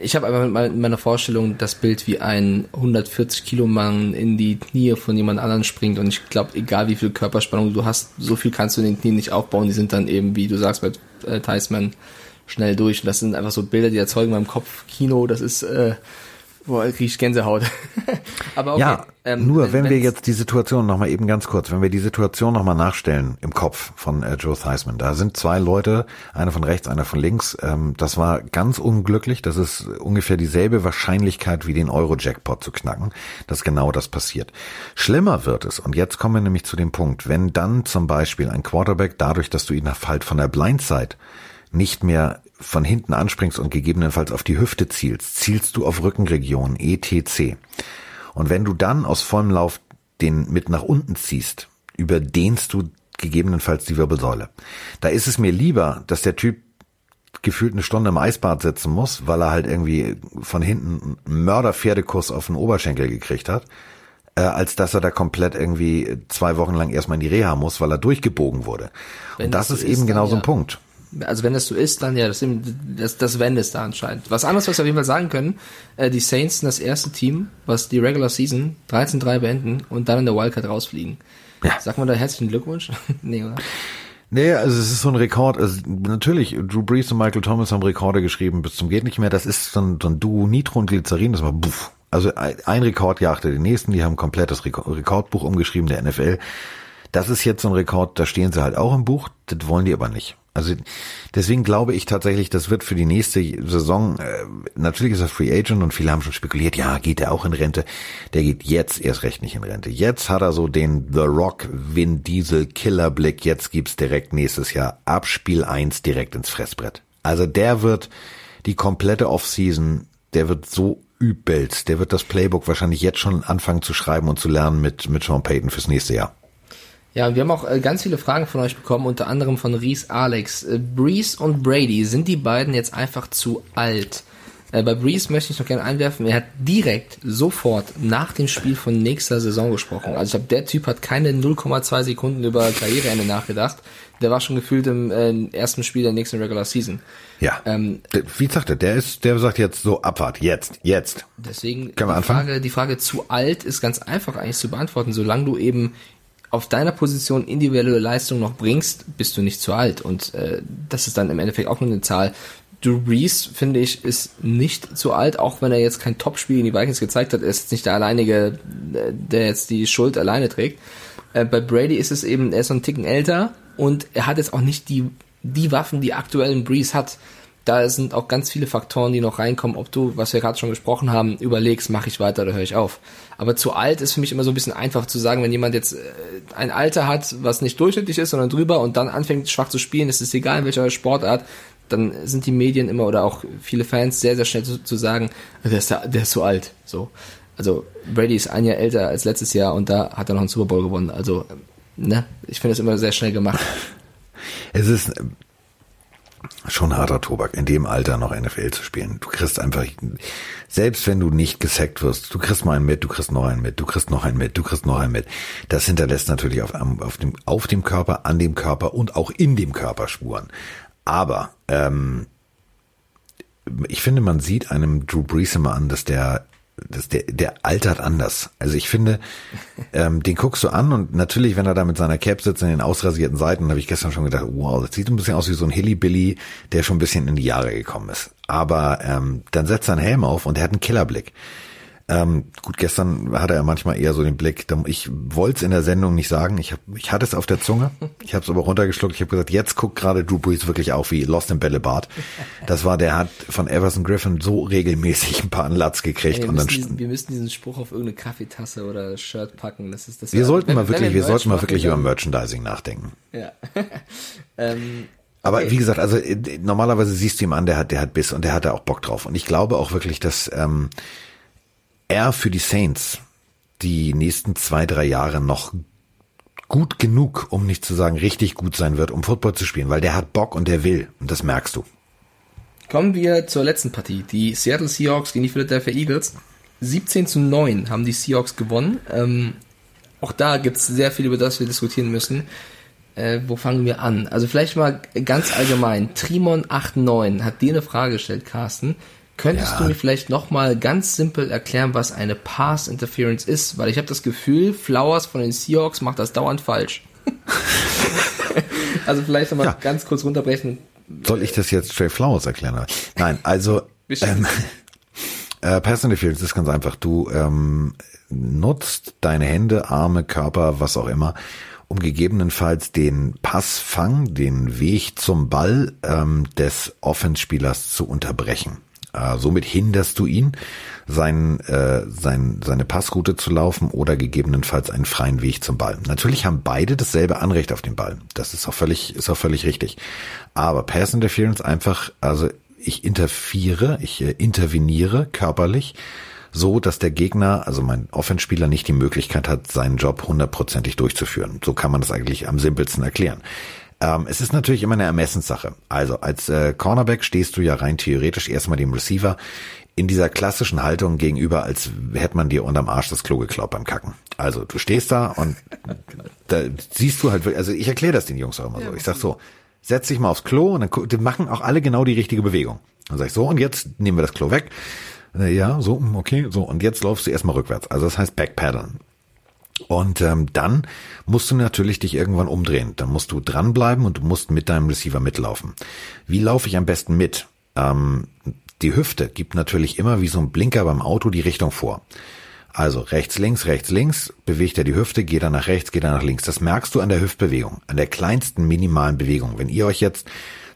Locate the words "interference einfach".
341.14-342.10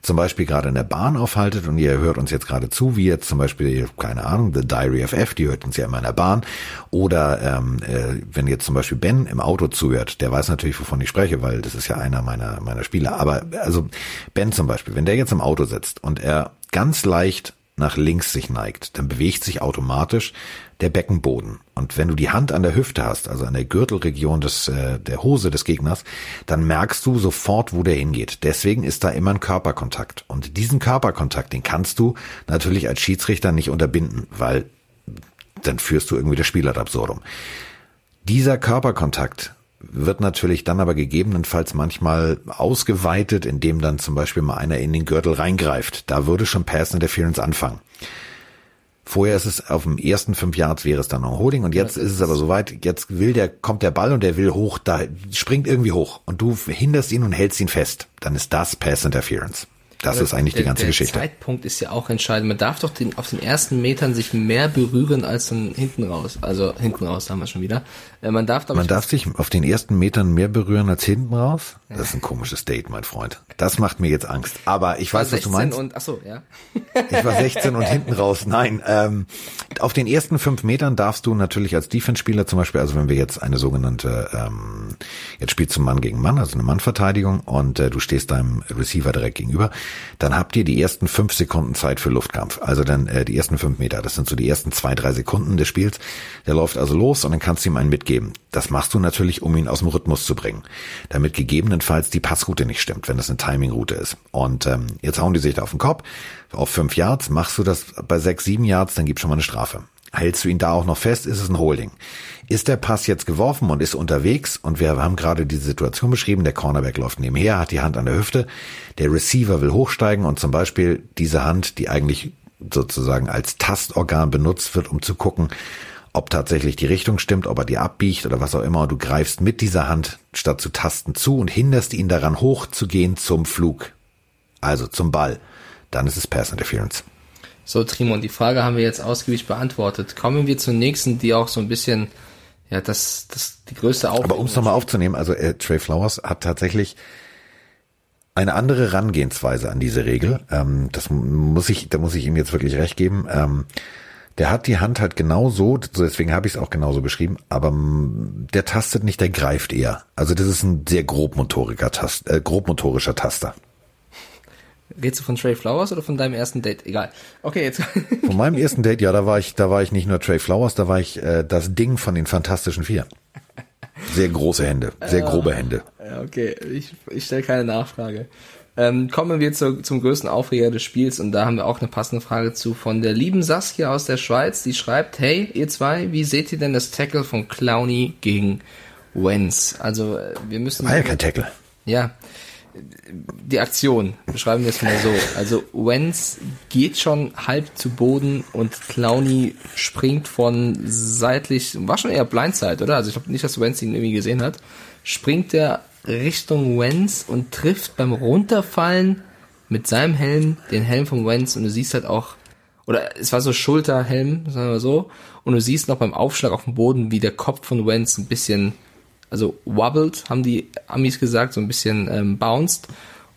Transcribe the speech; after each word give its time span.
zum 0.03 0.17
Beispiel 0.17 0.47
gerade 0.47 0.69
in 0.69 0.75
der 0.75 0.83
Bahn 0.83 1.17
aufhaltet 1.17 1.69
und 1.69 1.79
ihr 1.79 1.99
hört 1.99 2.19
uns 2.19 2.31
jetzt 2.31 2.49
gerade 2.49 2.69
zu, 2.69 2.97
wie 2.97 3.05
jetzt 3.05 3.29
zum 3.29 3.39
Beispiel, 3.39 3.89
keine 3.97 4.27
Ahnung, 4.27 4.53
The 4.53 4.67
Diary 4.67 5.05
of 5.05 5.13
F, 5.13 5.35
die 5.35 5.47
hört 5.47 5.65
uns 5.65 5.77
ja 5.77 5.87
immer 5.87 5.99
in 5.99 6.05
der 6.05 6.13
Bahn. 6.13 6.43
Oder 6.91 7.41
ähm, 7.41 7.79
äh, 7.87 8.21
wenn 8.31 8.49
jetzt 8.49 8.67
zum 8.67 8.75
Beispiel 8.75 8.99
Ben 8.99 9.27
im 9.27 9.41
Auto 9.41 9.69
zuhört, 9.69 10.21
der 10.21 10.33
weiß 10.33 10.49
natürlich, 10.49 10.79
wovon 10.81 11.01
ich 11.01 11.09
spreche, 11.09 11.41
weil 11.41 11.63
das 11.63 11.77
ist 11.77 11.87
ja 11.87 11.97
einer 11.97 12.21
meiner, 12.21 12.61
meiner 12.61 12.83
Spieler. 12.83 13.21
Aber 13.21 13.43
also 13.61 13.87
Ben 14.35 14.51
zum 14.51 14.67
Beispiel, 14.67 14.97
wenn 14.97 15.05
der 15.05 15.17
jetzt 15.17 15.33
im 15.33 15.41
Auto 15.41 15.65
sitzt 15.65 16.03
und 16.03 16.21
er 16.21 16.51
ganz 16.73 17.05
leicht 17.05 17.55
nach 17.77 17.97
links 17.97 18.33
sich 18.33 18.51
neigt, 18.51 18.99
dann 18.99 19.09
bewegt 19.09 19.45
sich 19.45 19.63
automatisch 19.63 20.33
der 20.81 20.91
Beckenboden. 20.91 21.61
Und 21.75 21.97
wenn 21.97 22.09
du 22.09 22.15
die 22.15 22.31
Hand 22.31 22.53
an 22.53 22.63
der 22.63 22.75
Hüfte 22.75 23.05
hast, 23.05 23.29
also 23.29 23.45
an 23.45 23.55
der 23.55 23.65
Gürtelregion 23.65 24.41
des, 24.41 24.69
äh, 24.69 24.99
der 24.99 25.23
Hose 25.23 25.51
des 25.51 25.65
Gegners, 25.65 26.05
dann 26.47 26.67
merkst 26.67 27.05
du 27.07 27.19
sofort, 27.19 27.73
wo 27.73 27.83
der 27.83 27.95
hingeht. 27.95 28.43
Deswegen 28.43 28.83
ist 28.83 29.05
da 29.05 29.11
immer 29.11 29.31
ein 29.31 29.41
Körperkontakt. 29.41 30.25
Und 30.29 30.57
diesen 30.57 30.81
Körperkontakt, 30.81 31.53
den 31.53 31.63
kannst 31.63 31.99
du 31.99 32.15
natürlich 32.47 32.89
als 32.89 33.01
Schiedsrichter 33.01 33.53
nicht 33.53 33.71
unterbinden, 33.71 34.27
weil 34.31 34.67
dann 35.63 35.79
führst 35.79 36.11
du 36.11 36.17
irgendwie 36.17 36.37
das 36.37 36.47
Spiel 36.47 36.69
ad 36.69 36.79
absurdum. 36.79 37.21
Dieser 38.25 38.59
Körperkontakt 38.59 39.55
wird 39.91 40.21
natürlich 40.21 40.65
dann 40.65 40.81
aber 40.81 40.95
gegebenenfalls 40.95 41.75
manchmal 41.75 42.39
ausgeweitet, 42.47 43.47
indem 43.47 43.81
dann 43.81 43.99
zum 43.99 44.15
Beispiel 44.15 44.43
mal 44.43 44.57
einer 44.57 44.79
in 44.79 44.93
den 44.93 45.05
Gürtel 45.05 45.33
reingreift. 45.33 46.11
Da 46.11 46.27
würde 46.27 46.47
schon 46.47 46.65
Pass 46.65 46.95
Interference 46.95 47.39
anfangen. 47.39 47.81
Vorher 49.05 49.37
ist 49.37 49.47
es 49.47 49.69
auf 49.69 49.83
dem 49.83 49.99
ersten 49.99 50.35
fünf 50.35 50.57
Yards 50.57 50.85
wäre 50.85 51.01
es 51.01 51.09
dann 51.09 51.23
noch 51.23 51.39
Holding 51.39 51.65
und 51.65 51.75
jetzt 51.75 51.97
ist 51.97 52.13
es 52.13 52.23
aber 52.23 52.37
soweit, 52.37 52.85
jetzt 52.85 53.19
will 53.19 53.33
der, 53.33 53.49
kommt 53.49 53.83
der 53.83 53.91
Ball 53.91 54.13
und 54.13 54.23
der 54.23 54.37
will 54.37 54.53
hoch, 54.53 54.79
da 54.79 55.01
springt 55.33 55.67
irgendwie 55.67 55.93
hoch 55.93 56.21
und 56.25 56.41
du 56.41 56.57
hinderst 56.57 57.11
ihn 57.11 57.25
und 57.25 57.33
hältst 57.33 57.61
ihn 57.61 57.69
fest. 57.69 58.09
Dann 58.21 58.37
ist 58.37 58.53
das 58.53 58.77
Pass 58.77 59.05
Interference. 59.05 59.67
Das 60.03 60.21
ist 60.21 60.35
eigentlich 60.35 60.55
der, 60.55 60.63
die 60.63 60.67
ganze 60.67 60.81
der 60.83 60.89
Geschichte. 60.89 61.13
Der 61.15 61.23
Zeitpunkt 61.23 61.65
ist 61.65 61.81
ja 61.81 61.91
auch 61.91 62.11
entscheidend. 62.11 62.49
Man 62.49 62.59
darf 62.59 62.81
doch 62.81 62.91
den, 62.91 63.17
auf 63.17 63.31
den 63.31 63.43
ersten 63.43 63.81
Metern 63.81 64.15
sich 64.15 64.33
mehr 64.35 64.69
berühren 64.69 65.25
als 65.25 65.49
dann 65.49 65.73
hinten 65.75 66.05
raus. 66.05 66.39
Also 66.41 66.75
hinten 66.79 67.07
raus 67.07 67.31
haben 67.31 67.39
wir 67.39 67.47
schon 67.47 67.63
wieder. 67.63 67.83
Äh, 68.21 68.31
man 68.31 68.47
darf, 68.47 68.69
man 68.69 68.87
darf 68.87 69.09
sich 69.09 69.27
auf 69.37 69.49
den 69.49 69.63
ersten 69.63 69.99
Metern 69.99 70.33
mehr 70.33 70.49
berühren 70.49 70.89
als 70.89 71.05
hinten 71.05 71.35
raus? 71.35 71.77
Das 71.89 72.09
ist 72.09 72.15
ein 72.15 72.21
komisches 72.21 72.65
Date, 72.65 72.89
mein 72.89 73.05
Freund. 73.05 73.41
Das 73.59 73.79
macht 73.79 74.01
mir 74.01 74.09
jetzt 74.09 74.27
Angst. 74.27 74.57
Aber 74.65 74.99
ich 74.99 75.13
weiß, 75.13 75.31
was 75.33 75.43
du 75.43 75.51
meinst. 75.51 75.79
Und, 75.79 75.95
ach 75.95 76.01
so, 76.01 76.21
ja. 76.27 76.43
ich 77.11 77.25
war 77.25 77.37
16 77.37 77.77
und 77.77 77.83
hinten 77.83 78.13
raus. 78.13 78.47
Nein, 78.47 78.83
ähm, 78.87 79.27
auf 79.79 79.93
den 79.93 80.07
ersten 80.07 80.39
fünf 80.39 80.65
Metern 80.65 80.97
darfst 80.97 81.27
du 81.27 81.35
natürlich 81.35 81.75
als 81.75 81.89
Defense-Spieler 81.89 82.47
zum 82.47 82.59
Beispiel, 82.59 82.81
also 82.81 82.95
wenn 82.95 83.09
wir 83.09 83.17
jetzt 83.17 83.43
eine 83.43 83.59
sogenannte, 83.59 84.31
ähm, 84.33 84.97
jetzt 85.39 85.51
spielst 85.51 85.77
du 85.77 85.81
Mann 85.81 86.01
gegen 86.01 86.21
Mann, 86.21 86.39
also 86.39 86.55
eine 86.55 86.63
Mannverteidigung 86.63 87.41
und 87.41 87.79
äh, 87.79 87.91
du 87.91 88.01
stehst 88.01 88.31
deinem 88.31 88.63
Receiver 88.71 89.13
direkt 89.13 89.37
gegenüber, 89.37 89.71
dann 90.19 90.37
habt 90.37 90.57
ihr 90.57 90.65
die 90.65 90.81
ersten 90.81 91.09
fünf 91.09 91.33
Sekunden 91.33 91.75
Zeit 91.75 92.01
für 92.01 92.11
Luftkampf. 92.11 92.61
Also 92.63 92.85
dann 92.85 93.07
äh, 93.07 93.25
die 93.25 93.37
ersten 93.37 93.59
fünf 93.59 93.79
Meter. 93.79 94.03
Das 94.03 94.15
sind 94.15 94.29
so 94.29 94.37
die 94.37 94.49
ersten 94.49 94.73
zwei, 94.73 94.95
drei 94.95 95.13
Sekunden 95.13 95.57
des 95.57 95.69
Spiels. 95.69 95.99
Der 96.47 96.55
läuft 96.55 96.77
also 96.77 96.97
los 96.97 97.25
und 97.25 97.33
dann 97.33 97.41
kannst 97.41 97.65
du 97.65 97.71
ihm 97.71 97.77
einen 97.77 97.91
mitgeben. 97.91 98.33
Das 98.51 98.71
machst 98.71 98.95
du 98.95 98.99
natürlich, 98.99 99.43
um 99.43 99.57
ihn 99.57 99.69
aus 99.69 99.81
dem 99.81 99.89
Rhythmus 99.89 100.25
zu 100.25 100.35
bringen. 100.35 100.63
Damit 101.09 101.35
gegebenenfalls 101.35 102.11
die 102.11 102.21
Passroute 102.21 102.67
nicht 102.67 102.81
stimmt, 102.81 103.09
wenn 103.09 103.17
das 103.17 103.31
eine 103.31 103.37
Timingroute 103.37 103.95
ist. 103.95 104.17
Und 104.31 104.67
ähm, 104.67 104.87
jetzt 105.01 105.21
hauen 105.21 105.35
die 105.35 105.41
sich 105.41 105.55
da 105.55 105.63
auf 105.63 105.71
den 105.71 105.79
Kopf. 105.79 106.03
Auf 106.53 106.69
fünf 106.69 106.97
Yards 106.97 107.31
machst 107.31 107.59
du 107.59 107.63
das 107.63 107.87
bei 108.07 108.19
sechs, 108.19 108.45
sieben 108.45 108.65
Yards, 108.65 108.95
dann 108.95 109.07
gibt's 109.07 109.23
schon 109.23 109.31
mal 109.31 109.37
eine 109.37 109.43
Strafe. 109.43 109.85
Hältst 110.13 110.45
du 110.45 110.49
ihn 110.49 110.59
da 110.59 110.73
auch 110.73 110.85
noch 110.85 110.99
fest, 110.99 111.27
ist 111.27 111.41
es 111.41 111.49
ein 111.49 111.59
Holding. 111.59 111.91
Ist 112.47 112.69
der 112.69 112.77
Pass 112.77 113.07
jetzt 113.07 113.25
geworfen 113.25 113.71
und 113.71 113.81
ist 113.81 113.95
unterwegs 113.95 114.59
und 114.59 114.79
wir 114.79 114.97
haben 114.97 115.17
gerade 115.17 115.47
die 115.47 115.57
Situation 115.57 116.11
beschrieben, 116.11 116.45
der 116.45 116.53
Cornerback 116.53 116.99
läuft 116.99 117.19
nebenher, 117.19 117.59
hat 117.59 117.71
die 117.71 117.81
Hand 117.81 117.97
an 117.97 118.05
der 118.05 118.19
Hüfte, 118.19 118.47
der 118.99 119.11
Receiver 119.11 119.63
will 119.63 119.73
hochsteigen 119.73 120.27
und 120.27 120.39
zum 120.39 120.51
Beispiel 120.51 121.03
diese 121.17 121.45
Hand, 121.45 121.79
die 121.79 121.89
eigentlich 121.89 122.33
sozusagen 122.73 123.31
als 123.31 123.57
Tastorgan 123.57 124.31
benutzt 124.31 124.77
wird, 124.77 124.89
um 124.89 125.01
zu 125.01 125.15
gucken, 125.15 125.49
ob 126.13 126.29
tatsächlich 126.29 126.77
die 126.77 126.87
Richtung 126.87 127.19
stimmt, 127.19 127.47
ob 127.47 127.59
er 127.59 127.65
die 127.65 127.79
abbiegt 127.79 128.27
oder 128.27 128.39
was 128.39 128.55
auch 128.55 128.63
immer, 128.63 128.87
du 128.87 128.99
greifst 128.99 129.41
mit 129.41 129.63
dieser 129.63 129.89
Hand 129.89 130.19
statt 130.35 130.61
zu 130.61 130.69
tasten 130.69 131.15
zu 131.15 131.39
und 131.39 131.51
hinderst 131.51 131.95
ihn 131.95 132.09
daran 132.09 132.39
hochzugehen 132.39 133.17
zum 133.17 133.47
Flug. 133.47 133.93
Also 134.61 134.87
zum 134.87 135.11
Ball. 135.11 135.41
Dann 135.91 136.07
ist 136.07 136.19
es 136.19 136.27
Pass 136.27 136.53
Interference. 136.53 137.03
So, 137.65 137.85
Trimon, 137.85 138.21
die 138.21 138.29
Frage 138.29 138.65
haben 138.65 138.77
wir 138.77 138.83
jetzt 138.83 139.01
ausgiebig 139.01 139.47
beantwortet. 139.47 140.17
Kommen 140.17 140.47
wir 140.47 140.59
zur 140.59 140.75
nächsten, 140.75 141.19
die 141.19 141.35
auch 141.35 141.49
so 141.49 141.61
ein 141.61 141.69
bisschen, 141.69 142.09
ja, 142.71 142.81
das, 142.81 143.29
das, 143.29 143.59
die 143.69 143.75
größte 143.75 144.11
Aufgabe. 144.11 144.35
Aber 144.35 144.41
um 144.41 144.47
es 144.47 144.57
nochmal 144.57 144.75
aufzunehmen, 144.75 145.15
also 145.15 145.33
äh, 145.33 145.55
Trey 145.55 145.79
Flowers 145.79 146.21
hat 146.25 146.43
tatsächlich 146.43 146.97
eine 148.35 148.55
andere 148.55 148.91
Herangehensweise 148.91 149.71
an 149.71 149.79
diese 149.79 150.05
Regel. 150.05 150.41
Ähm, 150.51 150.89
das 150.93 151.11
muss 151.11 151.69
ich, 151.69 151.89
da 151.89 151.99
muss 151.99 152.15
ich 152.15 152.27
ihm 152.27 152.37
jetzt 152.37 152.53
wirklich 152.53 152.75
recht 152.77 152.97
geben. 152.97 153.27
Ähm, 153.31 153.67
der 154.39 154.51
hat 154.51 154.67
die 154.67 154.79
Hand 154.79 154.99
halt 155.01 155.15
genau 155.15 155.51
so, 155.51 155.77
deswegen 155.77 156.33
habe 156.33 156.47
ich 156.47 156.55
es 156.55 156.61
auch 156.61 156.71
genauso 156.71 157.03
beschrieben, 157.03 157.37
aber 157.51 157.71
der 157.75 158.65
tastet 158.65 159.05
nicht, 159.05 159.21
der 159.21 159.29
greift 159.29 159.75
eher. 159.75 160.05
Also 160.17 160.35
das 160.35 160.47
ist 160.47 160.63
ein 160.63 160.87
sehr 160.89 161.05
grobmotoriger 161.05 161.91
Tast, 161.91 162.31
äh, 162.31 162.41
grobmotorischer 162.43 163.15
Taster. 163.15 163.55
Redest 165.01 165.21
du 165.21 165.25
von 165.25 165.37
Trey 165.37 165.55
Flowers 165.55 165.93
oder 165.93 166.03
von 166.03 166.17
deinem 166.17 166.35
ersten 166.35 166.63
Date? 166.63 166.87
Egal. 166.87 167.11
Okay, 167.43 167.63
jetzt. 167.63 167.83
Von 168.27 168.37
meinem 168.37 168.57
ersten 168.57 168.83
Date, 168.83 169.01
ja, 169.01 169.13
da 169.13 169.27
war 169.27 169.39
ich, 169.39 169.55
da 169.55 169.71
war 169.71 169.83
ich 169.83 169.93
nicht 169.93 170.07
nur 170.07 170.21
Trey 170.21 170.39
Flowers, 170.39 170.75
da 170.75 170.89
war 170.89 171.01
ich 171.01 171.23
äh, 171.23 171.45
das 171.45 171.75
Ding 171.75 171.99
von 171.99 172.15
den 172.15 172.27
Fantastischen 172.27 172.85
Vier. 172.85 173.07
Sehr 174.15 174.29
große 174.29 174.67
Hände, 174.67 174.93
sehr 175.07 175.23
grobe 175.23 175.55
Hände. 175.55 175.83
Ja, 176.05 176.23
okay, 176.23 176.57
ich, 176.73 176.95
ich 177.11 177.25
stelle 177.25 177.43
keine 177.43 177.65
Nachfrage. 177.65 178.27
Ähm, 178.75 179.11
kommen 179.11 179.39
wir 179.39 179.53
zu, 179.53 179.83
zum 179.83 180.01
größten 180.01 180.29
Aufreger 180.29 180.71
des 180.71 180.83
Spiels 180.83 181.21
und 181.21 181.33
da 181.33 181.45
haben 181.45 181.57
wir 181.57 181.67
auch 181.67 181.81
eine 181.81 181.89
passende 181.89 182.25
Frage 182.25 182.55
zu 182.55 182.73
von 182.73 183.03
der 183.03 183.13
lieben 183.13 183.43
Saskia 183.43 183.95
aus 183.95 184.07
der 184.07 184.17
Schweiz, 184.17 184.63
die 184.63 184.73
schreibt, 184.73 185.19
hey, 185.19 185.51
ihr 185.53 185.69
zwei, 185.69 186.11
wie 186.11 186.25
seht 186.25 186.53
ihr 186.53 186.59
denn 186.59 186.73
das 186.73 186.91
Tackle 186.91 187.23
von 187.23 187.49
Clowny 187.49 188.15
gegen 188.23 188.61
Wenz? 189.13 189.77
Also, 189.79 190.17
äh, 190.17 190.35
wir 190.49 190.59
müssen... 190.59 190.87
War 190.87 190.97
ja 190.97 191.03
kein 191.03 191.19
Tackle. 191.19 191.49
Ja, 191.85 192.13
die 192.75 193.61
Aktion, 193.61 194.15
beschreiben 194.27 194.65
wir 194.65 194.71
es 194.71 194.83
mal 194.83 194.97
so. 194.99 195.13
Also 195.37 195.63
Wenz 195.73 196.39
geht 196.69 196.99
schon 196.99 197.33
halb 197.37 197.77
zu 197.77 197.91
Boden 197.91 198.45
und 198.53 198.73
Clowny 198.89 199.55
springt 199.75 200.27
von 200.29 200.79
seitlich, 200.85 201.77
war 201.87 201.99
schon 201.99 202.11
eher 202.11 202.25
Blindside, 202.25 202.83
oder? 202.83 202.97
Also 202.97 203.09
ich 203.09 203.15
glaube 203.15 203.31
nicht, 203.31 203.45
dass 203.45 203.61
Wenz 203.61 203.83
ihn 203.83 203.95
irgendwie 203.95 204.13
gesehen 204.13 204.43
hat. 204.43 204.59
Springt 205.05 205.53
er 205.53 205.85
Richtung 206.07 206.79
Wenz 206.79 207.25
und 207.27 207.53
trifft 207.53 207.97
beim 207.97 208.13
Runterfallen 208.13 209.23
mit 209.69 209.87
seinem 209.87 210.15
Helm 210.15 210.57
den 210.71 210.83
Helm 210.83 211.07
von 211.07 211.27
Wenz 211.27 211.57
und 211.57 211.65
du 211.65 211.71
siehst 211.71 211.95
halt 211.95 212.07
auch, 212.07 212.35
oder 212.87 213.17
es 213.19 213.33
war 213.33 213.41
so 213.41 213.53
Schulterhelm, 213.53 214.51
sagen 214.51 214.71
wir 214.71 214.81
so, 214.81 215.11
und 215.45 215.53
du 215.55 215.61
siehst 215.61 215.89
noch 215.89 215.97
beim 215.97 216.15
Aufschlag 216.15 216.53
auf 216.53 216.65
dem 216.65 216.75
Boden, 216.75 217.11
wie 217.11 217.21
der 217.21 217.31
Kopf 217.33 217.67
von 217.67 217.87
Wenz 217.87 218.19
ein 218.19 218.27
bisschen 218.27 218.73
also 219.33 219.59
wobbled, 219.65 220.25
haben 220.29 220.43
die 220.43 220.69
Amis 220.87 221.19
gesagt, 221.19 221.55
so 221.55 221.61
ein 221.61 221.67
bisschen 221.67 222.07
ähm, 222.13 222.39
bounced. 222.39 222.87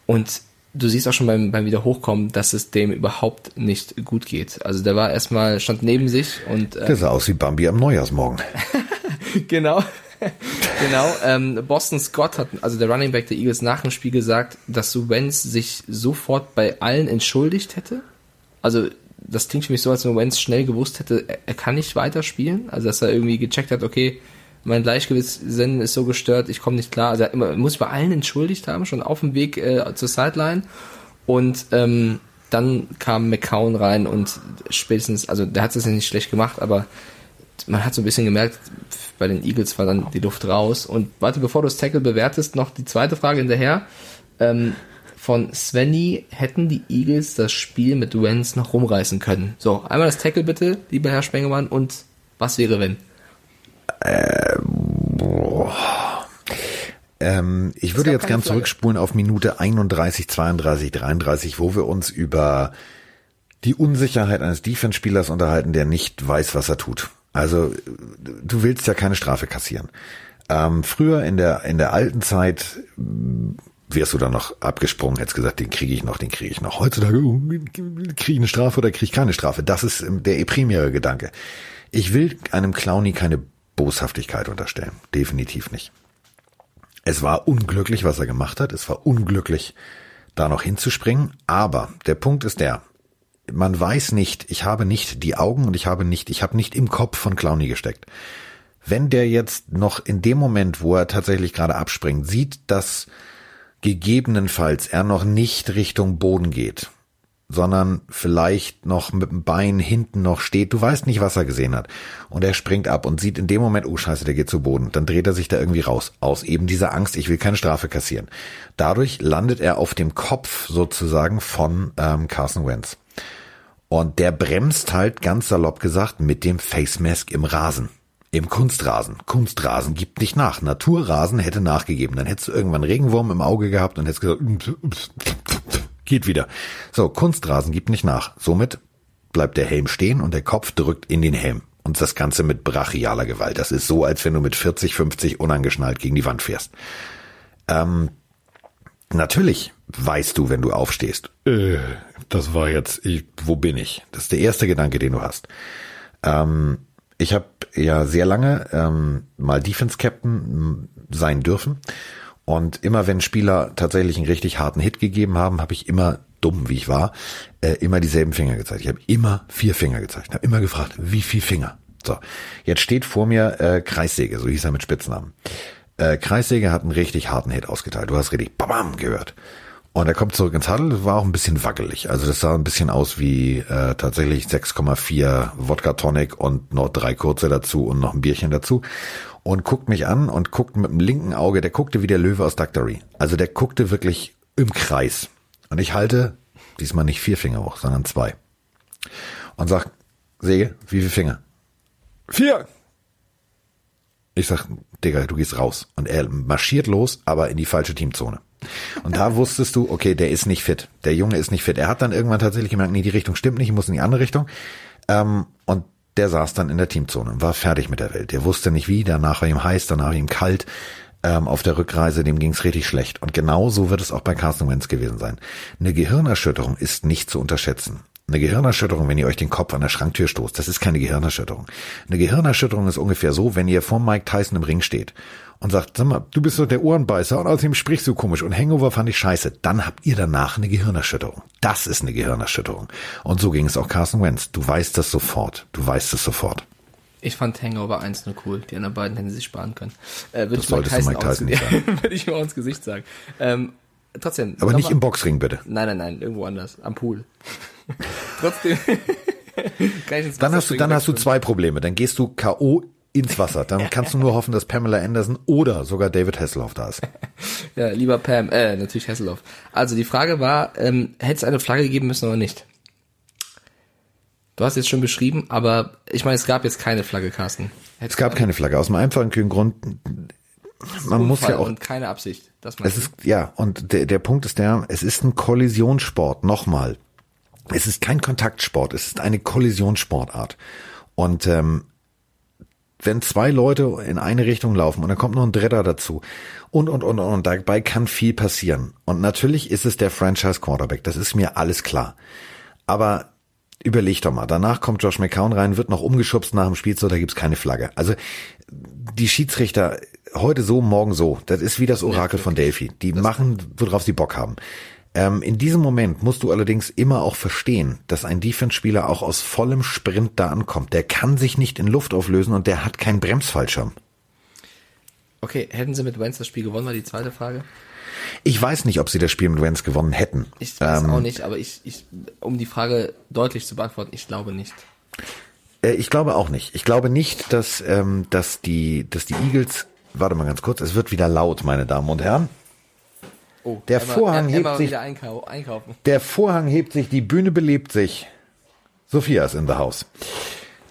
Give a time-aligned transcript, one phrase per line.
[0.05, 0.41] Und
[0.73, 4.63] du siehst auch schon beim, beim Wiederhochkommen, dass es dem überhaupt nicht gut geht.
[4.65, 6.75] Also der war erstmal, stand neben sich und.
[6.75, 8.41] Äh, der sah aus wie Bambi am Neujahrsmorgen.
[9.47, 9.81] genau.
[10.85, 11.13] genau.
[11.23, 14.91] Ähm, Boston Scott hat, also der Running Back der Eagles nach dem Spiel gesagt, dass
[14.91, 18.01] so Wenz sich sofort bei allen entschuldigt hätte.
[18.61, 21.75] Also das klingt für mich so, als wenn Wenz schnell gewusst hätte, er, er kann
[21.75, 22.69] nicht weiterspielen.
[22.69, 24.19] Also dass er irgendwie gecheckt hat, okay,
[24.65, 27.11] mein Gleichgewichtssinn ist so gestört, ich komme nicht klar.
[27.11, 30.63] Also er immer, muss bei allen entschuldigt haben, schon auf dem Weg äh, zur Sideline.
[31.25, 34.39] Und ähm, dann kam McCown rein und
[34.69, 36.85] spätestens, also der hat es ja nicht schlecht gemacht, aber
[37.67, 38.59] man hat so ein bisschen gemerkt,
[39.17, 40.85] bei den Eagles war dann die Luft raus.
[40.85, 43.83] Und warte, bevor du das Tackle bewertest, noch die zweite Frage hinterher.
[44.39, 44.75] Ähm,
[45.15, 49.55] von Svenny, hätten die Eagles das Spiel mit Wentz noch rumreißen können?
[49.57, 52.05] So, einmal das Tackle bitte, lieber Herr Spengemann, und
[52.37, 52.97] was wäre wenn?
[54.61, 56.25] Boah.
[57.19, 58.59] Ähm, ich würde jetzt gern Flagge.
[58.59, 62.73] zurückspulen auf Minute 31, 32, 33, wo wir uns über
[63.63, 67.09] die Unsicherheit eines Defense-Spielers unterhalten, der nicht weiß, was er tut.
[67.33, 67.73] Also
[68.43, 69.89] du willst ja keine Strafe kassieren.
[70.47, 72.79] Ähm, früher in der in der alten Zeit
[73.89, 76.79] wärst du dann noch abgesprungen, hättest gesagt, den kriege ich noch, den kriege ich noch.
[76.79, 77.41] Heutzutage uh,
[78.15, 79.63] kriege ich eine Strafe oder kriege ich keine Strafe.
[79.63, 81.31] Das ist ähm, der primäre Gedanke.
[81.91, 83.41] Ich will einem Clowny keine
[83.75, 84.93] Boshaftigkeit unterstellen.
[85.13, 85.91] Definitiv nicht.
[87.03, 88.73] Es war unglücklich, was er gemacht hat.
[88.73, 89.75] Es war unglücklich,
[90.33, 91.33] da noch hinzuspringen.
[91.47, 92.81] Aber der Punkt ist der,
[93.51, 96.75] man weiß nicht, ich habe nicht die Augen und ich habe nicht, ich habe nicht
[96.75, 98.05] im Kopf von Clowny gesteckt.
[98.85, 103.07] Wenn der jetzt noch in dem Moment, wo er tatsächlich gerade abspringt, sieht, dass
[103.81, 106.89] gegebenenfalls er noch nicht Richtung Boden geht,
[107.47, 110.73] sondern vielleicht noch mit dem Bein hinten noch steht.
[110.73, 111.87] Du weißt nicht, was er gesehen hat.
[112.29, 114.89] Und er springt ab und sieht in dem Moment, oh scheiße, der geht zu Boden.
[114.91, 116.13] Dann dreht er sich da irgendwie raus.
[116.19, 118.27] Aus eben dieser Angst, ich will keine Strafe kassieren.
[118.77, 122.97] Dadurch landet er auf dem Kopf sozusagen von ähm, Carson Wentz.
[123.89, 127.89] Und der bremst halt ganz salopp gesagt mit dem Face Mask im Rasen.
[128.31, 129.17] Im Kunstrasen.
[129.25, 130.61] Kunstrasen gibt nicht nach.
[130.61, 132.17] Naturrasen hätte nachgegeben.
[132.17, 134.41] Dann hättest du irgendwann Regenwurm im Auge gehabt und hättest gesagt,
[136.05, 136.47] geht wieder.
[136.91, 138.33] So, Kunstrasen gibt nicht nach.
[138.39, 138.79] Somit
[139.31, 141.63] bleibt der Helm stehen und der Kopf drückt in den Helm.
[141.83, 143.59] Und das Ganze mit brachialer Gewalt.
[143.59, 146.71] Das ist so, als wenn du mit 40, 50 unangeschnallt gegen die Wand fährst.
[147.67, 148.09] Ähm,
[149.13, 151.77] natürlich weißt du, wenn du aufstehst, äh,
[152.29, 154.03] das war jetzt, ich, wo bin ich?
[154.11, 155.47] Das ist der erste Gedanke, den du hast.
[156.23, 156.79] Ähm,
[157.17, 157.45] ich habe
[157.75, 161.77] ja sehr lange ähm, mal Defense Captain sein dürfen.
[162.45, 166.69] Und immer wenn Spieler tatsächlich einen richtig harten Hit gegeben haben, habe ich immer dumm,
[166.69, 167.11] wie ich war,
[167.61, 168.81] äh, immer dieselben Finger gezeigt.
[168.81, 170.33] Ich habe immer vier Finger gezeigt.
[170.33, 171.77] habe immer gefragt, wie viel Finger?
[172.05, 172.17] So,
[172.63, 175.33] jetzt steht vor mir äh, Kreissäge, so hieß er mit Spitznamen.
[175.97, 178.11] Äh, Kreissäge hat einen richtig harten Hit ausgeteilt.
[178.11, 179.33] Du hast richtig Bam gehört.
[179.93, 182.09] Und er kommt zurück ins Huddle, war auch ein bisschen wackelig.
[182.09, 187.15] Also das sah ein bisschen aus wie äh, tatsächlich 6,4 Wodka Tonic und noch drei
[187.15, 188.81] kurze dazu und noch ein Bierchen dazu.
[189.47, 192.43] Und guckt mich an und guckt mit dem linken Auge, der guckte wie der Löwe
[192.43, 193.01] aus Doctory.
[193.19, 195.29] Also der guckte wirklich im Kreis.
[195.69, 196.35] Und ich halte
[196.79, 198.35] diesmal nicht vier Finger hoch, sondern zwei.
[199.55, 199.91] Und sag,
[200.39, 201.43] Säge, wie viele Finger?
[202.27, 202.67] Vier!
[204.33, 204.65] Ich sag,
[205.03, 205.89] Digga, du gehst raus.
[205.95, 208.41] Und er marschiert los, aber in die falsche Teamzone.
[209.03, 210.89] Und da wusstest du, okay, der ist nicht fit.
[211.03, 211.77] Der Junge ist nicht fit.
[211.77, 214.01] Er hat dann irgendwann tatsächlich gemerkt, nee, die Richtung stimmt nicht, ich muss in die
[214.01, 214.47] andere Richtung.
[215.07, 215.45] Ähm,
[216.17, 218.31] der saß dann in der Teamzone und war fertig mit der Welt.
[218.31, 220.65] Der wusste nicht wie, danach war ihm heiß, danach war ihm kalt.
[221.23, 223.21] Ähm, auf der Rückreise, dem ging's richtig schlecht.
[223.21, 225.39] Und genau so wird es auch bei Carsten Wentz gewesen sein.
[225.79, 228.01] Eine Gehirnerschütterung ist nicht zu unterschätzen.
[228.27, 231.67] Eine Gehirnerschütterung, wenn ihr euch den Kopf an der Schranktür stoßt, das ist keine Gehirnerschütterung.
[232.07, 235.13] Eine Gehirnerschütterung ist ungefähr so, wenn ihr vor Mike Tyson im Ring steht
[235.59, 238.57] und sagt, sag mal, du bist doch der Ohrenbeißer und außerdem sprichst du komisch und
[238.57, 241.43] Hangover fand ich scheiße, dann habt ihr danach eine Gehirnerschütterung.
[241.61, 242.87] Das ist eine Gehirnerschütterung.
[243.23, 244.49] Und so ging es auch Carson Wentz.
[244.51, 245.67] Du weißt das sofort.
[245.71, 246.65] Du weißt es sofort.
[247.21, 248.61] Ich fand Hangover 1 nur cool.
[248.69, 249.91] Die anderen beiden hätten sich sparen können.
[250.31, 252.55] Äh, würde das ich solltest Mike Tyson, Mike Tyson nicht Würde ich mir auch ins
[252.55, 253.03] Gesicht sagen.
[253.39, 253.73] Ähm,
[254.19, 254.55] trotzdem.
[254.59, 255.59] Aber nicht mal, im Boxring, bitte.
[255.65, 256.77] Nein, nein, nein, irgendwo anders.
[256.81, 257.23] Am Pool.
[258.39, 258.77] trotzdem.
[260.39, 261.81] dann hast du, dann hast du zwei Probleme.
[261.81, 262.83] Dann gehst du K.O
[263.15, 263.63] ins Wasser.
[263.65, 267.01] Dann kannst du nur hoffen, dass Pamela Anderson oder sogar David Hasselhoff da ist.
[267.75, 269.41] ja, lieber Pam, äh, natürlich Hasselhoff.
[269.71, 272.65] Also die Frage war, ähm, hätte es eine Flagge geben müssen oder nicht?
[274.57, 277.71] Du hast jetzt schon beschrieben, aber ich meine, es gab jetzt keine Flagge, Carsten.
[277.99, 279.75] Hätte es gab keine Flagge, aus einem einfachen Grund.
[281.05, 281.67] Man muss ja auch.
[281.67, 282.51] Und keine Absicht.
[282.61, 286.97] Das es ist, ja, und der, der Punkt ist der, es ist ein Kollisionssport, nochmal.
[287.73, 290.57] Es ist kein Kontaktsport, es ist eine Kollisionssportart.
[291.15, 291.85] Und ähm,
[292.99, 296.21] wenn zwei Leute in eine Richtung laufen und dann kommt noch ein Dritter dazu
[296.71, 298.93] und, und, und, und, dabei kann viel passieren.
[299.05, 302.15] Und natürlich ist es der Franchise Quarterback, das ist mir alles klar.
[302.87, 303.33] Aber
[303.83, 307.07] überleg doch mal, danach kommt Josh McCown rein, wird noch umgeschubst nach dem Spiel, so,
[307.07, 307.91] da gibt's keine Flagge.
[307.95, 308.15] Also,
[308.71, 309.99] die Schiedsrichter
[310.35, 312.91] heute so, morgen so, das ist wie das Orakel von Delphi.
[313.01, 314.55] Die machen, worauf sie Bock haben.
[315.13, 319.41] Ähm, in diesem Moment musst du allerdings immer auch verstehen, dass ein Defense-Spieler auch aus
[319.41, 320.93] vollem Sprint da ankommt.
[320.93, 323.93] Der kann sich nicht in Luft auflösen und der hat keinen Bremsfallschirm.
[325.39, 327.63] Okay, hätten sie mit Wentz das Spiel gewonnen, war die zweite Frage.
[328.43, 330.47] Ich weiß nicht, ob sie das Spiel mit Wentz gewonnen hätten.
[330.59, 332.15] Ich weiß auch nicht, aber ich, ich, die Frage gewonnen gewonnen hätten.
[332.19, 334.27] Ich weiß ähm, auch nicht, aber ich, ich, um die Frage deutlich zu beantworten, ich
[334.27, 334.73] glaube nicht.
[335.81, 336.75] Äh, ich glaube auch nicht.
[336.75, 339.87] Ich glaube nicht, dass, ähm, dass, die, dass die Eagles,
[340.19, 342.49] warte mal ganz kurz, es wird wieder laut, meine Damen und Herren.
[343.63, 345.95] Oh, der Emma, Vorhang Emma hebt sich, einkaufen.
[346.05, 348.27] der Vorhang hebt sich, die Bühne belebt sich.
[349.07, 350.05] Sophia ist in the house.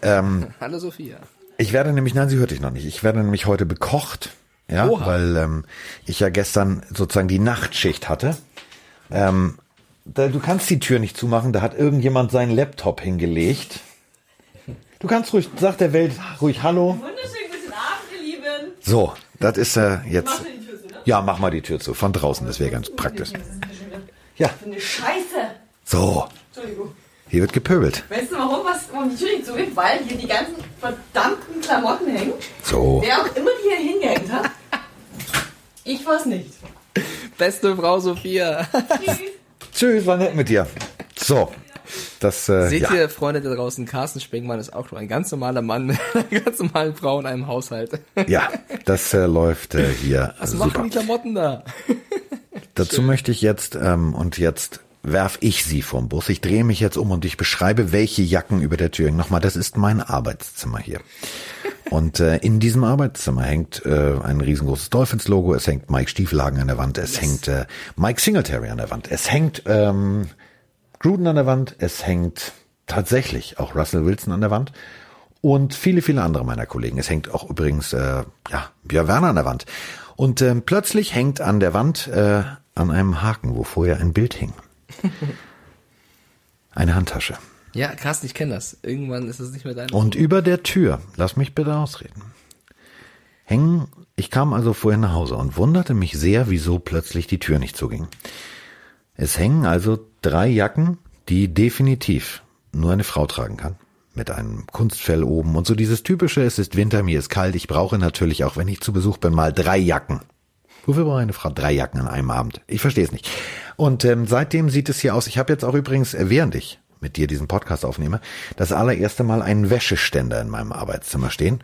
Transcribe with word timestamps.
Ähm, 0.03 0.49
Hallo 0.61 0.79
Sophia. 0.79 1.19
Ich 1.57 1.73
werde 1.73 1.93
nämlich, 1.93 2.15
nein, 2.15 2.29
sie 2.29 2.37
hört 2.37 2.51
dich 2.51 2.61
noch 2.61 2.73
nicht. 2.73 2.85
Ich 2.85 3.05
werde 3.05 3.21
nämlich 3.21 3.47
heute 3.47 3.65
bekocht, 3.65 4.31
ja, 4.69 4.89
Oha. 4.89 5.07
weil 5.07 5.37
ähm, 5.37 5.65
ich 6.05 6.19
ja 6.21 6.31
gestern 6.31 6.83
sozusagen 6.93 7.29
die 7.29 7.39
Nachtschicht 7.39 8.09
hatte. 8.09 8.37
Ähm, 9.11 9.59
da, 10.05 10.27
du 10.29 10.41
kannst 10.41 10.69
die 10.69 10.81
Tür 10.81 10.99
nicht 10.99 11.17
zumachen, 11.17 11.53
da 11.53 11.61
hat 11.63 11.79
irgendjemand 11.79 12.31
seinen 12.33 12.51
Laptop 12.55 13.01
hingelegt. 13.01 13.81
Du 14.99 15.07
kannst 15.07 15.33
ruhig, 15.33 15.49
sag 15.61 15.79
der 15.79 15.93
Welt 15.93 16.13
ruhig 16.41 16.63
Hallo. 16.63 16.99
Wunderschönen 16.99 17.51
guten 17.51 17.73
Abend, 17.73 18.11
ihr 18.13 18.23
Lieben. 18.23 18.73
So, 18.87 19.15
das 19.41 19.57
ist 19.57 19.77
äh, 19.77 19.99
jetzt. 20.09 20.27
Mach 20.27 20.43
die 20.45 20.67
Tür 20.67 20.81
zu, 20.81 20.87
ne? 20.89 21.01
Ja, 21.07 21.23
mach 21.23 21.39
mal 21.39 21.51
die 21.51 21.63
Tür 21.63 21.81
zu. 21.81 21.95
Von 21.95 22.13
draußen, 22.13 22.47
das 22.47 22.61
wäre 22.61 22.71
ganz 22.71 22.91
praktisch. 22.91 23.31
Ja. 24.37 24.49
Für 24.49 24.67
eine 24.67 24.81
Scheiße. 24.81 25.51
So. 25.85 26.29
Entschuldigung. 26.55 26.93
Hier 27.29 27.41
wird 27.41 27.53
gepöbelt. 27.55 28.05
Weißt 28.11 28.31
du 28.31 28.37
warum, 28.37 28.65
was, 28.67 28.83
warum 28.93 29.09
die 29.09 29.17
Tür 29.17 29.29
nicht 29.29 29.47
zugeht? 29.47 29.75
Weil 29.75 30.01
hier 30.07 30.19
die 30.19 30.27
ganzen 30.27 30.57
verdammten 30.79 31.61
Klamotten 31.63 32.15
hängen. 32.15 32.35
So. 32.63 33.01
Wer 33.03 33.23
auch 33.23 33.37
immer 33.37 33.51
die 33.63 33.69
hier 33.69 33.93
hingehängt 33.93 34.31
hat. 34.31 34.51
Ich 35.85 36.05
weiß 36.05 36.27
nicht. 36.27 36.51
Beste 37.39 37.75
Frau 37.77 37.99
Sophia. 38.01 38.67
Tschüss. 39.03 39.19
Tschüss, 39.75 40.07
war 40.07 40.17
nett 40.19 40.35
mit 40.35 40.49
dir. 40.49 40.67
So. 41.17 41.51
Das, 42.21 42.49
äh, 42.49 42.69
Seht 42.69 42.83
ja. 42.83 42.95
ihr, 42.95 43.09
Freunde 43.09 43.41
da 43.41 43.55
draußen, 43.55 43.87
Carsten 43.87 44.21
Spengmann 44.21 44.59
ist 44.59 44.73
auch 44.75 44.91
nur 44.91 45.01
ein 45.01 45.09
ganz 45.09 45.31
normaler 45.31 45.63
Mann 45.63 45.87
mit 45.87 45.99
einer 46.15 46.25
ganz 46.45 46.59
normalen 46.59 46.95
Frau 46.95 47.21
in 47.21 47.27
einem 47.27 47.47
Haushalt. 47.47 48.01
Ja, 48.27 48.49
das 48.85 49.13
äh, 49.15 49.27
läuft 49.27 49.75
äh, 49.75 49.93
hier. 49.93 50.35
Was 50.41 50.53
super. 50.53 50.67
machen 50.67 50.85
die 50.85 50.91
Klamotten 50.91 51.35
da? 51.35 51.65
Dazu 52.75 52.97
Schön. 52.97 53.07
möchte 53.07 53.31
ich 53.31 53.41
jetzt 53.43 53.77
ähm, 53.77 54.15
und 54.15 54.39
jetzt 54.39 54.81
werf 55.05 55.39
ich 55.41 55.65
sie 55.65 55.83
vom 55.83 56.09
Bus. 56.09 56.29
Ich 56.29 56.41
drehe 56.41 56.65
mich 56.65 56.81
jetzt 56.81 56.97
um 56.97 57.11
und 57.11 57.25
ich 57.25 57.37
beschreibe, 57.37 57.93
welche 57.93 58.23
Jacken 58.23 58.63
über 58.63 58.77
der 58.77 58.91
Tür 58.91 59.09
hängen. 59.09 59.19
Nochmal, 59.19 59.41
das 59.41 59.55
ist 59.55 59.77
mein 59.77 60.01
Arbeitszimmer 60.01 60.79
hier. 60.79 61.01
Und 61.91 62.19
äh, 62.21 62.39
in 62.39 62.59
diesem 62.59 62.83
Arbeitszimmer 62.83 63.43
hängt 63.43 63.85
äh, 63.85 64.15
ein 64.23 64.41
riesengroßes 64.41 64.91
Dolphins-Logo, 64.91 65.55
es 65.55 65.67
hängt 65.67 65.91
Mike 65.91 66.11
Stiefelhagen 66.11 66.59
an 66.59 66.69
der 66.69 66.79
Wand, 66.79 66.99
es 66.99 67.13
yes. 67.13 67.21
hängt 67.21 67.49
äh, 67.49 67.67
Mike 67.97 68.21
Singletary 68.21 68.69
an 68.71 68.79
der 68.79 68.91
Wand, 68.91 69.11
es 69.11 69.31
hängt 69.31 69.63
ähm, 69.67 70.29
Gruden 71.05 71.27
an 71.27 71.37
der 71.37 71.45
Wand, 71.45 71.77
es 71.81 72.07
hängt 72.07 72.53
tatsächlich 72.87 73.59
auch 73.59 73.75
Russell 73.75 74.07
Wilson 74.07 74.33
an 74.33 74.41
der 74.41 74.51
Wand 74.51 74.73
und 75.43 75.75
viele, 75.75 76.01
viele 76.01 76.23
andere 76.23 76.47
meiner 76.47 76.65
Kollegen. 76.65 76.97
Es 76.97 77.11
hängt 77.11 77.31
auch 77.31 77.51
übrigens 77.51 77.93
äh, 77.93 78.25
ja 78.51 78.71
Björn 78.85 79.07
Werner 79.07 79.27
an 79.27 79.37
der 79.37 79.45
Wand. 79.45 79.67
Und 80.17 80.41
äh, 80.41 80.55
plötzlich 80.55 81.15
hängt 81.15 81.43
an 81.43 81.61
der 81.61 81.75
Wand 81.75 82.07
äh, 82.07 82.45
an 82.75 82.91
einem 82.91 83.21
Haken, 83.21 83.55
wo 83.55 83.65
vorher 83.65 83.99
ein 83.99 84.15
Bild 84.15 84.33
hing. 84.33 84.55
Eine 86.75 86.95
Handtasche. 86.95 87.37
Ja, 87.75 87.89
krass, 87.89 88.25
ich 88.25 88.33
kenne 88.33 88.55
das. 88.55 88.79
Irgendwann 88.81 89.29
ist 89.29 89.41
es 89.41 89.53
nicht 89.53 89.67
mehr 89.67 89.75
dein. 89.75 89.91
Und 89.91 90.15
über 90.15 90.41
der 90.41 90.63
Tür, 90.63 91.03
lass 91.17 91.37
mich 91.37 91.55
bitte 91.55 91.77
ausreden, 91.77 92.23
hängen, 93.45 93.89
ich 94.17 94.31
kam 94.31 94.55
also 94.55 94.73
vorhin 94.73 95.03
nach 95.03 95.13
Hause 95.13 95.35
und 95.37 95.59
wunderte 95.59 95.93
mich 95.93 96.13
sehr, 96.13 96.49
wieso 96.49 96.79
plötzlich 96.79 97.27
die 97.27 97.41
Tür 97.41 97.59
nicht 97.59 97.77
zuging. 97.77 98.09
Es 99.17 99.39
hängen 99.39 99.67
also 99.67 99.99
drei 100.25 100.49
Jacken, 100.49 100.99
die 101.29 101.53
definitiv 101.53 102.43
nur 102.73 102.93
eine 102.93 103.05
Frau 103.05 103.27
tragen 103.27 103.57
kann. 103.57 103.77
Mit 104.15 104.31
einem 104.31 104.67
Kunstfell 104.69 105.25
oben 105.25 105.57
und 105.57 105.67
so 105.67 105.75
dieses 105.75 106.03
typische, 106.03 106.43
es 106.43 106.59
ist 106.59 106.77
Winter, 106.77 107.03
mir 107.03 107.19
ist 107.19 107.29
kalt, 107.29 107.57
ich 107.57 107.67
brauche 107.67 107.99
natürlich, 107.99 108.45
auch 108.45 108.57
wenn 108.57 108.69
ich 108.69 108.81
zu 108.81 108.93
Besuch 108.93 109.19
bin, 109.19 109.35
mal 109.35 109.53
drei 109.53 109.77
Jacken. 109.77 110.21
Wofür 110.87 111.05
braucht 111.05 111.21
eine 111.21 111.33
Frau 111.33 111.51
drei 111.51 111.73
Jacken 111.73 112.01
an 112.01 112.09
einem 112.09 112.31
Abend? 112.31 112.61
Ich 112.67 112.81
verstehe 112.81 113.05
es 113.05 113.13
nicht. 113.13 113.29
Und 113.77 114.05
ähm, 114.05 114.27
seitdem 114.27 114.71
sieht 114.71 114.89
es 114.89 115.01
hier 115.01 115.15
aus. 115.15 115.27
Ich 115.27 115.39
habe 115.39 115.53
jetzt 115.53 115.65
auch 115.65 115.75
übrigens, 115.75 116.15
äh, 116.15 116.31
während 116.31 116.55
ich 116.55 116.79
mit 117.01 117.17
dir 117.17 117.27
diesen 117.27 117.49
Podcast 117.49 117.85
aufnehme, 117.85 118.21
das 118.57 118.73
allererste 118.73 119.25
Mal 119.25 119.43
einen 119.43 119.69
Wäscheständer 119.69 120.41
in 120.41 120.49
meinem 120.49 120.73
Arbeitszimmer 120.73 121.31
stehen. 121.31 121.61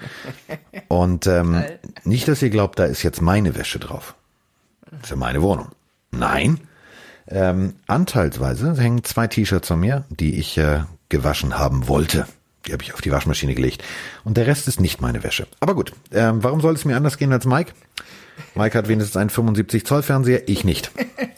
Und 0.89 1.27
ähm, 1.27 1.65
nicht, 2.05 2.29
dass 2.29 2.43
ihr 2.43 2.51
glaubt, 2.51 2.79
da 2.79 2.85
ist 2.85 3.03
jetzt 3.03 3.23
meine 3.23 3.57
Wäsche 3.57 3.79
drauf. 3.79 4.15
Für 5.03 5.17
meine 5.17 5.41
Wohnung. 5.41 5.69
Nein. 6.11 6.61
Ähm, 7.31 7.75
anteilsweise 7.87 8.77
hängen 8.77 9.05
zwei 9.05 9.27
T-Shirts 9.27 9.69
von 9.69 9.81
mir, 9.81 10.05
die 10.11 10.39
ich 10.39 10.59
äh, 10.59 10.81
gewaschen 11.09 11.59
haben 11.59 11.89
wollte. 11.89 12.27
Die 12.67 12.73
habe 12.73 12.83
ich 12.83 12.93
auf 12.93 13.01
die 13.01 13.13
Waschmaschine 13.13 13.55
gelegt. 13.55 13.83
Und 14.25 14.37
der 14.37 14.47
Rest 14.47 14.69
ist 14.69 14.81
nicht 14.81 15.01
meine 15.01 15.23
Wäsche. 15.23 15.47
Aber 15.61 15.75
gut, 15.75 15.93
ähm, 16.13 16.43
warum 16.43 16.61
soll 16.61 16.75
es 16.75 16.85
mir 16.85 16.97
anders 16.97 17.17
gehen 17.17 17.33
als 17.33 17.47
Mike? 17.47 17.73
Mike 18.55 18.77
hat 18.77 18.89
wenigstens 18.89 19.17
einen 19.17 19.31
75 19.31 19.85
Zoll 19.87 20.03
Fernseher, 20.03 20.49
ich 20.49 20.65
nicht. 20.65 20.91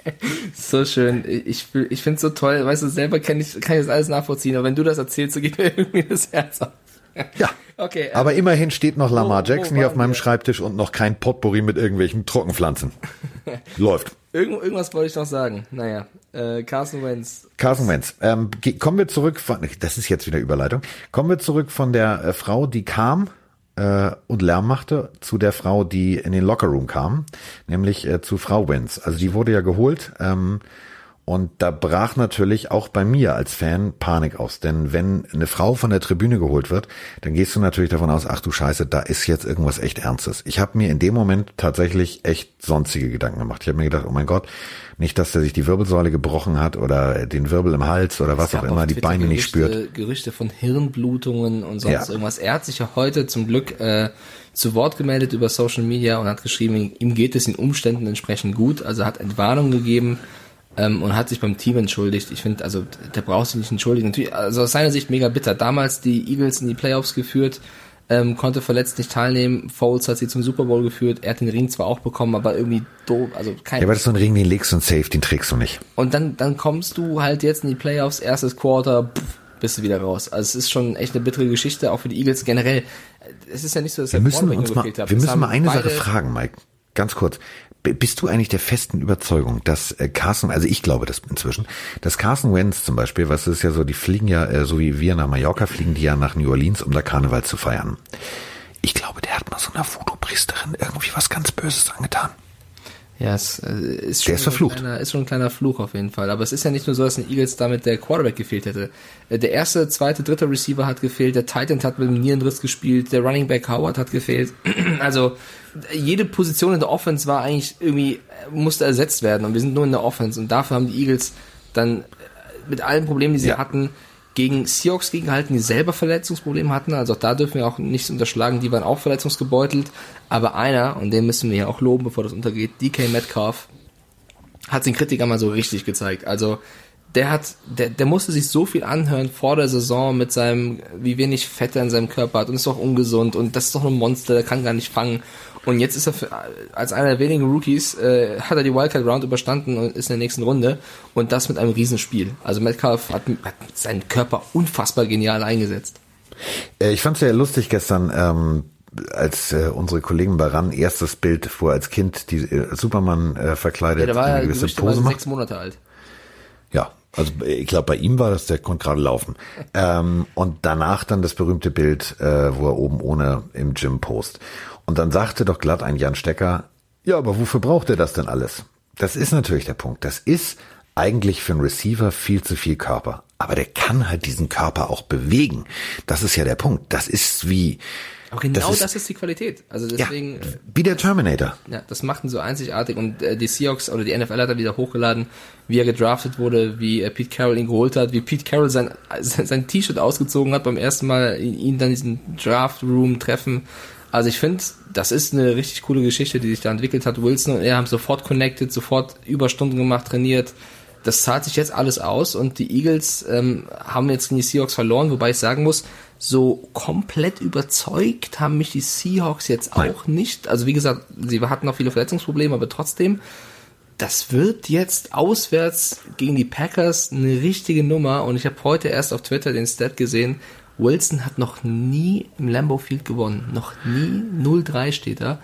so 0.54 0.84
schön. 0.84 1.24
Ich, 1.26 1.66
ich 1.90 2.02
finde 2.02 2.16
es 2.16 2.22
so 2.22 2.30
toll. 2.30 2.64
Weißt 2.64 2.82
du, 2.82 2.88
selber 2.88 3.20
kann 3.20 3.40
ich, 3.40 3.60
kann 3.60 3.76
ich 3.76 3.82
das 3.82 3.88
alles 3.88 4.08
nachvollziehen, 4.08 4.56
aber 4.56 4.64
wenn 4.64 4.74
du 4.74 4.82
das 4.82 4.98
erzählst, 4.98 5.34
so 5.34 5.40
geht 5.40 5.58
mir 5.58 5.72
irgendwie 5.76 6.04
das 6.04 6.32
Herz 6.32 6.60
auf. 6.62 6.72
Ja. 7.36 7.50
Okay. 7.78 8.10
Ähm, 8.12 8.16
aber 8.16 8.34
immerhin 8.34 8.70
steht 8.70 8.96
noch 8.96 9.10
Lamar 9.10 9.42
wo, 9.42 9.48
Jackson 9.48 9.76
wo 9.76 9.80
hier 9.80 9.86
auf 9.86 9.96
meinem 9.96 10.10
wir? 10.10 10.16
Schreibtisch 10.16 10.60
und 10.60 10.76
noch 10.76 10.92
kein 10.92 11.18
Potpourri 11.18 11.62
mit 11.62 11.76
irgendwelchen 11.76 12.26
Trockenpflanzen. 12.26 12.92
Läuft. 13.76 14.14
Irgend, 14.32 14.62
irgendwas 14.62 14.94
wollte 14.94 15.08
ich 15.08 15.14
noch 15.14 15.26
sagen. 15.26 15.66
Naja, 15.70 16.06
äh, 16.32 16.62
Carson 16.62 17.02
Wentz. 17.02 17.48
Carson 17.56 17.88
Wentz. 17.88 18.14
Ähm, 18.20 18.50
kommen 18.78 18.98
wir 18.98 19.08
zurück 19.08 19.40
von, 19.40 19.66
das 19.80 19.98
ist 19.98 20.08
jetzt 20.08 20.26
wieder 20.26 20.38
Überleitung. 20.38 20.82
Kommen 21.10 21.28
wir 21.28 21.38
zurück 21.38 21.70
von 21.70 21.92
der 21.92 22.24
äh, 22.24 22.32
Frau, 22.32 22.66
die 22.66 22.84
kam 22.84 23.28
äh, 23.76 24.10
und 24.26 24.42
Lärm 24.42 24.66
machte 24.66 25.10
zu 25.20 25.38
der 25.38 25.52
Frau, 25.52 25.84
die 25.84 26.16
in 26.16 26.32
den 26.32 26.44
Lockerroom 26.44 26.86
kam, 26.86 27.26
nämlich 27.66 28.06
äh, 28.06 28.20
zu 28.20 28.38
Frau 28.38 28.68
Wenz. 28.68 29.00
Also 29.02 29.18
die 29.18 29.34
wurde 29.34 29.52
ja 29.52 29.60
geholt 29.60 30.12
ähm, 30.20 30.60
und 31.24 31.50
da 31.58 31.70
brach 31.70 32.16
natürlich 32.16 32.72
auch 32.72 32.88
bei 32.88 33.04
mir 33.04 33.36
als 33.36 33.54
Fan 33.54 33.92
Panik 33.96 34.40
aus. 34.40 34.58
Denn 34.58 34.92
wenn 34.92 35.24
eine 35.32 35.46
Frau 35.46 35.74
von 35.74 35.90
der 35.90 36.00
Tribüne 36.00 36.40
geholt 36.40 36.68
wird, 36.68 36.88
dann 37.20 37.34
gehst 37.34 37.54
du 37.54 37.60
natürlich 37.60 37.90
davon 37.90 38.10
aus, 38.10 38.26
ach 38.26 38.40
du 38.40 38.50
Scheiße, 38.50 38.86
da 38.86 39.00
ist 39.00 39.28
jetzt 39.28 39.44
irgendwas 39.44 39.78
echt 39.78 40.00
Ernstes. 40.00 40.42
Ich 40.46 40.58
habe 40.58 40.76
mir 40.76 40.90
in 40.90 40.98
dem 40.98 41.14
Moment 41.14 41.52
tatsächlich 41.56 42.24
echt 42.24 42.60
sonstige 42.60 43.08
Gedanken 43.08 43.38
gemacht. 43.38 43.62
Ich 43.62 43.68
habe 43.68 43.78
mir 43.78 43.84
gedacht, 43.84 44.04
oh 44.08 44.10
mein 44.10 44.26
Gott, 44.26 44.48
nicht, 44.98 45.16
dass 45.16 45.32
er 45.34 45.42
sich 45.42 45.52
die 45.52 45.68
Wirbelsäule 45.68 46.10
gebrochen 46.10 46.58
hat 46.58 46.76
oder 46.76 47.24
den 47.24 47.50
Wirbel 47.50 47.72
im 47.74 47.86
Hals 47.86 48.20
oder 48.20 48.36
was 48.36 48.52
auch 48.56 48.64
immer, 48.64 48.88
die 48.88 48.94
Beine 48.94 49.24
Gerüchte, 49.24 49.34
nicht 49.34 49.44
spürt. 49.44 49.94
Gerüchte 49.94 50.32
von 50.32 50.50
Hirnblutungen 50.50 51.62
und 51.62 51.78
sonst 51.78 51.92
ja. 51.92 52.08
irgendwas. 52.08 52.38
Er 52.38 52.54
hat 52.54 52.64
sich 52.64 52.80
ja 52.80 52.88
heute 52.96 53.28
zum 53.28 53.46
Glück 53.46 53.78
äh, 53.78 54.10
zu 54.54 54.74
Wort 54.74 54.98
gemeldet 54.98 55.32
über 55.32 55.48
Social 55.48 55.84
Media 55.84 56.18
und 56.18 56.26
hat 56.26 56.42
geschrieben, 56.42 56.92
ihm 56.98 57.14
geht 57.14 57.36
es 57.36 57.46
in 57.46 57.54
Umständen 57.54 58.08
entsprechend 58.08 58.56
gut. 58.56 58.82
Also 58.82 59.04
hat 59.04 59.18
Entwarnung 59.18 59.70
gegeben 59.70 60.18
ähm, 60.76 61.02
und 61.02 61.14
hat 61.14 61.28
sich 61.28 61.40
beim 61.40 61.56
Team 61.56 61.76
entschuldigt. 61.76 62.30
Ich 62.30 62.42
finde, 62.42 62.64
also 62.64 62.86
der 63.14 63.22
brauchst 63.22 63.54
du 63.54 63.58
nicht 63.58 63.70
entschuldigen. 63.70 64.08
Natürlich, 64.08 64.34
also 64.34 64.62
aus 64.62 64.72
seiner 64.72 64.90
Sicht 64.90 65.10
mega 65.10 65.28
bitter. 65.28 65.54
Damals 65.54 66.00
die 66.00 66.30
Eagles 66.30 66.60
in 66.60 66.68
die 66.68 66.74
Playoffs 66.74 67.14
geführt, 67.14 67.60
ähm, 68.08 68.36
konnte 68.36 68.60
verletzt 68.60 68.98
nicht 68.98 69.10
teilnehmen. 69.10 69.70
Foles 69.70 70.08
hat 70.08 70.18
sie 70.18 70.28
zum 70.28 70.42
Super 70.42 70.64
Bowl 70.64 70.82
geführt. 70.82 71.20
Er 71.22 71.30
hat 71.30 71.40
den 71.40 71.48
Ring 71.48 71.68
zwar 71.68 71.86
auch 71.86 72.00
bekommen, 72.00 72.34
aber 72.34 72.56
irgendwie 72.56 72.82
doof, 73.06 73.30
also 73.34 73.54
kein. 73.64 73.80
Ja, 73.80 73.86
aber 73.86 73.92
das 73.92 74.00
ist 74.00 74.04
so 74.04 74.10
ein 74.10 74.16
Ring, 74.16 74.34
den 74.34 74.46
legst 74.46 74.72
du 74.72 74.76
und 74.76 74.82
safe, 74.82 75.08
den 75.08 75.20
trägst 75.20 75.50
du 75.50 75.56
nicht. 75.56 75.80
Und 75.94 76.14
dann, 76.14 76.36
dann 76.36 76.56
kommst 76.56 76.98
du 76.98 77.22
halt 77.22 77.42
jetzt 77.42 77.64
in 77.64 77.70
die 77.70 77.76
Playoffs, 77.76 78.20
erstes 78.20 78.56
Quarter, 78.56 79.10
pff, 79.16 79.38
bist 79.60 79.78
du 79.78 79.82
wieder 79.82 80.00
raus. 80.00 80.28
Also 80.28 80.42
es 80.46 80.54
ist 80.54 80.70
schon 80.70 80.96
echt 80.96 81.14
eine 81.14 81.24
bittere 81.24 81.46
Geschichte, 81.46 81.92
auch 81.92 82.00
für 82.00 82.08
die 82.08 82.18
Eagles 82.18 82.44
generell. 82.44 82.82
Es 83.50 83.64
ist 83.64 83.74
ja 83.74 83.80
nicht 83.80 83.94
so, 83.94 84.02
dass 84.02 84.12
wir 84.12 84.20
müssen 84.20 84.50
uns 84.50 84.74
mal, 84.74 84.84
wir 84.84 85.16
müssen 85.16 85.38
mal 85.38 85.48
eine 85.48 85.70
Sache 85.70 85.90
fragen, 85.90 86.32
Mike. 86.32 86.54
Ganz 86.94 87.14
kurz. 87.14 87.38
Bist 87.82 88.22
du 88.22 88.28
eigentlich 88.28 88.48
der 88.48 88.60
festen 88.60 89.00
Überzeugung, 89.00 89.60
dass 89.64 89.90
äh, 89.92 90.08
Carson, 90.08 90.52
also 90.52 90.68
ich 90.68 90.82
glaube 90.82 91.04
das 91.04 91.20
inzwischen, 91.28 91.66
dass 92.00 92.16
Carson 92.16 92.54
Wentz 92.54 92.84
zum 92.84 92.94
Beispiel, 92.94 93.28
was 93.28 93.48
ist 93.48 93.62
ja 93.62 93.72
so, 93.72 93.82
die 93.82 93.92
fliegen 93.92 94.28
ja, 94.28 94.44
äh, 94.44 94.64
so 94.64 94.78
wie 94.78 95.00
wir 95.00 95.16
nach 95.16 95.26
Mallorca, 95.26 95.66
fliegen 95.66 95.94
die 95.94 96.02
ja 96.02 96.14
nach 96.14 96.36
New 96.36 96.48
Orleans, 96.48 96.82
um 96.82 96.92
da 96.92 97.02
Karneval 97.02 97.42
zu 97.42 97.56
feiern. 97.56 97.96
Ich 98.82 98.94
glaube, 98.94 99.20
der 99.20 99.36
hat 99.36 99.50
mal 99.50 99.58
so 99.58 99.72
einer 99.72 99.84
Voodoo-Priesterin 99.84 100.76
irgendwie 100.78 101.10
was 101.14 101.28
ganz 101.28 101.50
Böses 101.50 101.90
angetan. 101.96 102.30
Ja, 103.18 103.34
es 103.34 103.60
äh, 103.60 103.70
ist 103.70 104.24
schon, 104.24 104.32
der 104.32 104.36
ist 104.36 104.42
verflucht. 104.42 104.78
Kleiner, 104.78 104.98
ist 104.98 105.12
schon 105.12 105.22
ein 105.22 105.26
kleiner 105.26 105.50
Fluch 105.50 105.78
auf 105.78 105.94
jeden 105.94 106.10
Fall. 106.10 106.30
Aber 106.30 106.42
es 106.42 106.52
ist 106.52 106.64
ja 106.64 106.72
nicht 106.72 106.86
nur 106.86 106.96
so, 106.96 107.04
dass 107.04 107.16
den 107.16 107.30
Eagles 107.30 107.56
damit 107.56 107.86
der 107.86 107.98
Quarterback 107.98 108.34
gefehlt 108.34 108.66
hätte. 108.66 108.90
Der 109.30 109.52
erste, 109.52 109.88
zweite, 109.88 110.24
dritte 110.24 110.50
Receiver 110.50 110.86
hat 110.86 111.00
gefehlt, 111.00 111.36
der 111.36 111.46
Titan 111.46 111.80
hat 111.82 111.98
mit 112.00 112.08
dem 112.08 112.20
Nierenriss 112.20 112.60
gespielt, 112.60 113.12
der 113.12 113.20
Running 113.20 113.46
Back 113.46 113.68
Howard 113.68 113.98
hat 113.98 114.10
gefehlt. 114.10 114.52
also 115.00 115.36
jede 115.92 116.24
Position 116.24 116.74
in 116.74 116.80
der 116.80 116.90
Offense 116.90 117.26
war 117.26 117.42
eigentlich 117.42 117.76
irgendwie, 117.80 118.20
musste 118.50 118.84
ersetzt 118.84 119.22
werden 119.22 119.44
und 119.46 119.54
wir 119.54 119.60
sind 119.60 119.74
nur 119.74 119.84
in 119.84 119.92
der 119.92 120.04
Offense 120.04 120.38
und 120.38 120.48
dafür 120.48 120.76
haben 120.76 120.88
die 120.88 120.98
Eagles 121.00 121.32
dann 121.72 122.04
mit 122.68 122.80
allen 122.80 123.06
Problemen, 123.06 123.34
die 123.34 123.40
sie 123.40 123.48
ja. 123.48 123.58
hatten, 123.58 123.90
gegen 124.34 124.66
Seahawks 124.66 125.10
gegenhalten, 125.10 125.54
die 125.54 125.60
selber 125.60 125.92
Verletzungsprobleme 125.92 126.70
hatten. 126.70 126.94
Also 126.94 127.12
auch 127.14 127.18
da 127.18 127.34
dürfen 127.34 127.54
wir 127.56 127.66
auch 127.66 127.78
nichts 127.78 128.08
unterschlagen, 128.08 128.60
die 128.60 128.72
waren 128.72 128.82
auch 128.82 128.98
verletzungsgebeutelt. 128.98 129.90
Aber 130.28 130.54
einer, 130.54 130.96
und 130.96 131.10
den 131.10 131.26
müssen 131.26 131.50
wir 131.50 131.58
ja 131.58 131.66
auch 131.66 131.80
loben, 131.80 132.04
bevor 132.04 132.24
das 132.24 132.32
untergeht, 132.32 132.80
DK 132.80 133.10
Metcalf, 133.10 133.68
hat 134.68 134.86
den 134.86 134.94
Kritiker 134.94 135.26
mal 135.26 135.38
so 135.38 135.50
richtig 135.50 135.84
gezeigt. 135.84 136.26
Also 136.26 136.58
der 137.14 137.30
hat, 137.30 137.56
der, 137.66 137.90
der 137.90 138.06
musste 138.06 138.32
sich 138.32 138.48
so 138.48 138.64
viel 138.64 138.84
anhören 138.84 139.30
vor 139.30 139.56
der 139.56 139.68
Saison 139.68 140.16
mit 140.16 140.32
seinem, 140.32 140.80
wie 140.96 141.18
wenig 141.18 141.46
Fett 141.46 141.76
er 141.76 141.82
in 141.82 141.90
seinem 141.90 142.08
Körper 142.08 142.38
hat 142.38 142.48
und 142.48 142.54
ist 142.54 142.66
doch 142.66 142.78
ungesund 142.78 143.36
und 143.36 143.54
das 143.54 143.66
ist 143.66 143.74
doch 143.74 143.84
ein 143.84 143.92
Monster, 143.92 144.32
der 144.32 144.44
kann 144.44 144.64
gar 144.64 144.72
nicht 144.72 144.90
fangen. 144.90 145.22
Und 145.64 145.78
jetzt 145.78 145.96
ist 145.96 146.06
er 146.08 146.12
für, 146.12 146.28
als 146.72 146.92
einer 146.92 147.08
der 147.10 147.18
wenigen 147.20 147.44
Rookies, 147.50 147.94
äh, 147.94 148.40
hat 148.40 148.56
er 148.56 148.64
die 148.64 148.74
Wildcard 148.74 149.06
Round 149.06 149.22
überstanden 149.24 149.78
und 149.78 149.96
ist 149.96 150.06
in 150.10 150.14
der 150.14 150.18
nächsten 150.18 150.42
Runde 150.42 150.78
und 151.14 151.30
das 151.30 151.48
mit 151.48 151.56
einem 151.58 151.70
Riesenspiel. 151.72 152.30
Also 152.42 152.60
Metcalf 152.60 153.10
hat, 153.10 153.22
hat 153.44 153.54
seinen 153.74 154.08
Körper 154.08 154.42
unfassbar 154.54 155.06
genial 155.06 155.42
eingesetzt. 155.44 156.00
Äh, 156.80 156.90
Ich 156.92 157.02
fand 157.02 157.16
es 157.16 157.20
sehr 157.20 157.32
lustig 157.32 157.68
gestern, 157.68 158.10
ähm, 158.14 158.64
als 159.12 159.52
äh, 159.52 159.70
unsere 159.72 160.00
Kollegen 160.00 160.36
bei 160.36 160.46
RAN 160.48 160.72
erstes 160.72 161.14
Bild, 161.16 161.48
wo 161.60 161.68
er 161.68 161.74
als 161.74 161.90
Kind 161.90 162.30
die 162.32 162.38
äh, 162.38 162.74
Superman 162.74 163.36
äh, 163.36 163.54
verkleidet 163.56 164.08
Ja, 164.08 164.14
war 164.16 164.24
eine 164.24 164.38
ja 164.38 164.42
gewisse 164.42 164.66
Pose 164.66 165.00
macht. 165.00 165.12
sechs 165.14 165.26
Monate 165.26 165.56
alt. 165.58 165.78
Ja, 166.72 166.90
also 167.14 167.30
ich 167.46 167.66
glaube, 167.68 167.86
bei 167.86 167.96
ihm 167.96 168.18
war 168.18 168.30
das, 168.30 168.46
der 168.46 168.58
konnte 168.58 168.84
gerade 168.84 169.00
laufen. 169.00 169.36
Ähm, 169.74 170.26
und 170.34 170.58
danach 170.62 171.04
dann 171.04 171.22
das 171.22 171.34
berühmte 171.34 171.70
Bild, 171.70 172.16
äh, 172.20 172.54
wo 172.58 172.66
er 172.68 172.76
oben 172.76 173.00
ohne 173.00 173.44
im 173.54 173.72
Gym 173.72 174.00
post. 174.00 174.38
Und 174.86 174.98
dann 174.98 175.10
sagte 175.12 175.44
doch 175.44 175.58
glatt 175.58 175.82
ein 175.82 175.96
Jan 175.96 176.14
Stecker, 176.14 176.64
ja, 177.04 177.18
aber 177.18 177.38
wofür 177.38 177.60
braucht 177.60 177.90
er 177.90 177.96
das 177.96 178.12
denn 178.12 178.28
alles? 178.28 178.64
Das 178.96 179.16
ist 179.16 179.32
natürlich 179.32 179.64
der 179.64 179.74
Punkt. 179.74 180.04
Das 180.04 180.18
ist 180.18 180.58
eigentlich 180.94 181.42
für 181.42 181.52
einen 181.52 181.62
Receiver 181.62 182.12
viel 182.12 182.42
zu 182.42 182.56
viel 182.56 182.76
Körper. 182.76 183.24
Aber 183.38 183.54
der 183.54 183.64
kann 183.64 184.08
halt 184.08 184.26
diesen 184.26 184.48
Körper 184.48 184.90
auch 184.90 185.02
bewegen. 185.02 185.64
Das 186.06 186.22
ist 186.22 186.36
ja 186.36 186.44
der 186.44 186.54
Punkt. 186.54 186.92
Das 186.92 187.08
ist 187.08 187.48
wie, 187.48 187.78
Aber 188.30 188.40
genau 188.40 188.68
das 188.70 188.80
ist- 188.82 188.94
ist, 188.96 189.08
die 189.08 189.14
Qualität. 189.14 189.64
Also 189.68 189.86
ja, 189.88 189.96
deswegen, 189.96 190.38
wie 190.74 190.82
der 190.84 190.96
Terminator. 190.96 191.56
Ja, 191.68 191.82
das 191.88 192.02
macht 192.04 192.22
ihn 192.22 192.28
so 192.28 192.38
einzigartig 192.38 192.96
und 192.96 193.20
äh, 193.22 193.36
die 193.36 193.48
Seahawks 193.48 193.88
oder 193.90 194.04
die 194.04 194.16
NFL 194.16 194.40
hat 194.40 194.50
er 194.50 194.58
wieder 194.58 194.76
hochgeladen, 194.76 195.26
wie 195.66 195.78
er 195.80 195.84
gedraftet 195.86 196.38
wurde, 196.38 196.78
wie 196.78 197.02
äh, 197.02 197.10
Pete 197.10 197.30
Carroll 197.34 197.58
ihn 197.58 197.66
geholt 197.66 197.96
hat, 197.96 198.12
wie 198.12 198.20
Pete 198.20 198.44
Carroll 198.44 198.70
sein 198.70 198.90
sein, 199.20 199.46
sein 199.46 199.66
T-Shirt 199.66 199.98
ausgezogen 199.98 200.52
hat 200.54 200.62
beim 200.62 200.76
ersten 200.76 201.06
Mal 201.08 201.40
ihn, 201.40 201.78
dann 201.78 201.88
in 201.88 201.94
diesen 201.94 202.36
Draft 202.36 202.82
Room 202.84 203.18
treffen. 203.18 203.62
Also 204.12 204.28
ich 204.28 204.38
finde, 204.38 204.62
das 204.92 205.10
ist 205.10 205.32
eine 205.32 205.56
richtig 205.56 205.82
coole 205.82 206.02
Geschichte, 206.02 206.38
die 206.38 206.50
sich 206.50 206.60
da 206.60 206.70
entwickelt 206.70 207.06
hat. 207.06 207.22
Wilson 207.22 207.56
und 207.56 207.62
er 207.62 207.78
haben 207.78 207.86
sofort 207.86 208.24
connected, 208.24 208.70
sofort 208.70 209.16
Überstunden 209.24 209.78
gemacht, 209.78 210.06
trainiert. 210.06 210.52
Das 211.02 211.22
zahlt 211.22 211.44
sich 211.44 211.56
jetzt 211.56 211.72
alles 211.72 211.98
aus 211.98 212.36
und 212.36 212.58
die 212.58 212.70
Eagles 212.76 213.24
ähm, 213.28 213.64
haben 213.84 214.10
jetzt 214.10 214.28
gegen 214.28 214.36
die 214.36 214.46
Seahawks 214.46 214.74
verloren, 214.74 215.10
wobei 215.10 215.30
ich 215.30 215.38
sagen 215.38 215.64
muss, 215.64 215.84
so 216.18 216.68
komplett 216.74 217.40
überzeugt 217.40 218.38
haben 218.38 218.58
mich 218.58 218.70
die 218.70 218.82
Seahawks 218.82 219.48
jetzt 219.48 219.72
auch 219.72 220.06
nicht. 220.06 220.46
Also 220.46 220.66
wie 220.66 220.74
gesagt, 220.74 221.06
sie 221.18 221.40
hatten 221.40 221.66
noch 221.66 221.76
viele 221.76 221.90
Verletzungsprobleme, 221.90 222.54
aber 222.54 222.68
trotzdem, 222.68 223.20
das 223.96 224.30
wird 224.30 224.68
jetzt 224.68 225.14
auswärts 225.14 226.02
gegen 226.18 226.36
die 226.36 226.44
Packers 226.44 227.12
eine 227.12 227.40
richtige 227.40 227.82
Nummer. 227.82 228.24
Und 228.24 228.36
ich 228.36 228.44
habe 228.44 228.56
heute 228.62 228.88
erst 228.88 229.14
auf 229.14 229.22
Twitter 229.22 229.52
den 229.52 229.66
Stat 229.66 229.96
gesehen, 229.96 230.38
Wilson 230.78 231.24
hat 231.24 231.38
noch 231.38 231.62
nie 231.64 232.28
im 232.38 232.48
Lambeau 232.48 232.78
Field 232.78 233.04
gewonnen. 233.04 233.50
Noch 233.52 233.72
nie 233.84 234.22
0-3 234.42 234.92
steht 234.92 235.20
da. 235.20 235.38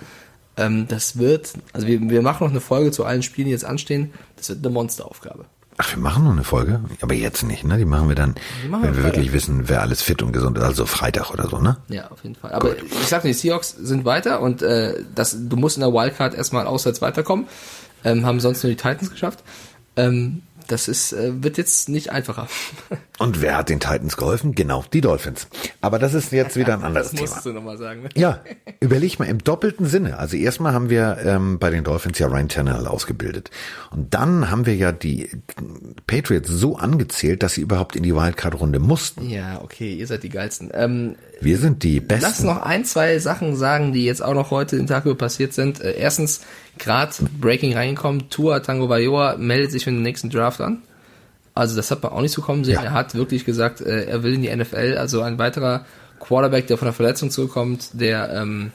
Ähm, 0.57 0.89
das 0.89 1.19
wird, 1.19 1.53
also 1.73 1.87
wir, 1.87 2.01
wir 2.01 2.23
machen 2.23 2.45
noch 2.45 2.51
eine 2.51 2.61
Folge 2.61 2.91
zu 2.91 3.05
allen 3.05 3.23
Spielen, 3.23 3.47
die 3.47 3.53
jetzt 3.53 3.65
anstehen. 3.65 4.13
Das 4.37 4.49
wird 4.49 4.59
eine 4.65 4.71
Monsteraufgabe. 4.73 5.45
Ach, 5.81 5.95
wir 5.95 6.03
machen 6.03 6.25
noch 6.25 6.33
eine 6.33 6.43
Folge, 6.43 6.81
aber 7.03 7.15
jetzt 7.15 7.45
nicht, 7.45 7.63
ne? 7.63 7.79
Die 7.79 7.85
machen 7.85 8.09
wir 8.09 8.17
dann, 8.17 8.35
machen 8.69 8.83
wenn 8.83 8.91
wir 8.91 8.97
wir 8.97 9.05
wirklich 9.05 9.27
Freitag. 9.31 9.35
wissen, 9.49 9.69
wer 9.69 9.81
alles 9.83 10.03
fit 10.03 10.21
und 10.23 10.33
gesund 10.33 10.59
ist, 10.59 10.65
also 10.65 10.87
Freitag 10.87 11.31
oder 11.31 11.49
so, 11.49 11.61
ne? 11.61 11.77
Ja, 11.89 12.09
auf 12.11 12.25
jeden 12.25 12.35
Fall. 12.35 12.51
Aber 12.51 12.77
ich 12.77 13.07
sag 13.07 13.23
dir, 13.23 13.29
die 13.29 13.35
Seahawks 13.35 13.77
sind 13.79 14.05
weiter 14.05 14.41
und 14.41 14.61
äh, 14.63 15.05
das, 15.15 15.37
du 15.49 15.57
musst 15.57 15.77
in 15.77 15.83
der 15.83 15.93
Wildcard 15.93 16.35
erstmal 16.35 16.67
auswärts 16.67 17.01
weiterkommen. 17.01 17.47
Ähm, 18.03 18.27
haben 18.27 18.41
sonst 18.41 18.65
nur 18.65 18.71
die 18.71 18.77
Titans 18.77 19.11
geschafft. 19.13 19.45
Ähm, 19.95 20.43
das 20.69 20.87
ist, 20.89 21.13
äh, 21.13 21.43
wird 21.43 21.59
jetzt 21.59 21.89
nicht 21.89 22.11
einfacher. 22.13 22.49
Und 23.19 23.43
wer 23.43 23.57
hat 23.57 23.69
den 23.69 23.81
Titans 23.81 24.17
geholfen? 24.17 24.55
Genau, 24.55 24.85
die 24.93 25.01
Dolphins. 25.01 25.49
Aber 25.81 25.99
das 25.99 26.15
ist 26.15 26.31
jetzt 26.31 26.57
wieder 26.57 26.75
ein 26.75 26.85
anderes 26.85 27.11
Das 27.11 27.19
Thema. 27.21 27.35
musst 27.35 27.47
du 27.47 27.53
nochmal 27.53 27.79
sagen. 27.79 28.03
Ne? 28.03 28.09
Ja, 28.17 28.43
überleg 28.81 29.19
mal 29.19 29.25
im 29.27 29.39
doppelten 29.43 29.87
Sinne. 29.87 30.19
Also 30.19 30.37
erstmal 30.37 30.73
haben 30.73 30.91
wir 30.91 31.19
ähm, 31.25 31.59
bei 31.59 31.71
den 31.71 31.85
Dolphins 31.85 32.19
ja 32.19 32.29
Ryan 32.29 32.49
Tannehill 32.49 32.87
ausgebildet. 32.87 33.51
Und 33.91 34.15
dann 34.15 34.51
haben 34.51 34.67
wir 34.67 34.77
ja 34.77 34.93
die 34.93 35.31
Patriots 36.07 36.49
so 36.49 36.77
angezählt, 36.77 37.43
dass 37.43 37.55
sie 37.55 37.63
überhaupt 37.63 37.97
in 37.97 38.03
die 38.03 38.15
Wildcard-Runde 38.15 38.79
mussten. 38.79 39.29
Ja, 39.29 39.61
okay, 39.63 39.95
ihr 39.95 40.07
seid 40.07 40.23
die 40.23 40.29
geilsten. 40.29 40.71
Ähm, 40.73 41.17
Wir 41.41 41.59
sind 41.59 41.83
die 41.83 41.99
lass 41.99 42.21
Besten. 42.21 42.47
noch 42.47 42.63
ein, 42.63 42.85
zwei 42.85 43.19
Sachen 43.19 43.57
sagen, 43.57 43.93
die 43.93 44.05
jetzt 44.05 44.23
auch 44.23 44.35
noch 44.35 44.51
heute 44.51 44.77
den 44.77 44.87
Tag 44.87 45.05
über 45.05 45.15
passiert 45.15 45.53
sind. 45.53 45.81
Äh, 45.81 45.93
erstens, 45.93 46.41
gerade 46.79 47.13
Breaking 47.41 47.75
reingekommen, 47.75 48.29
Tua 48.31 48.61
Tango 48.61 48.89
Vailoa 48.89 49.37
meldet 49.37 49.73
sich 49.73 49.85
für 49.85 49.91
den 49.91 50.03
nächsten 50.03 50.31
Draft 50.31 50.61
an. 50.61 50.83
Also 51.55 51.77
das 51.77 51.91
hat 51.91 52.03
man 52.03 52.13
auch 52.13 52.21
nicht 52.21 52.33
so 52.33 52.43
kommen 52.43 52.65
sehen. 52.65 52.75
Ja. 52.75 52.85
Er 52.85 52.93
hat 52.93 53.15
wirklich 53.15 53.45
gesagt, 53.45 53.81
äh, 53.81 54.05
er 54.05 54.23
will 54.23 54.35
in 54.35 54.43
die 54.43 54.55
NFL. 54.55 54.97
Also 54.99 55.23
ein 55.23 55.39
weiterer 55.39 55.85
Quarterback, 56.21 56.67
der 56.67 56.79
von 56.79 56.87
der 56.87 56.93
Verletzung 56.93 57.31
zurückkommt, 57.31 57.91
der 57.93 58.33
ähm, 58.33 58.73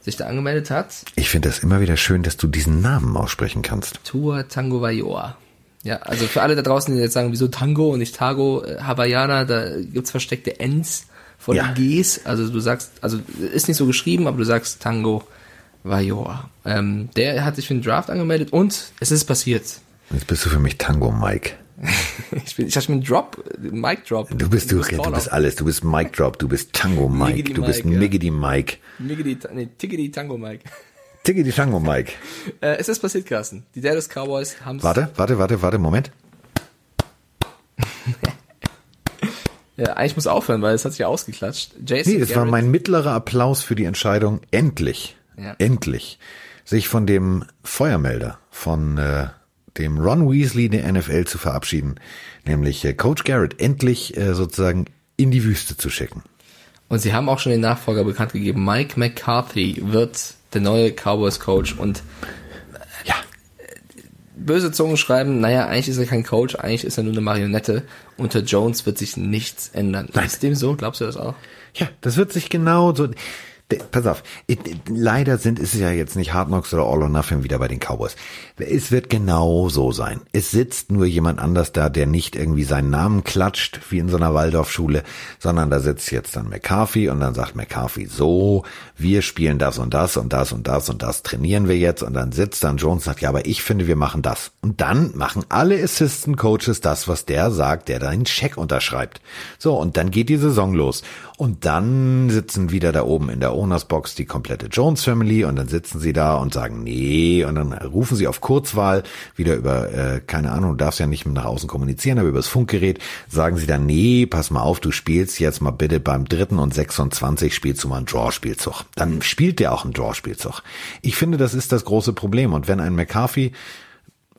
sich 0.00 0.16
da 0.16 0.26
angemeldet 0.26 0.70
hat. 0.70 0.94
Ich 1.16 1.30
finde 1.30 1.48
das 1.48 1.58
immer 1.58 1.80
wieder 1.80 1.96
schön, 1.96 2.22
dass 2.22 2.36
du 2.36 2.46
diesen 2.46 2.80
Namen 2.80 3.16
aussprechen 3.16 3.62
kannst. 3.62 4.00
Tua 4.04 4.44
Tango 4.44 4.80
Vailoa. 4.80 5.36
Ja, 5.82 5.98
also 5.98 6.26
für 6.26 6.42
alle 6.42 6.56
da 6.56 6.62
draußen, 6.62 6.94
die 6.94 7.00
jetzt 7.00 7.12
sagen, 7.12 7.30
wieso 7.30 7.48
Tango 7.48 7.92
und 7.92 8.00
nicht 8.00 8.16
Tago, 8.16 8.64
äh, 8.64 8.80
Hawaiianer, 8.82 9.44
da 9.44 9.80
gibt's 9.80 10.10
versteckte 10.10 10.58
Ns 10.58 11.06
vor 11.38 11.54
Ja. 11.54 11.72
Gs. 11.74 12.24
Also 12.24 12.48
du 12.48 12.60
sagst, 12.60 12.92
also 13.00 13.18
ist 13.52 13.68
nicht 13.68 13.76
so 13.76 13.86
geschrieben, 13.86 14.26
aber 14.26 14.38
du 14.38 14.44
sagst 14.44 14.80
Tango 14.82 15.24
Vailoa. 15.84 16.50
Ähm, 16.64 17.08
der 17.16 17.44
hat 17.44 17.56
sich 17.56 17.68
für 17.68 17.74
den 17.74 17.82
Draft 17.82 18.10
angemeldet 18.10 18.52
und 18.52 18.92
es 19.00 19.10
ist 19.10 19.24
passiert. 19.24 19.64
Jetzt 20.10 20.26
bist 20.26 20.44
du 20.44 20.48
für 20.48 20.58
mich 20.60 20.78
Tango 20.78 21.10
Mike. 21.12 21.52
Ich 22.44 22.56
bin, 22.56 22.66
ich 22.66 22.76
hatte 22.76 22.90
mir 22.90 22.96
einen 22.96 23.04
Drop, 23.04 23.36
Mic 23.58 24.04
Drop. 24.08 24.28
Du 24.30 24.48
bist 24.48 24.72
du, 24.72 24.80
du 24.80 24.88
bist 24.88 24.98
out. 24.98 25.28
alles. 25.28 25.56
Du 25.56 25.64
bist 25.66 25.84
Mike 25.84 26.10
Drop, 26.16 26.38
du 26.38 26.48
bist 26.48 26.72
Tango 26.72 27.08
Mike, 27.08 27.34
Miggity 27.36 27.54
du 27.54 27.64
bist 27.64 27.84
Mike, 27.84 27.94
ja. 27.94 28.00
Miggity 28.00 28.30
Mike. 28.30 28.76
Miggity, 28.98 29.38
nee, 29.52 29.68
Tiggity 29.78 30.10
Tango 30.10 30.36
Mike. 30.38 30.64
Tiggity 31.22 31.52
Tango 31.52 31.78
Mike. 31.78 32.12
Äh, 32.60 32.76
es 32.78 32.88
ist 32.88 33.00
passiert, 33.00 33.26
Carsten. 33.26 33.64
Die 33.74 33.80
Dallas 33.82 34.08
Cowboys 34.08 34.56
haben 34.64 34.82
Warte, 34.82 35.10
warte, 35.16 35.38
warte, 35.38 35.60
warte, 35.60 35.78
Moment. 35.78 36.10
Ja, 39.76 39.92
eigentlich 39.94 40.16
muss 40.16 40.26
aufhören, 40.26 40.62
weil 40.62 40.74
es 40.74 40.84
hat 40.84 40.92
sich 40.92 41.00
ja 41.00 41.06
ausgeklatscht. 41.08 41.72
Jason 41.86 42.12
Nee, 42.14 42.18
das 42.20 42.30
war 42.30 42.36
Garrett- 42.36 42.50
mein 42.50 42.70
mittlerer 42.70 43.12
Applaus 43.12 43.62
für 43.62 43.74
die 43.74 43.84
Entscheidung, 43.84 44.40
endlich, 44.50 45.16
Ja. 45.38 45.54
endlich, 45.58 46.18
sich 46.64 46.88
von 46.88 47.06
dem 47.06 47.44
Feuermelder, 47.62 48.38
von 48.50 48.96
äh, 48.98 49.26
dem 49.76 49.98
Ron 49.98 50.30
Weasley 50.30 50.70
der 50.70 50.90
NFL 50.90 51.24
zu 51.26 51.36
verabschieden, 51.36 51.96
nämlich 52.46 52.84
äh, 52.86 52.94
Coach 52.94 53.24
Garrett 53.24 53.60
endlich 53.60 54.16
äh, 54.16 54.32
sozusagen 54.34 54.86
in 55.18 55.30
die 55.30 55.44
Wüste 55.44 55.76
zu 55.76 55.90
schicken. 55.90 56.22
Und 56.88 57.00
sie 57.00 57.12
haben 57.12 57.28
auch 57.28 57.38
schon 57.40 57.52
den 57.52 57.60
Nachfolger 57.60 58.04
bekannt 58.04 58.32
gegeben. 58.32 58.64
Mike 58.64 58.98
McCarthy 58.98 59.82
wird 59.84 60.34
der 60.54 60.60
neue 60.62 60.92
Cowboys-Coach 60.92 61.74
und 61.74 62.02
Ja, 63.04 63.14
böse 64.36 64.72
Zungen 64.72 64.96
schreiben, 64.96 65.40
naja, 65.40 65.66
eigentlich 65.66 65.88
ist 65.88 65.98
er 65.98 66.06
kein 66.06 66.24
Coach, 66.24 66.54
eigentlich 66.56 66.84
ist 66.84 66.96
er 66.96 67.04
nur 67.04 67.12
eine 67.12 67.20
Marionette. 67.20 67.82
Unter 68.16 68.40
Jones 68.40 68.86
wird 68.86 68.98
sich 68.98 69.16
nichts 69.16 69.70
ändern. 69.72 70.08
Nein. 70.12 70.26
Ist 70.26 70.42
dem 70.42 70.54
so? 70.54 70.74
Glaubst 70.74 71.00
du 71.00 71.04
das 71.04 71.16
auch? 71.16 71.34
ja, 71.78 71.88
das 72.00 72.16
wird 72.16 72.32
sich 72.32 72.48
genau 72.48 72.94
so. 72.94 73.08
Pass 73.90 74.06
auf, 74.06 74.22
leider 74.88 75.38
sind 75.38 75.58
es 75.58 75.74
ja 75.74 75.90
jetzt 75.90 76.14
nicht 76.14 76.32
Hard 76.32 76.46
Knocks 76.48 76.72
oder 76.72 76.84
All 76.84 77.02
or 77.02 77.08
Nothing 77.08 77.42
wieder 77.42 77.58
bei 77.58 77.66
den 77.66 77.80
Cowboys. 77.80 78.14
Es 78.58 78.92
wird 78.92 79.10
genau 79.10 79.68
so 79.68 79.90
sein. 79.90 80.20
Es 80.30 80.52
sitzt 80.52 80.92
nur 80.92 81.04
jemand 81.04 81.40
anders 81.40 81.72
da, 81.72 81.88
der 81.88 82.06
nicht 82.06 82.36
irgendwie 82.36 82.62
seinen 82.62 82.90
Namen 82.90 83.24
klatscht, 83.24 83.80
wie 83.90 83.98
in 83.98 84.08
so 84.08 84.18
einer 84.18 84.34
Waldorfschule, 84.34 85.02
sondern 85.40 85.68
da 85.68 85.80
sitzt 85.80 86.12
jetzt 86.12 86.36
dann 86.36 86.48
McCarthy 86.48 87.08
und 87.08 87.18
dann 87.18 87.34
sagt 87.34 87.56
McCarthy 87.56 88.06
so, 88.06 88.62
wir 88.96 89.20
spielen 89.22 89.58
das 89.58 89.78
und 89.78 89.92
das 89.94 90.16
und 90.16 90.32
das 90.32 90.52
und 90.52 90.68
das 90.68 90.88
und 90.88 91.02
das 91.02 91.24
trainieren 91.24 91.66
wir 91.66 91.76
jetzt 91.76 92.04
und 92.04 92.14
dann 92.14 92.30
sitzt 92.30 92.62
dann 92.62 92.76
Jones 92.76 93.02
und 93.02 93.04
sagt, 93.04 93.20
ja, 93.20 93.30
aber 93.30 93.46
ich 93.46 93.64
finde, 93.64 93.88
wir 93.88 93.96
machen 93.96 94.22
das. 94.22 94.52
Und 94.62 94.80
dann 94.80 95.10
machen 95.16 95.44
alle 95.48 95.82
Assistant 95.82 96.36
Coaches 96.36 96.80
das, 96.80 97.08
was 97.08 97.24
der 97.24 97.50
sagt, 97.50 97.88
der 97.88 97.98
da 97.98 98.10
einen 98.10 98.26
Scheck 98.26 98.56
unterschreibt. 98.56 99.20
So, 99.58 99.76
und 99.76 99.96
dann 99.96 100.12
geht 100.12 100.28
die 100.28 100.36
Saison 100.36 100.72
los. 100.72 101.02
Und 101.36 101.66
dann 101.66 102.30
sitzen 102.30 102.70
wieder 102.70 102.92
da 102.92 103.02
oben 103.02 103.28
in 103.28 103.40
der 103.40 103.54
Owners 103.54 103.84
Box 103.84 104.14
die 104.14 104.24
komplette 104.24 104.66
Jones 104.66 105.04
Family 105.04 105.44
und 105.44 105.56
dann 105.56 105.68
sitzen 105.68 106.00
sie 106.00 106.14
da 106.14 106.36
und 106.36 106.54
sagen, 106.54 106.82
nee, 106.82 107.44
und 107.44 107.56
dann 107.56 107.74
rufen 107.74 108.16
sie 108.16 108.26
auf 108.26 108.40
Kurzwahl 108.40 109.02
wieder 109.34 109.54
über, 109.54 109.92
äh, 109.92 110.20
keine 110.26 110.52
Ahnung, 110.52 110.70
du 110.70 110.76
darfst 110.76 110.98
ja 110.98 111.06
nicht 111.06 111.26
nach 111.26 111.44
außen 111.44 111.68
kommunizieren, 111.68 112.18
aber 112.18 112.28
über 112.28 112.38
das 112.38 112.48
Funkgerät 112.48 113.00
sagen 113.28 113.58
sie 113.58 113.66
dann, 113.66 113.84
nee, 113.84 114.24
pass 114.24 114.50
mal 114.50 114.62
auf, 114.62 114.80
du 114.80 114.90
spielst 114.92 115.38
jetzt 115.38 115.60
mal 115.60 115.72
bitte 115.72 116.00
beim 116.00 116.24
dritten 116.24 116.58
und 116.58 116.72
26 116.72 117.54
spielst 117.54 117.84
du 117.84 117.88
mal 117.88 117.98
einen 117.98 118.06
Draw-Spielzug. 118.06 118.84
Dann 118.94 119.20
spielt 119.20 119.60
der 119.60 119.74
auch 119.74 119.84
einen 119.84 119.92
Draw-Spielzug. 119.92 120.62
Ich 121.02 121.16
finde, 121.16 121.36
das 121.36 121.52
ist 121.52 121.70
das 121.70 121.84
große 121.84 122.14
Problem. 122.14 122.54
Und 122.54 122.66
wenn 122.66 122.80
ein 122.80 122.94
McCarthy 122.94 123.52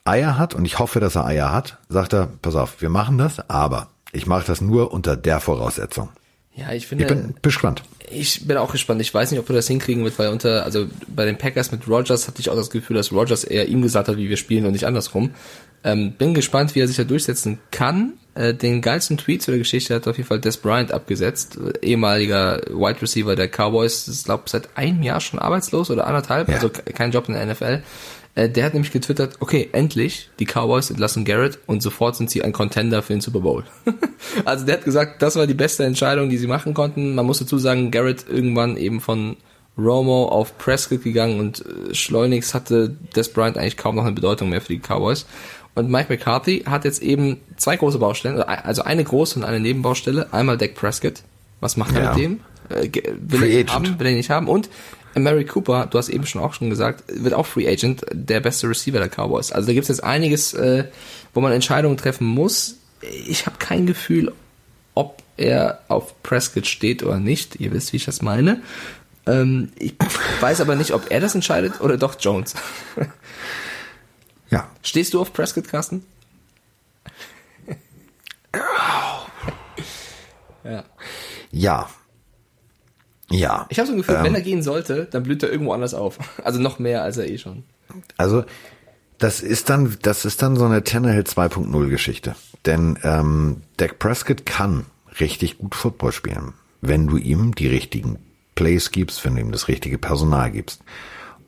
Eier 0.03 0.39
hat, 0.39 0.55
und 0.55 0.65
ich 0.65 0.79
hoffe, 0.79 0.99
dass 0.99 1.15
er 1.15 1.25
Eier 1.25 1.51
hat, 1.51 1.77
sagt 1.89 2.13
er, 2.13 2.27
pass 2.41 2.55
auf, 2.55 2.81
wir 2.81 2.89
machen 2.89 3.19
das, 3.19 3.49
aber 3.49 3.89
ich 4.13 4.25
mache 4.25 4.47
das 4.47 4.61
nur 4.61 4.91
unter 4.91 5.15
der 5.15 5.39
Voraussetzung. 5.39 6.09
Ja, 6.57 6.73
ich 6.73 6.87
finde, 6.87 7.03
Ich 7.05 7.09
bin 7.09 7.35
gespannt. 7.41 7.83
Ich 8.09 8.47
bin 8.47 8.57
auch 8.57 8.71
gespannt. 8.71 8.99
Ich 9.01 9.13
weiß 9.13 9.29
nicht, 9.31 9.39
ob 9.39 9.47
wir 9.49 9.55
das 9.55 9.67
hinkriegen 9.67 10.03
wird, 10.03 10.17
weil 10.17 10.29
unter, 10.29 10.63
also 10.63 10.87
bei 11.07 11.25
den 11.25 11.37
Packers 11.37 11.71
mit 11.71 11.87
Rogers 11.87 12.27
hatte 12.27 12.39
ich 12.39 12.49
auch 12.49 12.55
das 12.55 12.69
Gefühl, 12.69 12.95
dass 12.95 13.11
Rogers 13.11 13.43
eher 13.43 13.67
ihm 13.67 13.81
gesagt 13.81 14.07
hat, 14.07 14.17
wie 14.17 14.29
wir 14.29 14.37
spielen 14.37 14.65
und 14.65 14.71
nicht 14.71 14.85
andersrum. 14.85 15.31
Ähm, 15.83 16.13
bin 16.13 16.33
gespannt, 16.33 16.73
wie 16.73 16.79
er 16.79 16.87
sich 16.87 16.97
da 16.97 17.03
durchsetzen 17.03 17.59
kann. 17.69 18.13
Äh, 18.33 18.53
den 18.55 18.81
geilsten 18.81 19.17
Tweet 19.17 19.43
zu 19.43 19.51
der 19.51 19.59
Geschichte 19.59 19.93
hat 19.93 20.07
auf 20.07 20.17
jeden 20.17 20.27
Fall 20.27 20.39
Des 20.39 20.57
Bryant 20.57 20.91
abgesetzt, 20.91 21.59
ehemaliger 21.81 22.61
Wide 22.69 23.01
Receiver 23.01 23.35
der 23.35 23.47
Cowboys, 23.49 24.07
ist 24.07 24.25
glaube 24.25 24.43
seit 24.47 24.75
einem 24.77 25.03
Jahr 25.03 25.21
schon 25.21 25.39
arbeitslos 25.39 25.91
oder 25.91 26.07
anderthalb, 26.07 26.47
Ja. 26.49 26.55
also 26.55 26.69
kein 26.69 27.11
Job 27.11 27.27
in 27.27 27.35
der 27.35 27.45
NFL. 27.45 27.81
Äh, 28.37 28.49
der 28.49 28.65
hat 28.65 28.73
nämlich 28.73 28.91
getwittert, 28.91 29.37
okay, 29.39 29.69
endlich, 29.71 30.29
die 30.37 30.45
Cowboys 30.45 30.91
entlassen 30.91 31.25
Garrett 31.25 31.57
und 31.65 31.81
sofort 31.81 32.15
sind 32.15 32.29
sie 32.29 32.43
ein 32.43 32.53
Contender 32.53 33.01
für 33.01 33.13
den 33.13 33.21
Super 33.21 33.39
Bowl. 33.39 33.63
also 34.45 34.63
der 34.63 34.77
hat 34.77 34.85
gesagt, 34.85 35.23
das 35.23 35.35
war 35.37 35.47
die 35.47 35.55
beste 35.55 35.83
Entscheidung, 35.85 36.29
die 36.29 36.37
sie 36.37 36.45
machen 36.45 36.75
konnten. 36.75 37.15
Man 37.15 37.25
muss 37.25 37.39
dazu 37.39 37.57
sagen, 37.57 37.89
Garrett 37.89 38.25
irgendwann 38.29 38.77
eben 38.77 39.01
von 39.01 39.37
Romo 39.75 40.27
auf 40.27 40.55
Prescott 40.59 41.03
gegangen 41.03 41.39
und 41.39 41.65
äh, 41.65 41.95
schleunigst 41.95 42.53
hatte 42.53 42.95
Des 43.15 43.33
Bryant 43.33 43.57
eigentlich 43.57 43.77
kaum 43.77 43.95
noch 43.95 44.03
eine 44.03 44.13
Bedeutung 44.13 44.49
mehr 44.49 44.61
für 44.61 44.73
die 44.73 44.79
Cowboys. 44.79 45.25
Und 45.73 45.89
Mike 45.89 46.13
McCarthy 46.13 46.63
hat 46.67 46.85
jetzt 46.85 47.01
eben 47.01 47.39
zwei 47.55 47.75
große 47.75 47.97
Baustellen, 47.97 48.39
also 48.41 48.83
eine 48.83 49.03
große 49.03 49.39
und 49.39 49.45
eine 49.45 49.59
Nebenbaustelle. 49.59 50.31
Einmal 50.31 50.57
Dak 50.59 50.75
Prescott. 50.75 51.23
Was 51.59 51.75
macht 51.75 51.95
er 51.95 52.03
Ja. 52.03 52.13
mit 52.13 52.23
dem? 52.23 52.39
Äh, 52.69 52.89
will 53.19 53.43
er 53.43 53.61
ihn 53.61 53.69
haben, 53.73 53.99
will 53.99 54.05
er 54.07 54.11
ihn 54.11 54.17
nicht 54.17 54.29
haben? 54.29 54.47
Und 54.47 54.69
Mary 55.23 55.45
Cooper, 55.45 55.87
du 55.87 55.97
hast 55.97 56.09
eben 56.09 56.25
schon 56.25 56.41
auch 56.41 56.53
schon 56.53 56.69
gesagt, 56.69 57.03
wird 57.07 57.33
auch 57.33 57.45
Free 57.45 57.67
Agent, 57.67 58.05
der 58.11 58.39
beste 58.39 58.69
Receiver 58.69 58.99
der 58.99 59.09
Cowboys. 59.09 59.51
Also 59.51 59.67
da 59.67 59.73
gibt 59.73 59.83
es 59.83 59.89
jetzt 59.89 60.03
einiges, 60.03 60.53
äh, 60.53 60.85
wo 61.33 61.41
man 61.41 61.51
Entscheidungen 61.51 61.97
treffen 61.97 62.27
muss. 62.27 62.75
Ich 63.01 63.45
habe 63.45 63.57
kein 63.59 63.85
Gefühl, 63.85 64.33
ob 64.95 65.21
er 65.37 65.81
auf 65.87 66.21
Prescott 66.23 66.67
steht 66.67 67.03
oder 67.03 67.19
nicht. 67.19 67.59
Ihr 67.59 67.71
wisst, 67.71 67.93
wie 67.93 67.97
ich 67.97 68.05
das 68.05 68.21
meine. 68.21 68.61
Ähm, 69.27 69.71
ich 69.77 69.93
weiß 70.39 70.61
aber 70.61 70.75
nicht, 70.75 70.91
ob 70.91 71.11
er 71.11 71.19
das 71.19 71.35
entscheidet 71.35 71.81
oder 71.81 71.97
doch 71.97 72.15
Jones. 72.19 72.55
Ja. 74.49 74.69
Stehst 74.81 75.13
du 75.13 75.19
auf 75.19 75.33
Prescott, 75.33 75.67
Carsten? 75.67 76.05
ja. 80.63 80.85
Ja. 81.51 81.89
Ja. 83.29 83.65
Ich 83.69 83.79
habe 83.79 83.87
so 83.87 83.93
ein 83.93 83.97
Gefühl, 83.97 84.15
Ähm. 84.15 84.23
wenn 84.23 84.35
er 84.35 84.41
gehen 84.41 84.63
sollte, 84.63 85.07
dann 85.11 85.23
blüht 85.23 85.43
er 85.43 85.51
irgendwo 85.51 85.73
anders 85.73 85.93
auf. 85.93 86.17
Also 86.43 86.59
noch 86.59 86.79
mehr 86.79 87.03
als 87.03 87.17
er 87.17 87.29
eh 87.29 87.37
schon. 87.37 87.63
Also 88.17 88.43
das 89.17 89.41
ist 89.41 89.69
dann, 89.69 89.97
das 90.01 90.25
ist 90.25 90.41
dann 90.41 90.55
so 90.55 90.65
eine 90.65 90.83
Tannehill 90.83 91.23
2.0 91.23 91.89
Geschichte. 91.89 92.35
Denn 92.65 92.97
ähm, 93.03 93.61
Dak 93.77 93.99
Prescott 93.99 94.45
kann 94.45 94.85
richtig 95.19 95.57
gut 95.57 95.75
Football 95.75 96.11
spielen, 96.11 96.53
wenn 96.81 97.07
du 97.07 97.17
ihm 97.17 97.55
die 97.55 97.67
richtigen 97.67 98.19
Plays 98.55 98.91
gibst, 98.91 99.23
wenn 99.25 99.35
du 99.35 99.41
ihm 99.41 99.51
das 99.51 99.67
richtige 99.67 99.97
Personal 99.97 100.51
gibst. 100.51 100.81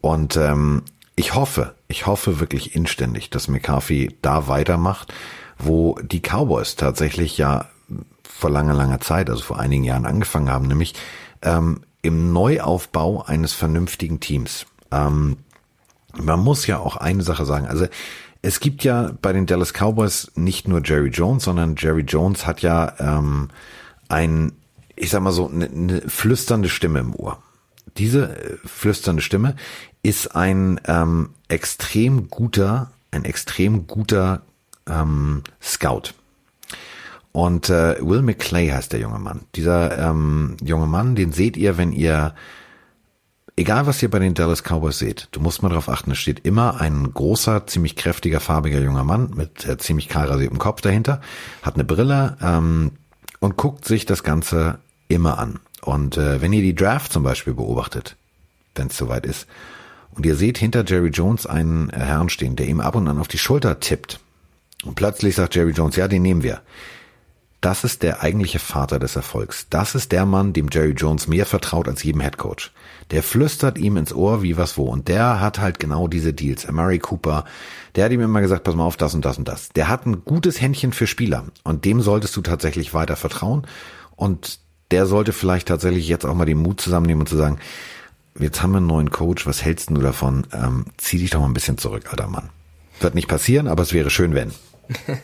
Und 0.01 0.37
ähm, 0.37 0.83
ich 1.15 1.35
hoffe, 1.35 1.75
ich 1.87 2.05
hoffe 2.07 2.39
wirklich 2.39 2.75
inständig, 2.75 3.29
dass 3.29 3.47
McCarthy 3.47 4.17
da 4.21 4.47
weitermacht, 4.47 5.13
wo 5.57 5.99
die 6.01 6.21
Cowboys 6.21 6.75
tatsächlich 6.75 7.37
ja 7.37 7.67
vor 8.23 8.49
langer, 8.49 8.73
langer 8.73 9.01
Zeit, 9.01 9.29
also 9.29 9.43
vor 9.43 9.59
einigen 9.59 9.83
Jahren 9.83 10.05
angefangen 10.05 10.49
haben, 10.49 10.67
nämlich 10.67 10.93
ähm, 11.41 11.81
im 12.01 12.31
Neuaufbau 12.31 13.23
eines 13.23 13.53
vernünftigen 13.53 14.19
Teams. 14.19 14.65
Ähm, 14.91 15.37
man 16.17 16.39
muss 16.39 16.65
ja 16.67 16.79
auch 16.79 16.97
eine 16.97 17.23
Sache 17.23 17.45
sagen. 17.45 17.67
Also 17.67 17.87
es 18.41 18.59
gibt 18.59 18.83
ja 18.83 19.11
bei 19.21 19.33
den 19.33 19.45
Dallas 19.45 19.73
Cowboys 19.73 20.31
nicht 20.35 20.67
nur 20.67 20.81
Jerry 20.83 21.09
Jones, 21.09 21.43
sondern 21.43 21.75
Jerry 21.77 22.01
Jones 22.01 22.45
hat 22.45 22.61
ja 22.61 22.93
ähm, 22.99 23.49
ein, 24.07 24.53
ich 24.95 25.09
sag 25.09 25.21
mal 25.21 25.31
so, 25.31 25.49
eine, 25.49 25.65
eine 25.65 26.01
flüsternde 26.01 26.69
Stimme 26.69 26.99
im 26.99 27.15
Ohr. 27.15 27.41
Diese 27.97 28.29
äh, 28.29 28.57
flüsternde 28.65 29.21
Stimme 29.21 29.55
ist 30.03 30.35
ein 30.35 30.79
ähm, 30.85 31.31
extrem 31.49 32.29
guter, 32.29 32.91
ein 33.11 33.25
extrem 33.25 33.87
guter 33.87 34.41
ähm, 34.87 35.43
Scout. 35.61 36.13
Und 37.39 37.69
äh, 37.69 37.95
Will 38.01 38.21
McClay 38.21 38.67
heißt 38.67 38.91
der 38.91 38.99
junge 38.99 39.17
Mann. 39.17 39.45
Dieser 39.55 39.97
ähm, 39.97 40.57
junge 40.61 40.87
Mann, 40.87 41.15
den 41.15 41.31
seht 41.31 41.55
ihr, 41.55 41.77
wenn 41.77 41.93
ihr 41.93 42.35
egal 43.55 43.87
was 43.87 44.03
ihr 44.03 44.09
bei 44.09 44.19
den 44.19 44.33
Dallas 44.33 44.61
Cowboys 44.61 44.99
seht, 44.99 45.29
du 45.31 45.39
musst 45.39 45.63
mal 45.63 45.69
darauf 45.69 45.87
achten, 45.87 46.11
es 46.11 46.17
steht 46.17 46.45
immer 46.45 46.81
ein 46.81 47.13
großer, 47.13 47.65
ziemlich 47.65 47.95
kräftiger, 47.95 48.41
farbiger 48.41 48.81
junger 48.81 49.05
Mann 49.05 49.31
mit 49.35 49.65
äh, 49.65 49.77
ziemlich 49.77 50.09
kahl 50.09 50.27
rasiertem 50.27 50.57
Kopf 50.57 50.81
dahinter, 50.81 51.21
hat 51.61 51.75
eine 51.75 51.85
Brille 51.85 52.35
ähm, 52.41 52.91
und 53.39 53.55
guckt 53.55 53.85
sich 53.85 54.05
das 54.05 54.23
Ganze 54.23 54.79
immer 55.07 55.39
an. 55.39 55.59
Und 55.81 56.17
äh, 56.17 56.41
wenn 56.41 56.51
ihr 56.51 56.61
die 56.61 56.75
Draft 56.75 57.13
zum 57.13 57.23
Beispiel 57.23 57.53
beobachtet, 57.53 58.17
wenn 58.75 58.87
es 58.87 58.97
soweit 58.97 59.25
ist, 59.25 59.47
und 60.11 60.25
ihr 60.25 60.35
seht 60.35 60.57
hinter 60.57 60.83
Jerry 60.85 61.09
Jones 61.09 61.45
einen 61.45 61.89
äh, 61.91 61.99
Herrn 61.99 62.27
stehen, 62.27 62.57
der 62.57 62.67
ihm 62.67 62.81
ab 62.81 62.95
und 62.95 63.07
an 63.07 63.17
auf 63.17 63.29
die 63.29 63.37
Schulter 63.37 63.79
tippt, 63.79 64.19
und 64.83 64.95
plötzlich 64.95 65.35
sagt 65.35 65.55
Jerry 65.55 65.71
Jones, 65.71 65.95
ja, 65.95 66.09
den 66.09 66.21
nehmen 66.21 66.43
wir. 66.43 66.61
Das 67.61 67.83
ist 67.83 68.03
der 68.03 68.21
eigentliche 68.21 68.59
Vater 68.59 68.99
des 68.99 69.17
Erfolgs. 69.17 69.67
Das 69.69 69.93
ist 69.93 70.13
der 70.13 70.25
Mann, 70.25 70.53
dem 70.53 70.69
Jerry 70.71 70.91
Jones 70.91 71.27
mehr 71.27 71.45
vertraut 71.45 71.89
als 71.89 72.03
jedem 72.03 72.21
Headcoach. 72.21 72.71
Der 73.11 73.21
flüstert 73.21 73.77
ihm 73.77 73.97
ins 73.97 74.13
Ohr, 74.13 74.41
wie 74.41 74.55
was 74.55 74.77
wo. 74.77 74.85
Und 74.85 75.09
der 75.09 75.41
hat 75.41 75.59
halt 75.59 75.77
genau 75.77 76.07
diese 76.07 76.33
Deals. 76.33 76.65
Amari 76.65 76.99
Cooper, 76.99 77.43
der 77.95 78.05
hat 78.05 78.13
ihm 78.13 78.21
immer 78.21 78.39
gesagt, 78.39 78.63
pass 78.63 78.75
mal 78.75 78.85
auf, 78.85 78.95
das 78.95 79.13
und 79.13 79.25
das 79.25 79.37
und 79.37 79.47
das. 79.47 79.69
Der 79.69 79.89
hat 79.89 80.05
ein 80.05 80.23
gutes 80.23 80.61
Händchen 80.61 80.93
für 80.93 81.05
Spieler. 81.05 81.45
Und 81.63 81.83
dem 81.83 82.01
solltest 82.01 82.35
du 82.37 82.41
tatsächlich 82.41 82.93
weiter 82.93 83.17
vertrauen. 83.17 83.67
Und 84.15 84.59
der 84.91 85.05
sollte 85.05 85.33
vielleicht 85.33 85.67
tatsächlich 85.67 86.07
jetzt 86.07 86.25
auch 86.25 86.35
mal 86.35 86.45
den 86.45 86.61
Mut 86.61 86.79
zusammennehmen 86.79 87.21
und 87.21 87.27
zu 87.27 87.35
sagen, 87.35 87.59
jetzt 88.39 88.63
haben 88.63 88.71
wir 88.71 88.77
einen 88.77 88.87
neuen 88.87 89.11
Coach, 89.11 89.45
was 89.45 89.63
hältst 89.63 89.89
du 89.89 90.01
davon? 90.01 90.47
Ähm, 90.53 90.85
zieh 90.97 91.17
dich 91.17 91.31
doch 91.31 91.41
mal 91.41 91.47
ein 91.47 91.53
bisschen 91.53 91.77
zurück, 91.77 92.05
alter 92.09 92.27
Mann. 92.27 92.49
Wird 93.01 93.15
nicht 93.15 93.27
passieren, 93.27 93.67
aber 93.67 93.83
es 93.83 93.93
wäre 93.93 94.09
schön, 94.09 94.33
wenn. 94.33 94.51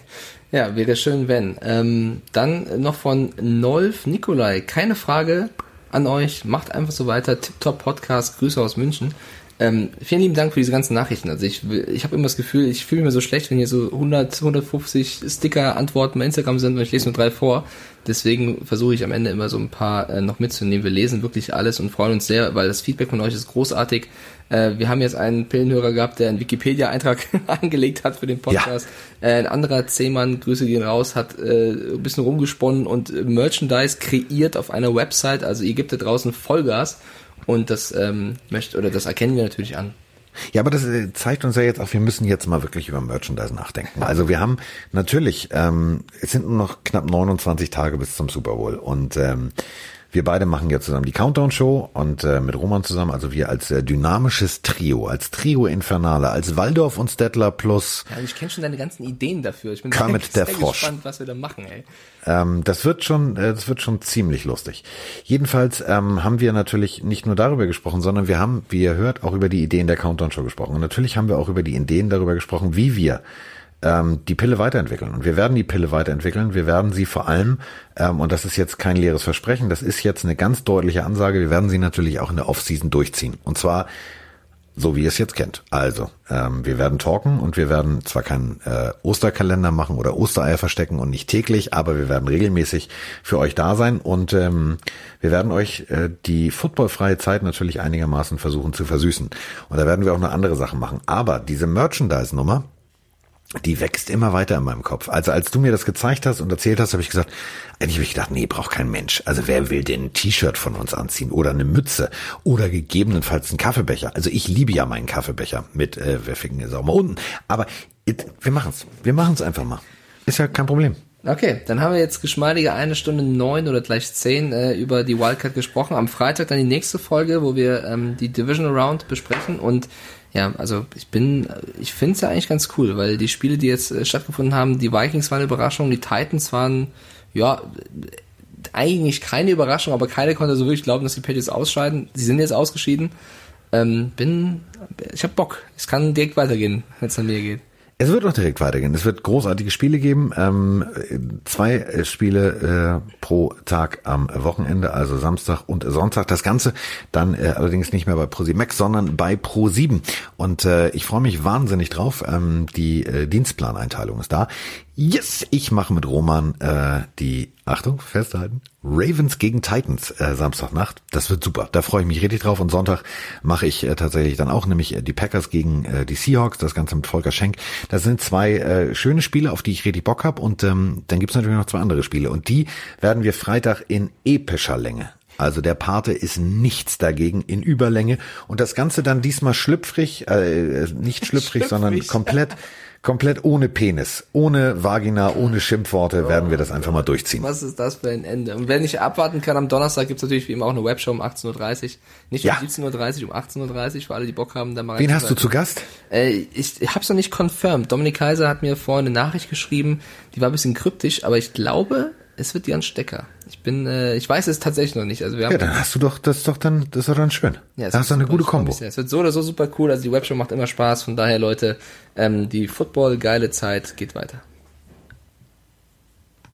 Ja, 0.56 0.74
wäre 0.78 0.96
schön, 0.96 1.28
wenn. 1.28 1.58
Ähm, 1.64 2.22
dann 2.32 2.80
noch 2.80 2.96
von 2.96 3.34
Nolf 3.42 4.08
Nikolai. 4.08 4.62
Keine 4.62 4.96
Frage 4.96 5.50
an 5.92 6.08
euch. 6.08 6.46
Macht 6.46 6.74
einfach 6.74 6.94
so 6.94 7.08
weiter. 7.08 7.42
Tip-Top 7.42 7.80
Podcast. 7.80 8.40
Grüße 8.40 8.62
aus 8.62 8.78
München. 8.78 9.14
Ähm, 9.60 9.90
vielen 10.02 10.22
lieben 10.22 10.34
Dank 10.34 10.54
für 10.54 10.62
diese 10.62 10.72
ganzen 10.72 10.94
Nachrichten. 10.94 11.30
Also 11.30 11.46
ich, 11.46 11.70
ich 11.70 12.06
habe 12.06 12.16
immer 12.16 12.24
das 12.24 12.38
Gefühl, 12.38 12.70
ich 12.70 12.86
fühle 12.86 13.02
mich 13.02 13.12
so 13.12 13.20
schlecht, 13.20 13.52
wenn 13.52 13.58
hier 13.58 13.68
so 13.68 13.92
100, 13.92 14.34
150 14.34 15.24
Sticker-Antworten 15.28 16.20
bei 16.20 16.26
Instagram 16.26 16.58
sind 16.60 16.78
und 16.78 16.84
ich 16.84 16.94
lese 16.94 17.10
nur 17.10 17.14
drei 17.14 17.32
vor. 17.32 17.66
Deswegen 18.08 18.66
versuche 18.66 18.94
ich 18.94 19.04
am 19.04 19.12
Ende 19.12 19.32
immer 19.32 19.50
so 19.50 19.58
ein 19.58 19.70
paar 19.70 20.10
äh, 20.10 20.22
noch 20.22 20.40
mitzunehmen. 20.40 20.84
Wir 20.84 20.92
lesen 20.92 21.22
wirklich 21.22 21.54
alles 21.54 21.80
und 21.80 21.90
freuen 21.90 22.14
uns 22.14 22.28
sehr, 22.28 22.54
weil 22.56 22.68
das 22.68 22.82
Feedback 22.82 23.10
von 23.10 23.22
euch 23.22 23.34
ist 23.34 23.48
großartig. 23.48 24.08
Äh, 24.50 24.74
wir 24.78 24.90
haben 24.90 25.02
jetzt 25.02 25.16
einen 25.16 25.48
Pillenhörer 25.48 25.92
gehabt, 25.92 26.20
der 26.20 26.30
einen 26.30 26.40
Wikipedia-Eintrag 26.40 27.28
angelegt 27.48 28.04
hat 28.04 28.18
für 28.18 28.28
den 28.28 28.40
Podcast. 28.40 28.88
Äh, 29.22 29.34
ein 29.34 29.48
anderer 29.48 29.88
Zehmann, 29.88 30.40
Grüße 30.40 30.66
gehen 30.66 30.84
raus, 30.84 31.16
hat 31.16 31.40
äh, 31.40 31.72
ein 31.72 32.04
bisschen 32.04 32.24
rumgesponnen 32.24 32.86
und 32.86 33.10
äh, 33.10 33.24
Merchandise 33.24 33.98
kreiert 34.00 34.58
auf 34.58 34.72
einer 34.72 34.94
Website. 34.94 35.44
Also 35.44 35.64
ihr 35.64 35.74
gebt 35.74 35.92
da 35.92 35.98
draußen 35.98 36.32
Vollgas 36.34 37.00
und 37.46 37.70
das 37.70 37.92
ähm, 37.92 38.36
möchte 38.50 38.78
oder 38.78 38.90
das 38.90 39.06
erkennen 39.06 39.36
wir 39.36 39.44
natürlich 39.44 39.78
an. 39.78 39.94
Ja, 40.54 40.62
aber 40.62 40.72
das 40.72 40.84
äh, 40.86 41.14
zeigt 41.14 41.46
uns 41.46 41.56
ja 41.56 41.62
jetzt 41.62 41.80
auch, 41.80 41.92
wir 41.92 42.00
müssen 42.00 42.26
jetzt 42.26 42.48
mal 42.48 42.64
wirklich 42.64 42.90
über 42.90 43.02
Merchandise 43.02 43.54
nachdenken. 43.54 44.04
Also 44.04 44.28
wir 44.30 44.40
haben 44.40 44.58
natürlich, 44.92 45.50
ähm, 45.52 46.04
es 46.22 46.32
sind 46.32 46.48
nur 46.48 46.58
noch 46.58 46.84
knapp 46.84 47.10
29 47.10 47.70
Tage 47.70 47.98
bis 47.98 48.16
zum 48.16 48.30
Super 48.30 48.56
Bowl 48.56 48.76
und 48.76 49.18
ähm, 49.18 49.52
wir 50.16 50.24
beide 50.24 50.46
machen 50.46 50.70
jetzt 50.70 50.86
zusammen 50.86 51.06
die 51.06 51.12
Countdown-Show 51.12 51.90
und 51.94 52.24
äh, 52.24 52.40
mit 52.40 52.56
Roman 52.56 52.84
zusammen, 52.84 53.12
also 53.12 53.34
wir 53.34 53.50
als 53.50 53.70
äh, 53.70 53.84
dynamisches 53.84 54.62
Trio, 54.62 55.08
als 55.08 55.30
Trio 55.30 55.66
Infernale, 55.66 56.30
als 56.30 56.56
Waldorf 56.56 56.98
und 56.98 57.12
Stettler 57.12 57.52
plus 57.52 58.06
Ja, 58.10 58.24
ich 58.24 58.34
kenne 58.34 58.50
schon 58.50 58.62
deine 58.62 58.78
ganzen 58.78 59.04
Ideen 59.04 59.44
dafür. 59.44 59.74
Ich 59.74 59.84
bin 59.84 59.92
Kermit 59.92 60.24
sehr, 60.24 60.46
der 60.46 60.54
sehr 60.54 60.62
Frosch. 60.62 60.80
gespannt, 60.80 61.02
was 61.04 61.20
wir 61.20 61.26
da 61.26 61.34
machen, 61.34 61.66
ey. 61.66 61.84
Ähm, 62.26 62.64
das 62.64 62.86
wird 62.86 63.04
schon, 63.04 63.36
äh, 63.36 63.54
das 63.54 63.68
wird 63.68 63.82
schon 63.82 64.02
ziemlich 64.02 64.46
lustig. 64.46 64.84
Jedenfalls 65.26 65.84
ähm, 65.86 66.24
haben 66.24 66.40
wir 66.40 66.54
natürlich 66.54 67.04
nicht 67.04 67.26
nur 67.26 67.36
darüber 67.36 67.68
gesprochen, 67.68 68.02
sondern 68.02 68.28
wir 68.30 68.40
haben, 68.40 68.66
wie 68.70 68.82
ihr 68.82 68.96
hört, 68.96 69.24
auch 69.24 69.34
über 69.34 69.50
die 69.50 69.62
Ideen 69.62 69.88
der 69.88 69.98
Countdown 69.98 70.32
Show 70.32 70.44
gesprochen. 70.44 70.76
Und 70.76 70.82
natürlich 70.82 71.18
haben 71.18 71.28
wir 71.28 71.38
auch 71.38 71.50
über 71.50 71.62
die 71.62 71.76
Ideen 71.76 72.10
darüber 72.10 72.34
gesprochen, 72.34 72.76
wie 72.76 72.96
wir 72.96 73.22
ähm, 73.86 74.20
die 74.28 74.36
Pille 74.36 74.58
weiterentwickeln. 74.58 75.14
Und 75.14 75.24
wir 75.24 75.38
werden 75.38 75.56
die 75.56 75.64
Pille 75.64 75.92
weiterentwickeln. 75.92 76.54
Wir 76.54 76.66
werden 76.66 76.92
sie 76.92 77.06
vor 77.06 77.30
allem, 77.30 77.60
ähm, 77.96 78.20
und 78.20 78.32
das 78.32 78.44
ist 78.44 78.58
jetzt 78.58 78.80
kein 78.80 78.98
leeres 78.98 79.24
Versprechen, 79.24 79.70
das 79.70 79.82
ist 79.82 80.04
jetzt 80.04 80.26
eine 80.26 80.36
ganz 80.36 80.64
deutliche 80.64 81.06
Ansage, 81.06 81.40
wir 81.40 81.52
werden 81.52 81.70
sie 81.70 81.78
natürlich 81.78 82.20
auch 82.20 82.32
in 82.32 82.36
der 82.36 82.50
Offseason 82.50 82.90
durchziehen. 82.90 83.38
Und 83.44 83.58
zwar 83.58 83.86
so 84.78 84.96
wie 84.96 85.04
ihr 85.04 85.08
es 85.08 85.18
jetzt 85.18 85.36
kennt. 85.36 85.64
Also, 85.70 86.10
ähm, 86.30 86.66
wir 86.66 86.78
werden 86.78 87.00
talken 87.00 87.40
und 87.40 87.56
wir 87.56 87.70
werden 87.70 88.04
zwar 88.04 88.24
keinen 88.24 88.60
äh, 88.66 88.92
Osterkalender 89.04 89.72
machen 89.72 89.96
oder 89.96 90.18
Ostereier 90.18 90.58
verstecken 90.58 91.00
und 91.00 91.10
nicht 91.10 91.30
täglich, 91.30 91.74
aber 91.74 91.98
wir 91.98 92.10
werden 92.10 92.28
regelmäßig 92.28 92.90
für 93.24 93.38
euch 93.38 93.56
da 93.56 93.76
sein 93.76 94.00
und 94.00 94.34
ähm, 94.34 94.78
wir 95.22 95.32
werden 95.32 95.54
euch 95.54 95.86
äh, 95.90 96.10
die 96.26 96.52
footballfreie 96.52 97.18
Zeit 97.18 97.42
natürlich 97.42 97.80
einigermaßen 97.80 98.38
versuchen 98.38 98.74
zu 98.74 98.84
versüßen. 98.84 99.30
Und 99.70 99.78
da 99.78 99.86
werden 99.86 100.04
wir 100.04 100.14
auch 100.14 100.20
noch 100.20 100.32
andere 100.32 100.58
Sachen 100.58 100.80
machen. 100.80 101.00
Aber 101.06 101.40
diese 101.40 101.68
Merchandise-Nummer, 101.68 102.66
die 103.60 103.80
wächst 103.80 104.10
immer 104.10 104.34
weiter 104.34 104.58
in 104.58 104.64
meinem 104.64 104.84
Kopf. 104.84 105.10
Also 105.10 105.32
als 105.32 105.52
du 105.52 105.60
mir 105.60 105.72
das 105.72 105.86
gezeigt 105.86 106.26
hast 106.26 106.42
und 106.42 106.52
erzählt 106.52 106.80
hast, 106.80 106.94
habe 106.94 107.02
ich 107.02 107.10
gesagt, 107.10 107.32
eigentlich 107.80 107.96
habe 107.96 108.04
ich 108.04 108.14
gedacht, 108.14 108.32
nee, 108.32 108.46
braucht 108.46 108.72
kein 108.72 108.90
Mensch. 108.90 109.22
Also 109.26 109.48
wer 109.48 109.70
will 109.70 109.84
denn 109.84 110.06
ein 110.06 110.14
T-Shirt 110.14 110.58
von 110.58 110.76
uns 110.76 110.94
anziehen 110.94 111.32
oder 111.32 111.52
eine 111.52 111.66
Mütze 111.66 112.10
oder 112.44 112.70
gegebenenfalls 112.70 113.50
einen 113.50 113.58
Kaffeebecher? 113.58 114.16
Also 114.16 114.30
ich 114.30 114.48
liebe 114.48 114.74
ja 114.74 114.86
meinen 114.86 115.06
Kaffeebecher 115.06 115.66
mit, 115.74 115.98
äh, 115.98 116.20
wer 116.26 116.36
ficken 116.36 116.60
ist 116.60 116.74
auch 116.74 116.84
mal 116.84 116.94
unten. 116.94 117.16
Aber 117.48 117.68
it, 118.06 118.26
wir 118.42 118.52
machen's. 118.52 118.86
Wir 119.04 119.14
machen's 119.14 119.42
einfach 119.42 119.64
mal. 119.64 119.82
Ist 120.26 120.40
ja 120.40 120.48
kein 120.48 120.66
Problem. 120.66 120.96
Okay, 121.28 121.62
dann 121.66 121.82
haben 121.82 121.94
wir 121.94 122.00
jetzt 122.00 122.22
geschmeidige 122.22 122.74
eine 122.74 122.94
Stunde 122.94 123.24
neun 123.24 123.68
oder 123.68 123.82
gleich 123.82 124.14
zehn 124.14 124.54
äh, 124.54 124.74
über 124.74 125.04
die 125.04 125.18
Wildcard 125.18 125.56
gesprochen. 125.56 125.96
Am 125.96 126.08
Freitag 126.08 126.50
dann 126.50 126.60
die 126.60 126.64
nächste 126.64 127.00
Folge, 127.00 127.42
wo 127.42 127.56
wir 127.56 127.84
ähm, 127.84 128.16
die 128.20 128.30
Divisional 128.30 128.80
Round 128.80 129.08
besprechen 129.08 129.60
und 129.60 129.88
ja, 130.36 130.54
also 130.58 130.86
ich 130.96 131.08
bin, 131.08 131.48
ich 131.80 131.94
finde 131.94 132.16
es 132.16 132.22
ja 132.22 132.28
eigentlich 132.28 132.50
ganz 132.50 132.68
cool, 132.78 132.98
weil 132.98 133.18
die 133.18 133.30
Spiele, 133.30 133.58
die 133.58 133.68
jetzt 133.68 133.92
äh, 133.92 134.04
stattgefunden 134.04 134.54
haben, 134.54 134.80
die 134.80 134.92
Vikings 134.92 135.32
waren 135.32 135.38
eine 135.38 135.46
Überraschung, 135.46 135.90
die 135.90 136.02
Titans 136.02 136.52
waren, 136.52 136.88
ja, 137.34 137.62
eigentlich 138.74 139.22
keine 139.22 139.52
Überraschung, 139.52 139.94
aber 139.94 140.08
keiner 140.08 140.34
konnte 140.34 140.58
so 140.58 140.66
wirklich 140.66 140.84
glauben, 140.84 141.04
dass 141.06 141.16
die 141.16 141.22
Patriots 141.22 141.48
ausscheiden. 141.48 142.10
Sie 142.14 142.26
sind 142.26 142.40
jetzt 142.40 142.52
ausgeschieden. 142.52 143.12
Ähm, 143.72 144.12
bin, 144.18 144.62
ich 145.14 145.24
habe 145.24 145.34
Bock. 145.34 145.62
Es 145.78 145.88
kann 145.88 146.14
direkt 146.14 146.36
weitergehen, 146.36 146.84
wenn 147.00 147.08
es 147.08 147.18
an 147.18 147.28
mir 147.28 147.40
geht. 147.40 147.62
Es 147.98 148.10
wird 148.10 148.26
noch 148.26 148.34
direkt 148.34 148.60
weitergehen. 148.60 148.94
Es 148.94 149.06
wird 149.06 149.24
großartige 149.24 149.72
Spiele 149.72 150.00
geben. 150.00 150.32
Ähm, 150.36 150.86
zwei 151.46 151.76
äh, 151.76 152.04
Spiele 152.04 153.02
äh, 153.06 153.12
pro 153.22 153.54
Tag 153.64 154.02
am 154.04 154.30
Wochenende, 154.34 154.94
also 154.94 155.18
Samstag 155.18 155.64
und 155.68 155.86
Sonntag. 155.88 156.28
Das 156.28 156.44
Ganze 156.44 156.74
dann 157.14 157.36
äh, 157.36 157.54
allerdings 157.56 157.94
nicht 157.94 158.06
mehr 158.06 158.18
bei 158.18 158.26
ProSimax, 158.26 158.76
sondern 158.76 159.16
bei 159.16 159.36
Pro7. 159.36 160.02
Und 160.36 160.66
äh, 160.66 160.90
ich 160.90 161.06
freue 161.06 161.22
mich 161.22 161.46
wahnsinnig 161.46 161.90
drauf. 161.90 162.26
Ähm, 162.28 162.66
die 162.76 163.06
äh, 163.06 163.28
Dienstplaneinteilung 163.28 164.20
ist 164.20 164.34
da. 164.34 164.50
Yes, 164.98 165.46
ich 165.50 165.74
mache 165.74 165.94
mit 165.94 166.08
Roman 166.08 166.56
äh, 166.62 167.02
die, 167.20 167.52
Achtung, 167.66 168.00
festhalten, 168.00 168.62
Ravens 168.82 169.40
gegen 169.40 169.62
Titans 169.62 170.12
äh, 170.22 170.36
Samstagnacht. 170.36 171.02
Das 171.12 171.30
wird 171.30 171.44
super. 171.44 171.68
Da 171.70 171.82
freue 171.82 172.04
ich 172.04 172.08
mich 172.08 172.22
richtig 172.22 172.42
drauf. 172.42 172.62
Und 172.62 172.72
Sonntag 172.72 173.04
mache 173.44 173.68
ich 173.68 173.84
äh, 173.84 173.96
tatsächlich 173.96 174.38
dann 174.38 174.50
auch, 174.50 174.66
nämlich 174.68 174.96
äh, 174.96 175.02
die 175.02 175.12
Packers 175.12 175.50
gegen 175.50 175.84
äh, 175.84 176.06
die 176.06 176.16
Seahawks, 176.16 176.60
das 176.60 176.74
Ganze 176.74 176.96
mit 176.96 177.08
Volker 177.08 177.34
Schenk. 177.34 177.58
Das 177.90 178.04
sind 178.04 178.22
zwei 178.22 178.54
äh, 178.54 178.96
schöne 178.96 179.22
Spiele, 179.22 179.52
auf 179.52 179.64
die 179.64 179.72
ich 179.72 179.84
richtig 179.84 180.06
Bock 180.06 180.24
habe. 180.24 180.42
Und 180.42 180.64
ähm, 180.64 181.04
dann 181.08 181.20
gibt's 181.20 181.36
natürlich 181.36 181.58
noch 181.58 181.66
zwei 181.66 181.80
andere 181.80 182.02
Spiele. 182.02 182.30
Und 182.30 182.48
die 182.48 182.68
werden 183.02 183.24
wir 183.24 183.34
Freitag 183.34 183.84
in 183.90 184.12
epischer 184.24 184.78
Länge 184.78 185.10
also 185.38 185.62
der 185.62 185.76
Pate 185.76 186.14
ist 186.14 186.38
nichts 186.38 186.98
dagegen 186.98 187.42
in 187.42 187.62
Überlänge 187.62 188.18
und 188.48 188.60
das 188.62 188.76
Ganze 188.76 189.04
dann 189.04 189.22
diesmal 189.22 189.54
schlüpfrig, 189.54 190.30
äh, 190.30 190.88
nicht 190.94 191.26
schlüpfrig, 191.26 191.68
sondern 191.68 192.00
komplett 192.08 192.56
komplett 193.06 193.46
ohne 193.46 193.70
Penis, 193.70 194.26
ohne 194.34 194.84
Vagina, 194.84 195.36
ohne 195.36 195.62
Schimpfworte 195.62 196.28
werden 196.28 196.50
wir 196.50 196.58
das 196.58 196.72
einfach 196.72 196.92
mal 196.92 197.04
durchziehen. 197.04 197.44
Was 197.44 197.62
ist 197.62 197.80
das 197.80 197.96
für 197.96 198.10
ein 198.10 198.26
Ende? 198.26 198.56
Und 198.56 198.68
wenn 198.68 198.84
ich 198.84 199.00
abwarten 199.00 199.42
kann, 199.42 199.56
am 199.56 199.70
Donnerstag 199.70 200.08
gibt's 200.08 200.24
natürlich 200.24 200.48
wie 200.48 200.54
immer 200.54 200.66
auch 200.66 200.72
eine 200.72 200.84
Webshow 200.84 201.12
um 201.12 201.22
18.30 201.22 201.84
Uhr. 201.84 201.90
Nicht 202.32 202.46
um 202.46 202.48
ja. 202.48 202.56
17.30 202.56 203.24
Uhr, 203.24 203.30
um 203.30 203.36
18.30 203.36 203.96
Uhr, 203.96 204.02
für 204.02 204.16
alle, 204.16 204.26
die 204.26 204.32
Bock 204.32 204.56
haben, 204.56 204.74
da 204.74 204.82
mal 204.82 204.98
Wen 204.98 205.14
hast 205.14 205.30
du 205.30 205.36
zu 205.36 205.50
Gast? 205.50 205.84
Äh, 206.10 206.32
ich 206.32 206.82
es 206.82 207.10
noch 207.10 207.16
nicht 207.16 207.32
confirmed. 207.32 207.92
Dominik 207.92 208.18
Kaiser 208.18 208.50
hat 208.50 208.64
mir 208.64 208.76
vorhin 208.76 209.06
eine 209.06 209.14
Nachricht 209.14 209.52
geschrieben, 209.52 210.02
die 210.34 210.42
war 210.42 210.50
ein 210.50 210.52
bisschen 210.52 210.74
kryptisch, 210.74 211.24
aber 211.24 211.38
ich 211.38 211.54
glaube, 211.54 212.12
es 212.38 212.54
wird 212.54 212.68
Jan 212.68 212.82
Stecker. 212.82 213.26
Ich 213.48 213.60
bin, 213.60 213.88
äh, 213.88 214.16
ich 214.16 214.28
weiß 214.28 214.48
es 214.48 214.60
tatsächlich 214.60 214.96
noch 214.96 215.06
nicht. 215.06 215.24
Also 215.24 215.38
wir 215.38 215.46
haben 215.46 215.54
ja, 215.54 215.58
dann 215.58 215.80
hast 215.80 215.96
du 215.96 216.00
doch, 216.00 216.18
das 216.18 216.38
ist 216.38 216.48
doch 216.48 216.58
dann, 216.58 216.88
das 216.92 217.02
ist 217.02 217.10
doch 217.10 217.16
dann 217.16 217.32
schön. 217.32 217.58
Ja, 217.78 217.90
da 217.90 218.00
hast 218.00 218.10
du 218.10 218.16
eine 218.16 218.26
gute 218.26 218.44
Kombo. 218.44 218.76
Es 218.80 218.98
wird 218.98 219.10
so 219.10 219.20
oder 219.20 219.32
so 219.32 219.42
super 219.42 219.70
cool. 219.78 219.92
Also 219.92 220.04
die 220.04 220.12
Webshow 220.12 220.36
macht 220.36 220.52
immer 220.52 220.68
Spaß. 220.68 221.04
Von 221.04 221.16
daher, 221.16 221.40
Leute, 221.40 221.78
ähm, 222.16 222.50
die 222.50 222.68
Football 222.68 223.18
geile 223.18 223.50
Zeit 223.50 223.98
geht 223.98 224.16
weiter. 224.16 224.42